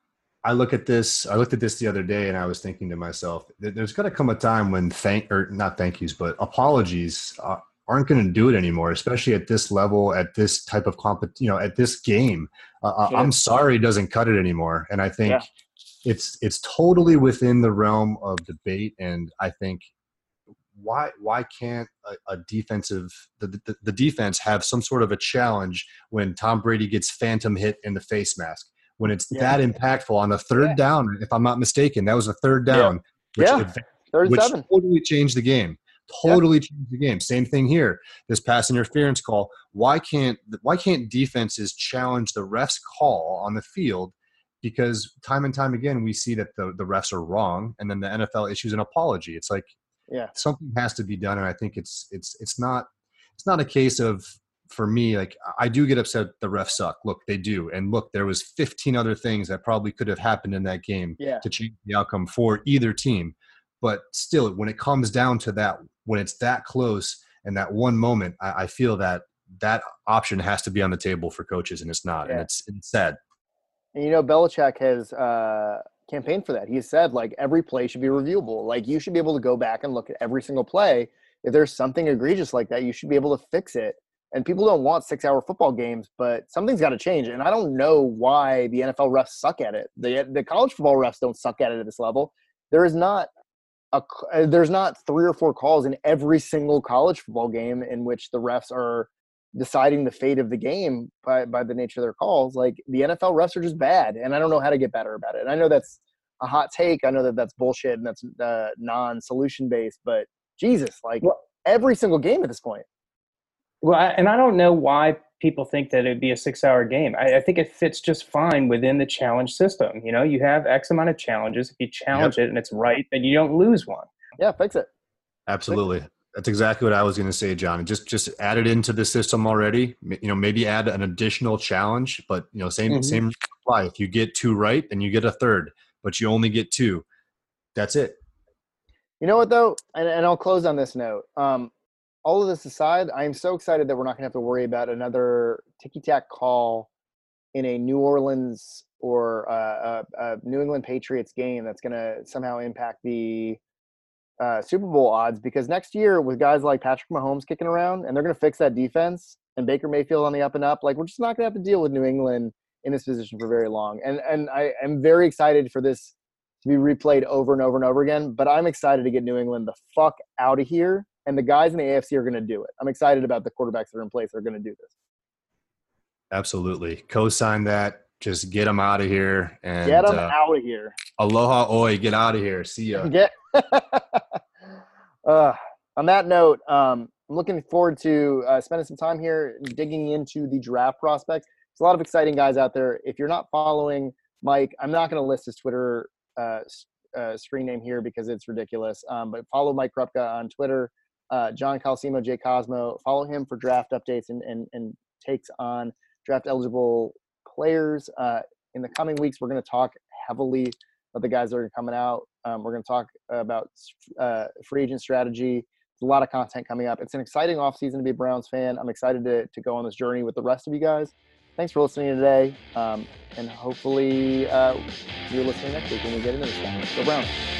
I 0.45 0.53
look 0.53 0.73
at 0.73 0.87
this. 0.87 1.27
I 1.27 1.35
looked 1.37 1.53
at 1.53 1.61
this 1.61 1.79
the 1.79 1.87
other 1.87 2.03
day, 2.03 2.29
and 2.29 2.39
I 2.39 2.47
was 2.47 2.61
thinking 2.61 2.89
to 2.91 2.97
myself, 2.97 3.51
"There's 3.59 3.93
going 3.93 4.09
to 4.09 4.15
come 4.15 4.31
a 4.31 4.35
time 4.35 4.71
when 4.71 4.89
thank 4.89 5.31
or 5.31 5.51
not 5.51 5.77
thank 5.77 6.01
yous, 6.01 6.15
but 6.15 6.35
apologies 6.39 7.39
uh, 7.43 7.57
aren't 7.89 8.07
going 8.07 8.25
to 8.25 8.33
do 8.33 8.49
it 8.49 8.57
anymore, 8.57 8.93
especially 8.93 9.35
at 9.35 9.49
this 9.49 9.71
level, 9.71 10.15
at 10.15 10.35
this 10.35 10.65
type 10.65 10.87
of 10.87 10.97
comp, 10.97 11.25
you 11.39 11.49
know, 11.49 11.59
at 11.59 11.77
this 11.77 12.01
game. 12.01 12.49
Uh, 12.83 12.89
uh 12.89 13.09
yeah. 13.11 13.19
I'm 13.19 13.33
sorry 13.33 13.79
doesn't 13.79 14.09
cut 14.09 14.29
it 14.29 14.39
anymore, 14.39 14.87
and 14.91 15.03
I 15.03 15.11
think 15.11 15.33
yeah. 15.33 15.43
it's 16.05 16.39
it's 16.41 16.61
totally 16.61 17.17
within 17.17 17.61
the 17.61 17.73
realm 17.73 18.17
of 18.23 18.39
debate, 18.47 18.95
and 18.99 19.31
I 19.41 19.51
think 19.51 19.83
why 20.83 21.11
why 21.21 21.45
can't 21.59 21.89
a, 22.07 22.35
a 22.35 22.37
defensive 22.49 23.09
the, 23.39 23.47
the, 23.67 23.77
the, 23.83 23.93
defense 23.93 24.39
have 24.39 24.65
some 24.65 24.83
sort 24.83 25.03
of 25.03 25.13
a 25.13 25.17
challenge 25.17 25.87
when 26.11 26.35
Tom 26.35 26.61
Brady 26.61 26.87
gets 26.87 27.11
phantom 27.11 27.57
hit 27.57 27.77
in 27.85 27.95
the 27.95 28.01
face 28.01 28.39
mask? 28.39 28.67
When 28.99 29.11
it's 29.11 29.29
yeah. 29.31 29.41
that 29.41 29.61
impactful 29.61 30.15
on 30.15 30.31
a 30.33 30.39
third 30.39 30.71
yeah. 30.71 30.75
down 30.75 31.19
if 31.21 31.33
I'm 31.33 31.43
not 31.43 31.59
mistaken 31.59 32.05
that 32.05 32.15
was 32.15 32.29
a 32.29 32.35
third 32.35 32.67
down 32.67 33.01
yeah, 33.37 33.57
which, 33.57 33.69
yeah. 33.77 33.83
Which 34.13 34.41
totally 34.41 35.01
changed 35.01 35.37
the 35.37 35.43
game. 35.43 35.77
Totally 36.23 36.59
changed 36.59 36.91
the 36.91 36.99
game. 36.99 37.21
Same 37.21 37.45
thing 37.45 37.67
here 37.69 38.01
this 38.29 38.41
pass 38.41 38.71
interference 38.71 39.21
call. 39.21 39.51
Why 39.73 39.99
can't 39.99 40.39
why 40.63 40.77
can't 40.77 41.11
defenses 41.11 41.75
challenge 41.75 42.33
the 42.33 42.47
refs 42.47 42.79
call 42.99 43.41
on 43.45 43.55
the 43.55 43.63
field? 43.63 44.13
Because 44.63 45.15
time 45.25 45.45
and 45.45 45.55
time 45.55 45.73
again 45.73 46.03
we 46.03 46.13
see 46.13 46.35
that 46.35 46.49
the, 46.57 46.73
the 46.77 46.85
refs 46.85 47.13
are 47.13 47.25
wrong 47.25 47.75
and 47.79 47.91
then 47.91 48.01
the 48.01 48.09
NFL 48.09 48.51
issues 48.51 48.73
an 48.73 48.81
apology. 48.81 49.37
It's 49.37 49.51
like 49.51 49.65
yeah 50.11 50.29
something 50.35 50.71
has 50.77 50.93
to 50.95 51.05
be 51.05 51.17
done 51.17 51.39
and 51.39 51.47
i 51.47 51.53
think 51.53 51.77
it's 51.77 52.09
it's 52.11 52.37
it's 52.41 52.59
not 52.59 52.87
it's 53.35 53.47
not 53.47 53.61
a 53.61 53.65
case 53.65 54.01
of 54.01 54.25
for 54.71 54.87
me, 54.87 55.17
like 55.19 55.37
I 55.59 55.69
do 55.69 55.87
get 55.87 55.99
upset 55.99 56.29
the 56.41 56.49
refs 56.49 56.71
suck. 56.71 56.99
Look, 57.05 57.23
they 57.27 57.37
do. 57.37 57.71
And 57.71 57.91
look, 57.91 58.11
there 58.13 58.25
was 58.25 58.43
15 58.57 58.97
other 58.97 59.15
things 59.15 59.49
that 59.49 59.65
probably 59.65 59.93
could 59.93 60.09
have 60.09 60.19
happened 60.19 60.55
in 60.55 60.63
that 60.63 60.83
game 60.85 61.17
Yeah. 61.19 61.41
to 61.41 61.51
change 61.51 61.73
the 61.85 61.97
outcome 61.97 62.27
for 62.27 62.61
either 62.67 62.93
team. 62.93 63.35
But 63.83 64.03
still, 64.13 64.51
when 64.55 64.69
it 64.69 64.79
comes 64.79 65.11
down 65.11 65.39
to 65.41 65.53
that, 65.53 65.79
when 66.05 66.21
it's 66.21 66.39
that 66.39 66.65
close 66.65 67.17
and 67.45 67.57
that 67.57 67.73
one 67.73 67.97
moment, 67.97 68.37
I, 68.41 68.63
I 68.63 68.67
feel 68.69 68.97
that 68.99 69.23
that 69.61 69.83
option 70.07 70.39
has 70.39 70.63
to 70.63 70.71
be 70.71 70.83
on 70.83 70.91
the 70.91 70.97
table 70.97 71.31
for 71.31 71.45
coaches, 71.45 71.81
and 71.81 71.91
it's 71.91 72.05
not, 72.05 72.31
and 72.31 72.41
it's, 72.41 72.63
it's 72.69 72.91
sad. 72.91 73.17
And 73.95 74.05
you 74.05 74.11
know, 74.11 74.23
Belichick 74.23 74.79
has 74.79 75.13
uh, 75.13 75.79
campaigned 76.11 76.45
for 76.45 76.53
that. 76.53 76.69
He 76.69 76.81
said 76.81 77.13
like 77.13 77.35
every 77.39 77.63
play 77.63 77.87
should 77.87 78.01
be 78.01 78.09
reviewable. 78.09 78.67
Like 78.67 78.87
you 78.87 78.99
should 78.99 79.13
be 79.13 79.19
able 79.19 79.35
to 79.35 79.41
go 79.41 79.57
back 79.57 79.85
and 79.85 79.95
look 79.95 80.11
at 80.11 80.17
every 80.21 80.43
single 80.43 80.65
play. 80.65 81.09
If 81.45 81.53
there's 81.53 81.73
something 81.73 82.09
egregious 82.09 82.53
like 82.53 82.69
that, 82.69 82.83
you 82.83 82.93
should 82.93 83.09
be 83.09 83.17
able 83.17 83.37
to 83.37 83.45
fix 83.51 83.77
it. 83.77 83.95
And 84.33 84.45
people 84.45 84.65
don't 84.65 84.83
want 84.83 85.05
six-hour 85.05 85.43
football 85.43 85.73
games, 85.73 86.09
but 86.17 86.45
something's 86.49 86.81
got 86.81 86.91
to 86.91 86.99
change. 86.99 87.27
And 87.27 87.43
I 87.43 87.51
don't 87.51 87.77
know 87.77 88.03
why 88.03 88.69
the 88.69 88.81
NFL 88.81 89.11
refs 89.11 89.31
suck 89.31 89.61
at 89.61 89.75
it. 89.75 89.89
The 89.97 90.29
the 90.31 90.45
college 90.45 90.73
football 90.73 90.97
refs 90.97 91.19
don't 91.21 91.37
suck 91.37 91.61
at 91.61 91.73
it 91.73 91.81
at 91.81 91.87
this 91.87 91.99
level. 91.99 92.33
There 92.71 92.85
is 92.85 92.95
not 92.95 93.29
a 93.93 94.03
uh, 94.33 94.47
there's 94.47 94.71
not 94.71 94.97
three 95.07 95.25
or 95.25 95.35
four 95.35 95.53
calls 95.53 95.87
in 95.87 95.97
every 96.05 96.39
single 96.39 96.81
college 96.81 97.21
football 97.21 97.49
game 97.49 97.83
in 97.83 98.05
which 98.05 98.31
the 98.31 98.41
refs 98.41 98.71
are 98.71 99.09
deciding 99.57 100.05
the 100.05 100.11
fate 100.11 100.39
of 100.39 100.51
the 100.51 100.57
game 100.57 101.11
by, 101.25 101.45
by 101.45 101.65
the 101.65 101.75
nature 101.75 102.01
of 102.01 102.05
their 102.05 102.13
calls. 102.15 102.55
Like 102.55 102.77
the 102.89 103.01
NFL 103.01 103.33
refs 103.33 103.57
are 103.57 103.63
just 103.63 103.79
bad, 103.79 104.17
and 104.17 104.35
I 104.35 104.39
don't 104.39 104.51
know 104.51 104.61
how 104.61 104.71
to 104.71 104.79
get 104.79 104.93
better 104.93 105.15
about 105.15 105.35
it. 105.35 105.41
And 105.43 105.51
I 105.51 105.55
know 105.55 105.69
that's 105.69 106.01
a 106.43 106.47
hot 106.47 106.71
take. 106.75 107.05
I 107.05 107.11
know 107.11 107.23
that 107.23 107.37
that's 107.37 107.55
bullshit 107.55 107.99
and 107.99 108.07
that's 108.07 108.23
uh, 108.41 108.69
non-solution 108.79 109.69
based. 109.69 110.01
But 110.05 110.27
Jesus, 110.59 110.99
like 111.05 111.23
Well- 111.23 111.41
every 111.67 111.95
single 111.95 112.19
game 112.19 112.43
at 112.43 112.49
this 112.49 112.61
point. 112.61 112.83
Well, 113.83 113.99
I, 113.99 114.09
and 114.09 114.29
I 114.29 114.37
don't 114.37 114.57
know 114.57 114.73
why 114.73 115.17
people 115.41 115.65
think 115.65 115.91
that 115.91 116.01
it'd 116.01 116.21
be 116.21 116.33
a 116.33 116.37
six-hour 116.37 116.85
game. 116.85 117.17
I, 117.19 117.37
I 117.37 117.41
think 117.41 117.57
it 117.57 117.73
fits 117.73 118.01
just 118.01 118.31
fine 118.31 118.69
within 118.69 118.99
the 118.99 119.07
challenge 119.07 119.55
system. 119.55 120.03
You 120.05 120.13
know, 120.13 120.23
you 120.23 120.41
have 120.41 120.67
X 120.67 120.91
amount 120.91 121.09
of 121.09 121.17
challenges. 121.17 121.71
If 121.71 121.77
you 121.79 121.89
challenge 121.91 122.37
it 122.37 122.49
and 122.51 122.59
it's 122.59 122.73
right, 122.73 123.07
then 123.11 123.25
you 123.25 123.35
don't 123.35 123.57
lose 123.57 123.87
one. 123.87 124.05
Yeah, 124.39 124.53
fix 124.53 124.77
it. 124.77 124.87
Absolutely. 125.49 126.07
That's 126.35 126.49
exactly 126.49 126.85
what 126.87 126.93
I 126.93 127.03
was 127.03 127.17
going 127.17 127.29
to 127.29 127.33
say, 127.33 127.55
John. 127.55 127.85
Just 127.85 128.07
just 128.07 128.29
add 128.39 128.57
it 128.57 128.67
into 128.67 128.93
the 128.93 129.05
system 129.05 129.47
already. 129.47 129.97
You 130.03 130.29
know, 130.29 130.35
maybe 130.35 130.67
add 130.67 130.87
an 130.87 131.03
additional 131.03 131.59
challenge, 131.59 132.23
but 132.29 132.47
you 132.53 132.61
know, 132.61 132.69
same 132.69 132.93
Mhm. 132.93 133.05
same 133.05 133.33
apply. 133.63 133.85
If 133.85 133.99
you 133.99 134.07
get 134.07 134.35
two 134.35 134.55
right, 134.55 134.89
then 134.89 135.01
you 135.01 135.11
get 135.11 135.25
a 135.25 135.33
third, 135.33 135.73
but 136.05 136.21
you 136.21 136.29
only 136.29 136.49
get 136.49 136.71
two. 136.71 137.05
That's 137.75 137.97
it. 137.97 138.17
You 139.21 139.27
know 139.27 139.37
what 139.37 139.51
though, 139.51 139.77
and, 139.95 140.09
and 140.09 140.25
I'll 140.25 140.37
close 140.37 140.65
on 140.65 140.77
this 140.77 140.95
note. 140.95 141.25
Um, 141.37 141.73
all 142.23 142.43
of 142.43 142.49
this 142.49 142.65
aside, 142.65 143.09
I 143.15 143.25
am 143.25 143.35
so 143.35 143.55
excited 143.55 143.89
that 143.89 143.97
we're 143.97 144.05
not 144.05 144.13
going 144.13 144.23
to 144.23 144.27
have 144.27 144.33
to 144.33 144.41
worry 144.41 144.65
about 144.65 144.89
another 144.89 145.63
ticky 145.83 146.01
tack 146.01 146.29
call 146.29 146.91
in 147.55 147.65
a 147.65 147.79
New 147.79 147.99
Orleans 147.99 148.85
or 149.01 149.51
uh, 149.51 150.05
a, 150.19 150.25
a 150.33 150.37
New 150.43 150.61
England 150.61 150.85
Patriots 150.85 151.33
game 151.33 151.65
that's 151.65 151.81
going 151.81 151.93
to 151.93 152.19
somehow 152.25 152.59
impact 152.59 152.99
the 153.03 153.59
uh, 154.41 154.63
Super 154.63 154.87
Bowl 154.87 155.09
odds. 155.09 155.39
Because 155.39 155.69
next 155.69 155.95
year, 155.95 156.21
with 156.21 156.39
guys 156.39 156.63
like 156.63 156.81
Patrick 156.81 157.09
Mahomes 157.11 157.47
kicking 157.47 157.67
around, 157.67 158.07
and 158.07 158.17
they're 158.17 158.23
going 158.23 158.35
to 158.35 158.41
fix 158.41 158.59
that 158.59 158.75
defense, 158.75 159.37
and 159.57 159.67
Baker 159.67 159.89
Mayfield 159.89 160.25
on 160.25 160.33
the 160.33 160.43
up 160.43 160.55
and 160.55 160.65
up, 160.65 160.81
like 160.83 160.97
we're 160.97 161.07
just 161.07 161.21
not 161.21 161.37
going 161.37 161.49
to 161.49 161.55
have 161.55 161.55
to 161.55 161.71
deal 161.71 161.83
with 161.83 161.93
New 161.93 162.05
England 162.05 162.53
in 162.85 162.93
this 162.93 163.05
position 163.05 163.39
for 163.39 163.49
very 163.49 163.69
long. 163.69 164.01
And 164.05 164.21
and 164.29 164.49
I 164.51 164.73
am 164.83 165.03
very 165.03 165.27
excited 165.27 165.71
for 165.71 165.83
this 165.83 166.15
to 166.63 166.69
be 166.69 166.75
replayed 166.75 167.25
over 167.25 167.53
and 167.53 167.63
over 167.63 167.77
and 167.77 167.85
over 167.85 168.03
again. 168.03 168.33
But 168.33 168.49
I'm 168.49 168.67
excited 168.67 169.05
to 169.05 169.11
get 169.11 169.23
New 169.23 169.39
England 169.39 169.69
the 169.69 169.75
fuck 169.95 170.17
out 170.39 170.61
of 170.61 170.67
here. 170.67 171.07
And 171.27 171.37
the 171.37 171.43
guys 171.43 171.73
in 171.73 171.79
the 171.79 171.85
AFC 171.85 172.13
are 172.15 172.23
going 172.23 172.35
to 172.35 172.41
do 172.41 172.65
it. 172.65 172.71
I'm 172.81 172.89
excited 172.89 173.25
about 173.25 173.45
the 173.45 173.51
quarterbacks 173.51 173.91
that 173.93 173.99
are 173.99 174.03
in 174.03 174.11
place 174.11 174.31
that 174.33 174.39
are 174.39 174.43
going 174.43 174.55
to 174.55 174.59
do 174.59 174.71
this. 174.71 174.97
Absolutely. 176.33 176.97
Co-sign 177.09 177.65
that. 177.65 178.07
Just 178.21 178.51
get 178.51 178.67
them 178.67 178.79
out 178.79 179.01
of 179.01 179.07
here 179.07 179.59
and 179.63 179.89
Get 179.89 180.05
them 180.05 180.19
uh, 180.19 180.31
out 180.33 180.55
of 180.55 180.63
here. 180.63 180.95
aloha 181.19 181.73
oi. 181.73 181.97
Get 181.97 182.13
out 182.13 182.35
of 182.35 182.43
here. 182.43 182.65
See 182.65 182.93
ya. 182.93 183.07
Get. 183.09 183.33
uh, 185.27 185.53
on 185.97 186.07
that 186.07 186.27
note, 186.27 186.61
um, 186.69 187.09
I'm 187.31 187.37
looking 187.37 187.63
forward 187.71 187.99
to 188.03 188.45
uh, 188.47 188.61
spending 188.61 188.85
some 188.85 188.97
time 188.97 189.19
here 189.19 189.59
digging 189.63 190.11
into 190.11 190.47
the 190.47 190.59
draft 190.59 191.01
prospects. 191.01 191.47
There's 191.47 191.81
a 191.81 191.85
lot 191.85 191.95
of 191.95 192.01
exciting 192.01 192.35
guys 192.35 192.57
out 192.57 192.75
there. 192.75 193.01
If 193.05 193.19
you're 193.19 193.29
not 193.29 193.47
following 193.51 194.13
Mike, 194.43 194.75
I'm 194.81 194.91
not 194.91 195.11
going 195.11 195.23
to 195.23 195.27
list 195.27 195.47
his 195.47 195.57
Twitter 195.57 196.09
uh, 196.39 196.61
uh, 197.17 197.37
screen 197.37 197.67
name 197.67 197.81
here 197.81 198.03
because 198.03 198.29
it's 198.29 198.49
ridiculous. 198.49 199.03
Um, 199.09 199.31
but 199.31 199.47
follow 199.51 199.73
Mike 199.73 199.93
Krupka 199.97 200.39
on 200.39 200.49
Twitter, 200.49 200.91
uh, 201.31 201.53
John 201.53 201.79
Calcimo, 201.79 202.23
J 202.23 202.37
Cosmo. 202.37 202.99
Follow 203.05 203.25
him 203.25 203.47
for 203.47 203.57
draft 203.57 203.93
updates 203.93 204.29
and, 204.29 204.43
and, 204.43 204.67
and 204.73 204.95
takes 205.25 205.49
on 205.59 205.93
draft 206.27 206.47
eligible 206.47 207.15
players. 207.61 208.09
Uh, 208.17 208.41
in 208.75 208.81
the 208.81 208.89
coming 208.89 209.17
weeks, 209.17 209.41
we're 209.41 209.49
going 209.49 209.63
to 209.63 209.69
talk 209.69 209.93
heavily 210.27 210.73
about 211.13 211.23
the 211.23 211.29
guys 211.29 211.51
that 211.51 211.57
are 211.57 211.71
coming 211.77 211.95
out. 211.95 212.23
Um, 212.45 212.63
we're 212.63 212.73
going 212.73 212.83
to 212.83 212.87
talk 212.87 213.07
about 213.29 213.69
uh, 214.19 214.47
free 214.65 214.83
agent 214.85 215.03
strategy. 215.03 215.55
There's 215.55 216.09
a 216.09 216.11
lot 216.11 216.23
of 216.23 216.31
content 216.31 216.67
coming 216.67 216.87
up. 216.87 217.01
It's 217.03 217.13
an 217.13 217.21
exciting 217.21 217.59
offseason 217.59 217.99
to 217.99 218.03
be 218.03 218.11
a 218.11 218.15
Browns 218.15 218.49
fan. 218.49 218.79
I'm 218.79 218.89
excited 218.89 219.25
to, 219.25 219.47
to 219.47 219.61
go 219.61 219.77
on 219.77 219.85
this 219.85 219.95
journey 219.95 220.23
with 220.23 220.35
the 220.35 220.43
rest 220.43 220.67
of 220.67 220.73
you 220.73 220.81
guys. 220.81 221.13
Thanks 221.57 221.73
for 221.73 221.83
listening 221.83 222.15
today. 222.15 222.55
Um, 222.75 223.07
and 223.37 223.51
hopefully 223.51 224.49
uh, 224.49 224.81
you're 225.31 225.45
listening 225.45 225.73
next 225.73 225.91
week 225.91 226.03
when 226.05 226.15
we 226.15 226.23
get 226.23 226.35
into 226.35 226.47
this 226.47 226.55
stuff. 226.55 226.97
Go 226.97 227.05
Browns. 227.05 227.60